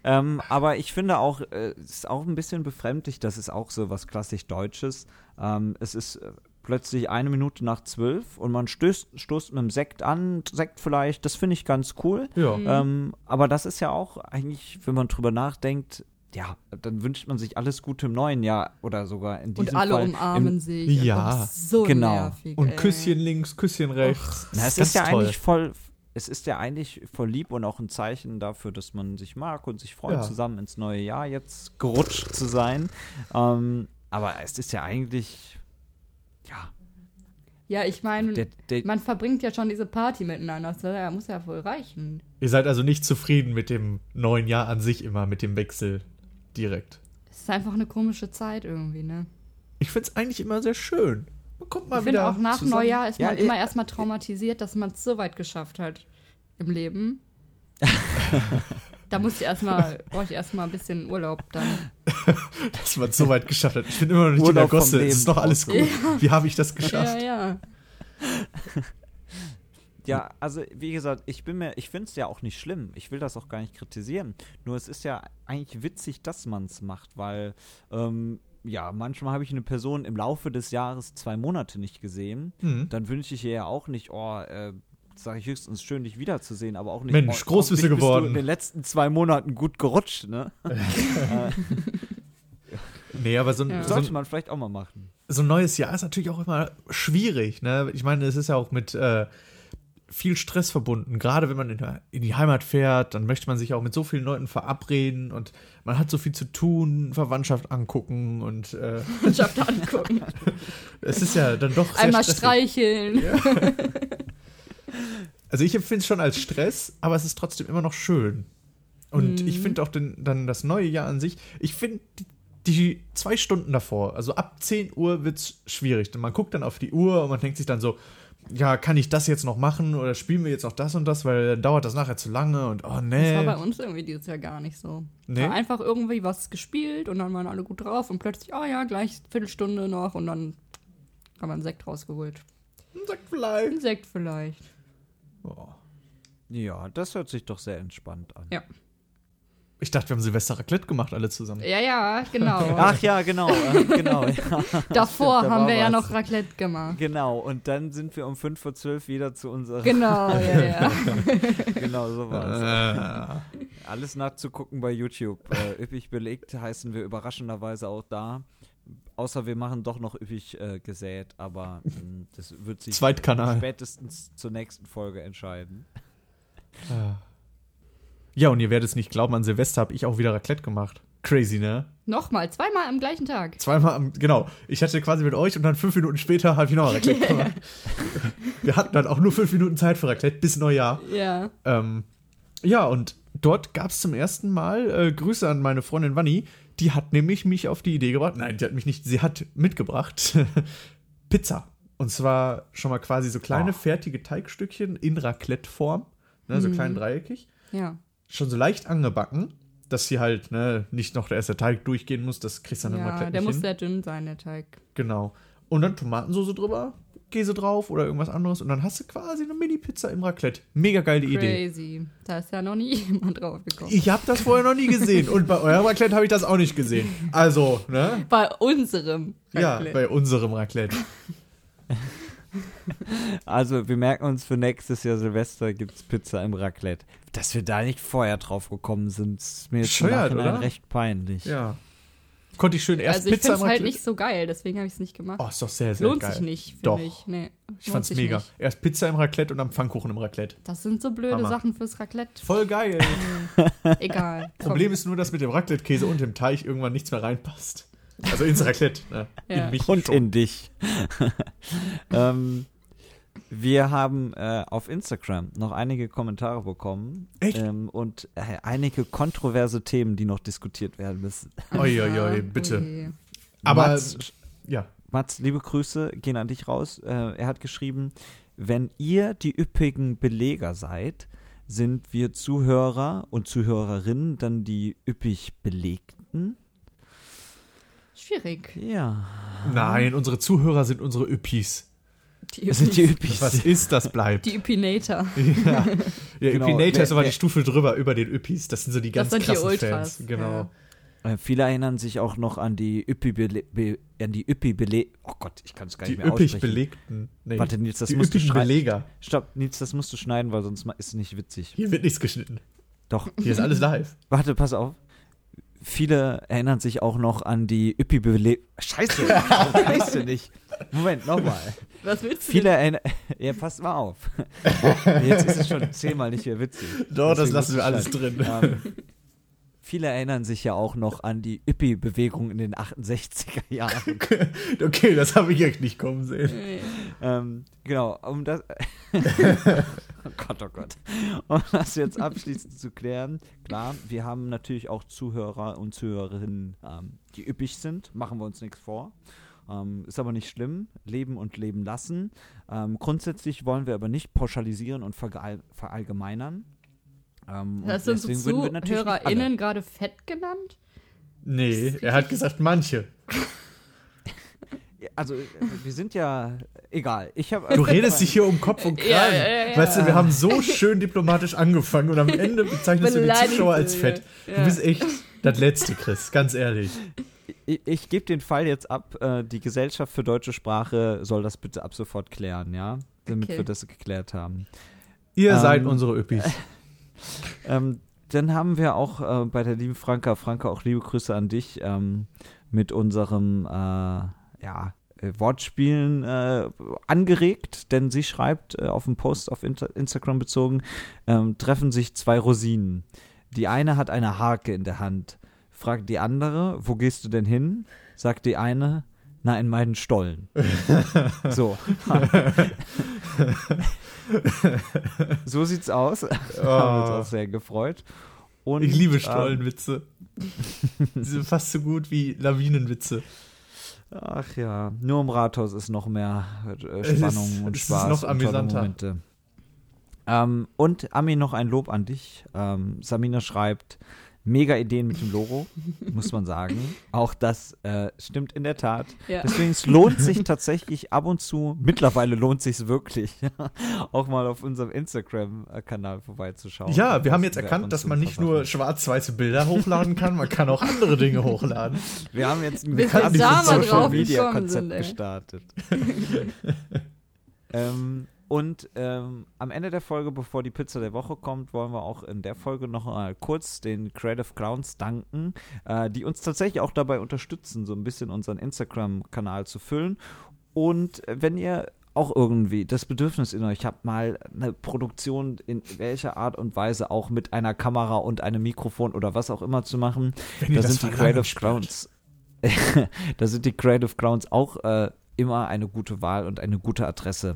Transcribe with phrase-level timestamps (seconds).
[0.05, 3.71] Ähm, aber ich finde auch, äh, es ist auch ein bisschen befremdlich, das ist auch
[3.71, 5.07] so was klassisch Deutsches.
[5.39, 6.33] Ähm, es ist äh,
[6.71, 11.25] plötzlich eine Minute nach zwölf und man stößt, stoßt mit dem Sekt an, Sekt vielleicht,
[11.25, 12.29] das finde ich ganz cool.
[12.37, 12.57] Ja.
[12.81, 17.39] Ähm, aber das ist ja auch eigentlich, wenn man drüber nachdenkt, ja, dann wünscht man
[17.39, 20.61] sich alles Gute im neuen Jahr oder sogar in diesem Und alle Fall umarmen im,
[20.61, 21.03] sich.
[21.03, 22.15] Ja, so genau.
[22.15, 22.57] nervig.
[22.57, 22.77] Und.
[22.77, 24.47] Küsschen links, Küsschen rechts.
[24.53, 25.25] Na, es Das ist ja toll.
[25.25, 25.73] eigentlich voll,
[26.15, 29.67] es ist ja eigentlich voll lieb und auch ein Zeichen dafür, dass man sich mag
[29.67, 30.23] und sich freut, Ja.
[30.23, 32.89] zusammen ins neue Jahr jetzt gerutscht zu sein.
[33.35, 35.59] Ähm, aber es ist ja eigentlich,
[37.71, 38.49] Ja, ich meine,
[38.83, 40.75] man verbringt ja schon diese Party miteinander.
[40.83, 42.21] Das muss ja wohl reichen.
[42.41, 46.03] Ihr seid also nicht zufrieden mit dem neuen Jahr an sich immer, mit dem Wechsel
[46.57, 46.99] direkt.
[47.31, 49.27] Es ist einfach eine komische Zeit irgendwie, ne?
[49.79, 51.29] Ich finde es eigentlich immer sehr schön.
[51.61, 52.73] Man kommt mal Ich finde wieder auch nach zusammen.
[52.73, 56.05] Neujahr ist Ja, man eh- immer erstmal traumatisiert, dass man es so weit geschafft hat
[56.59, 57.21] im Leben.
[59.11, 61.67] da muss ich erstmal, brauche ich erstmal ein bisschen Urlaub dann.
[62.73, 63.87] dass man es so weit geschafft hat.
[63.87, 65.05] Ich bin immer noch nicht Urlaub in der Gosse.
[65.05, 65.89] Es ist doch alles gut.
[66.21, 67.21] Wie habe ich das geschafft?
[67.21, 67.61] Ja, ja.
[70.07, 72.93] ja, also wie gesagt, ich bin mir, ich finde es ja auch nicht schlimm.
[72.95, 74.35] Ich will das auch gar nicht kritisieren.
[74.65, 77.55] Nur es ist ja eigentlich witzig, dass man es macht, weil
[77.91, 82.53] ähm, ja, manchmal habe ich eine Person im Laufe des Jahres zwei Monate nicht gesehen.
[82.61, 82.89] Mhm.
[82.91, 84.73] Dann wünsche ich ihr ja auch nicht, oh, äh,
[85.23, 87.13] sage ich höchstens schön, dich wiederzusehen, aber auch nicht.
[87.13, 88.27] Mensch, groß bist du geworden.
[88.27, 90.53] in den letzten zwei Monaten gut gerutscht, ne?
[93.23, 93.83] Nee, aber so ein, Ja.
[93.83, 95.09] so, Sollte man vielleicht auch mal machen.
[95.29, 97.61] so ein neues Jahr ist natürlich auch immer schwierig.
[97.61, 97.91] Ne?
[97.93, 99.27] Ich meine, es ist ja auch mit äh,
[100.09, 101.19] viel Stress verbunden.
[101.19, 101.79] Gerade wenn man in,
[102.13, 105.53] in die Heimat fährt, dann möchte man sich auch mit so vielen Leuten verabreden und
[105.85, 110.23] man hat so viel zu tun, Verwandtschaft angucken und äh, Mannschaft angucken.
[111.01, 112.39] es ist ja dann doch sehr Einmal stressig.
[112.39, 113.23] streicheln.
[115.49, 118.47] Also ich empfinde es schon als Stress, aber es ist trotzdem immer noch schön.
[119.11, 119.49] Und Mhm.
[119.49, 122.01] ich finde auch den, dann das neue Jahr an sich, ich finde,
[122.67, 126.11] die, zwei Stunden davor, also ab 10 Uhr wird es schwierig.
[126.13, 127.99] Denn man guckt dann auf die Uhr und man denkt sich dann so,
[128.53, 131.25] ja, kann ich das jetzt noch machen oder spielen wir jetzt noch das und das,
[131.25, 133.35] weil dann dauert das nachher zu lange und oh Das nee.
[133.35, 135.05] war bei uns irgendwie dieses Jahr gar nicht so.
[135.27, 135.43] Nee?
[135.43, 138.85] War einfach irgendwie was gespielt und dann waren alle gut drauf und plötzlich, oh ja,
[138.85, 140.55] gleich Viertelstunde noch und dann
[141.41, 142.41] haben wir einen Sekt rausgeholt.
[143.07, 143.73] Sagt vielleicht.
[143.73, 144.63] Ein Sekt vielleicht.
[145.43, 145.69] Oh.
[146.49, 148.47] Ja, das hört sich doch sehr entspannt an.
[148.53, 148.63] Ja.
[149.83, 151.63] Ich dachte, wir haben Silvester Raclette gemacht, alle zusammen.
[151.63, 152.59] Ja, ja, genau.
[152.77, 154.27] Ach ja, genau, äh, genau.
[154.27, 154.63] Ja.
[154.91, 155.93] Davor da haben wir ja was.
[155.93, 156.99] noch Raclette gemacht.
[156.99, 159.81] Genau, und dann sind wir um 5 vor 12 wieder zu unserer.
[159.81, 160.93] Genau, ja, ja.
[161.73, 165.41] genau so war Äh, Alles nachzugucken bei YouTube.
[165.55, 168.43] Äh, üppig belegt heißen wir überraschenderweise auch da.
[169.21, 173.59] Außer wir machen doch noch üppig äh, gesät, aber mh, das wird sich Zweitkanal.
[173.59, 175.85] spätestens zur nächsten Folge entscheiden.
[178.35, 181.03] ja, und ihr werdet es nicht glauben, an Silvester habe ich auch wieder Raclette gemacht.
[181.23, 181.85] Crazy, ne?
[182.07, 183.61] Nochmal, zweimal am gleichen Tag.
[183.61, 184.49] Zweimal am, genau.
[184.69, 187.53] Ich hatte quasi mit euch und dann fünf Minuten später habe ich noch Raclette gemacht.
[188.63, 190.99] wir hatten dann auch nur fünf Minuten Zeit für Raclette bis Neujahr.
[191.13, 191.51] Ja.
[191.67, 192.05] Ähm,
[192.63, 196.47] ja, und dort gab es zum ersten Mal äh, Grüße an meine Freundin Wanni.
[196.81, 198.37] Die hat nämlich mich auf die Idee gebracht.
[198.37, 200.37] Nein, die hat mich nicht, sie hat mitgebracht
[201.29, 201.69] Pizza.
[201.99, 203.75] Und zwar schon mal quasi so kleine Oh.
[203.75, 206.07] fertige Teigstückchen in Raclette-Form,
[206.49, 207.47] ne, so klein dreieckig.
[207.73, 207.99] Ja.
[208.27, 209.53] Schon so leicht angebacken,
[209.91, 212.41] dass sie halt ne, nicht noch der erste Teig durchgehen muss.
[212.41, 213.63] Das kriegst du dann Ja, Raclette der nicht muss hin.
[213.63, 214.79] sehr dünn sein, der Teig.
[214.95, 215.35] Genau.
[215.69, 216.95] Und dann Tomatensauce drüber,
[217.31, 218.61] Käse drauf oder irgendwas anderes.
[218.61, 220.61] Und dann hast du quasi eine Mini-Pizza im Raclette.
[220.75, 221.67] Mega geile Idee.
[221.69, 222.07] Crazy.
[222.25, 223.91] Da ist ja noch nie jemand drauf gekommen.
[223.93, 225.29] Ich habe das vorher noch nie gesehen.
[225.29, 227.09] Und bei eurem Raclette habe ich das auch nicht gesehen.
[227.33, 228.27] Also, ne?
[228.29, 229.93] Bei unserem Ja, Raclette.
[229.95, 230.97] bei unserem Raclette.
[233.45, 237.07] Also, wir merken uns für nächstes Jahr Silvester gibt es Pizza im Raclette.
[237.33, 240.61] Dass wir da nicht vorher drauf gekommen sind, ist mir jetzt Nachhinein oder?
[240.61, 241.45] recht peinlich.
[241.45, 241.77] Ja.
[242.61, 243.85] Konnte ich schön erst also ich Pizza es halt Raclette.
[243.85, 245.41] nicht so geil, deswegen habe ich es nicht gemacht.
[245.43, 246.33] oh, ist doch sehr, sehr Lohnt geil.
[246.33, 246.99] sich nicht, finde Doch.
[246.99, 247.27] ich.
[247.27, 248.37] Nee, Ich lohnt fand's mega.
[248.37, 248.53] Nicht.
[248.59, 250.57] Erst Pizza im Raclette und dann Pfannkuchen im Raclette.
[250.65, 251.49] Das sind so blöde Hammer.
[251.49, 252.45] Sachen fürs Raclette.
[252.45, 252.99] Voll geil.
[253.99, 254.53] Egal.
[254.59, 254.67] Komm.
[254.69, 257.89] Problem ist nur, dass mit dem Raclette-Käse und dem Teig irgendwann nichts mehr reinpasst.
[258.31, 259.01] Also ins Raclette.
[259.11, 259.27] Ne?
[259.49, 259.65] Ja.
[259.65, 260.15] In mich Und schon.
[260.15, 260.71] in dich.
[262.13, 262.67] ähm,
[263.51, 267.29] wir haben äh, auf Instagram noch einige Kommentare bekommen.
[267.41, 267.59] Echt?
[267.59, 271.51] Ähm, und äh, einige kontroverse Themen, die noch diskutiert werden müssen.
[271.73, 272.81] Oi, oi, oi, Ja, bitte.
[272.81, 273.11] ui.
[273.65, 274.33] Aber, Mats,
[274.67, 274.87] ja.
[275.11, 276.99] Mats, liebe Grüße gehen an dich raus.
[277.01, 278.13] Äh, er hat geschrieben,
[278.57, 281.29] wenn ihr die üppigen Beleger seid,
[281.67, 286.57] sind wir Zuhörer und Zuhörerinnen dann die üppig Belegten?
[288.15, 288.77] Schwierig.
[288.77, 289.27] Ja.
[289.73, 291.90] Nein, unsere Zuhörer sind unsere Üppis.
[292.55, 293.41] Die, Das sind die Üppi- Üppis.
[293.43, 294.45] Was ist, das bleibt.
[294.47, 295.27] die Üppinator.
[295.65, 295.87] Ja, ja
[296.41, 296.67] Genau.
[296.69, 298.67] Üpinator ist aber die Stufe drüber, über den Üppis.
[298.69, 300.27] Das sind so die Das ganz sind die krassen Ultras, Fans.
[300.29, 300.71] Genau.
[301.23, 305.33] Äh, viele erinnern sich auch noch an die üppi be an die üppi bele Oh
[305.39, 306.61] Gott, ich kann es gar Die nicht mehr üppig aussprechen.
[306.75, 307.29] belegten.
[307.45, 308.61] Nee, Warte, Nils, das die musst du schreiben.
[308.69, 309.05] Beleger.
[309.21, 311.73] Stopp, Nils, das musst du schneiden, weil sonst ist es nicht witzig.
[311.77, 312.59] Hier wird nichts geschnitten.
[313.11, 313.29] Doch.
[313.43, 314.17] Hier ist alles live.
[314.31, 314.95] Warte, pass auf.
[315.83, 320.53] Viele erinnern sich auch noch an die üppi bele Scheiße, warum kannst du nicht?
[320.93, 321.75] Moment, nochmal.
[322.03, 323.01] Was willst du Viele erinnern.
[323.39, 324.17] Ja, passt mal auf.
[325.25, 326.89] Jetzt ist es schon zehnmal nicht mehr witzig.
[327.11, 328.47] Doch, das Deswegen lassen wir alles du drin.
[328.63, 328.95] Ähm,
[329.91, 334.21] viele erinnern sich ja auch noch an die Üppi-Bewegung in den 68er Jahren.
[334.81, 336.81] Okay, das habe ich echt nicht kommen sehen.
[337.21, 338.63] Ähm, genau, um das.
[339.13, 340.97] oh Gott, oh Gott.
[341.49, 347.19] Um das jetzt abschließend zu klären, klar, wir haben natürlich auch Zuhörer und Zuhörerinnen, ähm,
[347.35, 349.13] die üppig sind, machen wir uns nichts vor.
[349.69, 352.31] Ähm, ist aber nicht schlimm, leben und leben lassen.
[352.71, 356.65] Ähm, grundsätzlich wollen wir aber nicht pauschalisieren und verall verallgemeinern.
[357.49, 360.79] Ähm, Hast du deswegen würden wir natürlich nicht alle- ZuhörerInnen gerade fett genannt?
[361.45, 363.09] Nee, er hat gesagt manche.
[365.17, 365.35] Also,
[365.83, 366.57] wir sind ja.
[366.91, 367.31] Egal.
[367.35, 367.75] Ich habe.
[367.75, 369.11] Du redest dich hier um Kopf und Kragen.
[369.11, 369.77] Ja, ja, ja.
[369.77, 373.57] Weißt du, wir haben so schön diplomatisch angefangen und am Ende bezeichnest du die Zuschauer
[373.57, 374.23] du als fett.
[374.47, 375.05] Du bist echt
[375.43, 376.91] das Letzte, Chris, ganz ehrlich.
[377.67, 379.17] Ich, ich gebe den Fall jetzt ab.
[379.23, 382.99] Äh, die Gesellschaft für deutsche Sprache soll das bitte ab sofort klären, ja?
[383.25, 383.59] Damit Okay.
[383.59, 384.67] wir das geklärt haben.
[385.35, 386.45] Ihr Ähm, seid unsere Üppis.
[387.67, 391.49] Ähm, dann haben wir auch äh, bei der lieben Franka, Franka, auch liebe Grüße an
[391.49, 392.27] dich, ähm,
[392.71, 396.71] mit unserem äh, ja, äh, Wortspielen äh,
[397.07, 400.83] angeregt, denn sie schreibt äh, auf dem Post auf Instagram bezogen,
[401.27, 403.05] ähm, treffen sich zwei Rosinen.
[403.57, 405.39] Die eine hat eine Hake in der Hand.
[405.71, 407.87] Fragt die andere, wo gehst du denn hin?
[408.15, 409.05] Sagt die eine,
[409.43, 410.49] na, in meinen Stollen.
[411.51, 411.79] so.
[415.45, 416.23] so sieht's aus.
[416.23, 418.05] Haben wir uns auch sehr gefreut.
[418.65, 420.03] Und, Ich liebe ähm, Stollenwitze.
[420.37, 423.23] Die sind fast so gut wie Lawinenwitze.
[424.11, 428.09] Ach ja, nur im Rathaus ist noch mehr äh, Spannung ist- und es ist Spaß
[428.09, 428.77] noch amüsanter.
[428.77, 429.17] Momente.
[430.27, 432.45] Ähm, und Ami, noch ein Lob an dich.
[432.55, 433.99] Ähm, Samina schreibt,
[434.45, 435.67] mega Ideen mit dem Logo,
[436.13, 436.95] muss man sagen.
[437.13, 439.07] Auch das äh, stimmt in der Tat.
[439.29, 439.43] Ja.
[439.43, 443.35] Deswegen es lohnt sich tatsächlich ab und zu, mittlerweile lohnt sich wirklich,
[444.13, 446.93] auch mal auf unserem Instagram-Kanal vorbeizuschauen.
[446.93, 450.69] Ja, wir haben jetzt erkannt, dass man nicht nur schwarz-weiße Bilder hochladen kann, man kann
[450.69, 451.99] auch andere Dinge hochladen.
[452.33, 454.91] Wir haben jetzt ein Bis wir bekanntes da mal Social drauf Media gekommen Konzept sind,
[454.93, 454.99] ey.
[454.99, 455.63] gestartet.
[457.73, 462.03] ähm, und ähm, am Ende der Folge, bevor die Pizza der Woche kommt, wollen wir
[462.03, 466.81] auch in der Folge noch mal kurz den Creative Clowns danken, äh, die uns tatsächlich
[466.81, 470.19] auch dabei unterstützen, so ein bisschen unseren Instagram-Kanal zu füllen.
[470.75, 476.37] Und wenn ihr auch irgendwie das Bedürfnis in euch habt, mal eine Produktion in welcher
[476.37, 479.97] Art und Weise auch mit einer Kamera und einem Mikrofon oder was auch immer zu
[479.97, 480.35] machen,
[480.69, 481.61] da sind die Creative spürt.
[481.61, 482.11] Clowns,
[483.37, 487.55] da sind die Creative Clowns auch äh, immer eine gute Wahl und eine gute Adresse.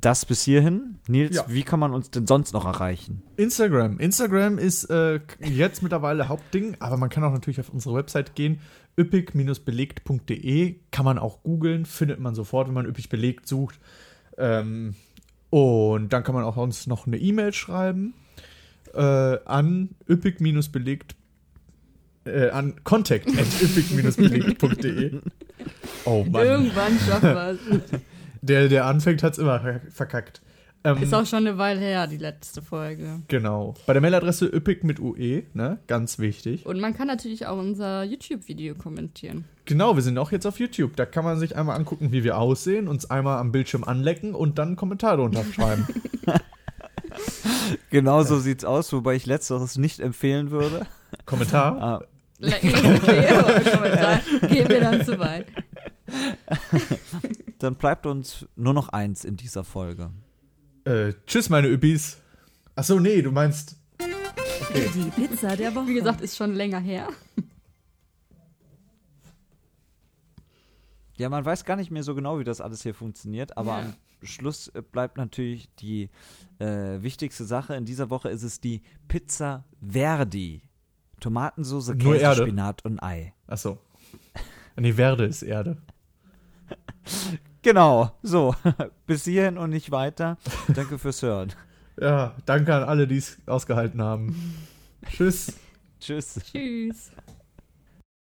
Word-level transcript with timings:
Das 0.00 0.24
bis 0.26 0.42
hierhin. 0.42 0.96
Nils, 1.08 1.36
Ja. 1.36 1.44
wie 1.48 1.62
kann 1.62 1.78
man 1.80 1.92
uns 1.92 2.10
denn 2.10 2.26
sonst 2.26 2.52
noch 2.52 2.64
erreichen? 2.64 3.22
Instagram. 3.36 3.98
Instagram 3.98 4.58
ist 4.58 4.84
äh, 4.90 5.20
jetzt 5.40 5.82
mittlerweile 5.82 6.28
Hauptding, 6.28 6.76
aber 6.80 6.96
man 6.96 7.10
kann 7.10 7.22
auch 7.24 7.32
natürlich 7.32 7.60
auf 7.60 7.68
unsere 7.70 7.94
Website 7.94 8.34
gehen. 8.34 8.60
üppig-belegt.de 8.98 10.76
kann 10.90 11.04
man 11.04 11.18
auch 11.18 11.42
googeln, 11.42 11.84
findet 11.86 12.20
man 12.20 12.34
sofort, 12.34 12.68
wenn 12.68 12.74
man 12.74 12.86
üppig 12.86 13.08
belegt 13.08 13.46
sucht. 13.48 13.78
Ähm, 14.38 14.94
und 15.50 16.12
dann 16.12 16.24
kann 16.24 16.34
man 16.34 16.44
auch 16.44 16.56
uns 16.56 16.86
noch 16.86 17.06
eine 17.06 17.18
E-Mail 17.18 17.52
schreiben 17.52 18.14
äh, 18.94 19.00
an 19.44 19.90
üppig-belegt 20.08 21.14
äh, 22.26 22.48
an 22.50 22.82
contact 22.84 23.28
at 23.28 23.62
üppig-belegt.de. 23.62 25.20
Oh 26.06 26.24
Mann. 26.24 26.44
Irgendwann 26.44 26.98
schaffen 26.98 27.30
wir 27.34 27.48
es. 27.52 28.00
Der, 28.46 28.68
der 28.68 28.84
anfängt, 28.86 29.22
hat 29.22 29.32
es 29.32 29.38
immer 29.38 29.60
ver- 29.60 29.80
verkackt. 29.90 30.42
Ähm, 30.86 31.02
Ist 31.02 31.14
auch 31.14 31.24
schon 31.24 31.46
eine 31.46 31.56
Weile 31.56 31.80
her, 31.80 32.06
die 32.06 32.18
letzte 32.18 32.60
Folge. 32.60 33.22
Genau. 33.28 33.72
Bei 33.86 33.94
der 33.94 34.02
Mailadresse 34.02 34.44
üppig 34.46 34.84
mit 34.84 35.00
UE, 35.00 35.44
ne? 35.54 35.78
Ganz 35.86 36.18
wichtig. 36.18 36.66
Und 36.66 36.78
man 36.78 36.94
kann 36.94 37.06
natürlich 37.06 37.46
auch 37.46 37.56
unser 37.56 38.04
YouTube-Video 38.04 38.74
kommentieren. 38.74 39.46
Genau, 39.64 39.94
wir 39.96 40.02
sind 40.02 40.18
auch 40.18 40.30
jetzt 40.30 40.44
auf 40.46 40.58
YouTube. 40.60 40.94
Da 40.96 41.06
kann 41.06 41.24
man 41.24 41.38
sich 41.38 41.56
einmal 41.56 41.76
angucken, 41.76 42.12
wie 42.12 42.22
wir 42.22 42.36
aussehen, 42.36 42.86
uns 42.86 43.08
einmal 43.10 43.38
am 43.38 43.50
Bildschirm 43.50 43.82
anlecken 43.84 44.34
und 44.34 44.58
dann 44.58 44.68
einen 44.68 44.76
Kommentar 44.76 45.16
drunter 45.16 45.44
schreiben. 45.54 45.86
Genau 47.90 48.22
so 48.24 48.38
sieht's 48.40 48.64
aus, 48.64 48.92
wobei 48.92 49.14
ich 49.14 49.24
letzteres 49.24 49.78
nicht 49.78 50.00
empfehlen 50.00 50.50
würde. 50.50 50.86
Kommentar. 51.26 51.80
Ah, 51.80 52.04
Lecken 52.38 52.70
ist 52.70 52.84
okay, 53.02 53.26
aber 53.28 53.60
Kommentar 53.60 54.20
gehen 54.48 54.68
wir 54.68 54.80
dann 54.80 55.04
zu 55.04 55.18
weit. 55.18 55.46
dann 57.58 57.76
bleibt 57.76 58.06
uns 58.06 58.46
nur 58.56 58.74
noch 58.74 58.88
eins 58.90 59.24
in 59.24 59.36
dieser 59.36 59.64
Folge. 59.64 60.10
Äh, 60.84 61.12
tschüss, 61.26 61.48
meine 61.50 61.68
Üppis. 61.68 62.18
Achso, 62.76 62.98
nee, 63.00 63.22
du 63.22 63.30
meinst. 63.30 63.76
Okay. 64.70 64.88
Die 64.94 65.10
Pizza 65.26 65.56
der 65.56 65.74
Woche. 65.74 65.86
Wie 65.88 65.94
gesagt, 65.94 66.20
ist 66.20 66.36
schon 66.36 66.54
länger 66.54 66.80
her. 66.80 67.08
Ja, 71.16 71.28
man 71.28 71.44
weiß 71.44 71.64
gar 71.64 71.76
nicht 71.76 71.90
mehr 71.90 72.02
so 72.02 72.14
genau, 72.14 72.38
wie 72.40 72.44
das 72.44 72.60
alles 72.60 72.82
hier 72.82 72.94
funktioniert, 72.94 73.56
aber 73.56 73.78
Ja. 73.78 73.84
am 73.86 73.94
Schluss 74.22 74.68
äh, 74.68 74.82
bleibt 74.82 75.16
natürlich 75.16 75.68
die 75.76 76.10
äh, 76.58 77.00
wichtigste 77.02 77.44
Sache. 77.44 77.76
In 77.76 77.84
dieser 77.84 78.10
Woche 78.10 78.30
ist 78.30 78.42
es 78.42 78.60
die 78.60 78.82
Pizza 79.06 79.64
Verdi. 79.80 80.62
Tomatensauce, 81.20 81.88
Nur 81.94 82.14
Käse. 82.16 82.42
Spinat 82.42 82.84
und 82.84 83.00
Ei. 83.02 83.32
Achso. 83.46 83.78
Nee, 84.76 84.96
Werde 84.96 85.24
ist 85.26 85.42
Erde. 85.42 85.76
Genau, 87.62 88.12
so. 88.22 88.54
Bis 89.06 89.24
hierhin 89.24 89.56
und 89.58 89.70
nicht 89.70 89.90
weiter. 89.90 90.36
Danke 90.68 90.98
fürs 90.98 91.22
Hören. 91.22 91.52
Ja, 92.00 92.34
danke 92.44 92.74
an 92.74 92.82
alle, 92.84 93.06
die 93.06 93.16
es 93.16 93.38
ausgehalten 93.46 94.02
haben. 94.02 94.56
Tschüss. 95.08 95.52
Tschüss. 96.00 96.40
Tschüss. 96.44 97.10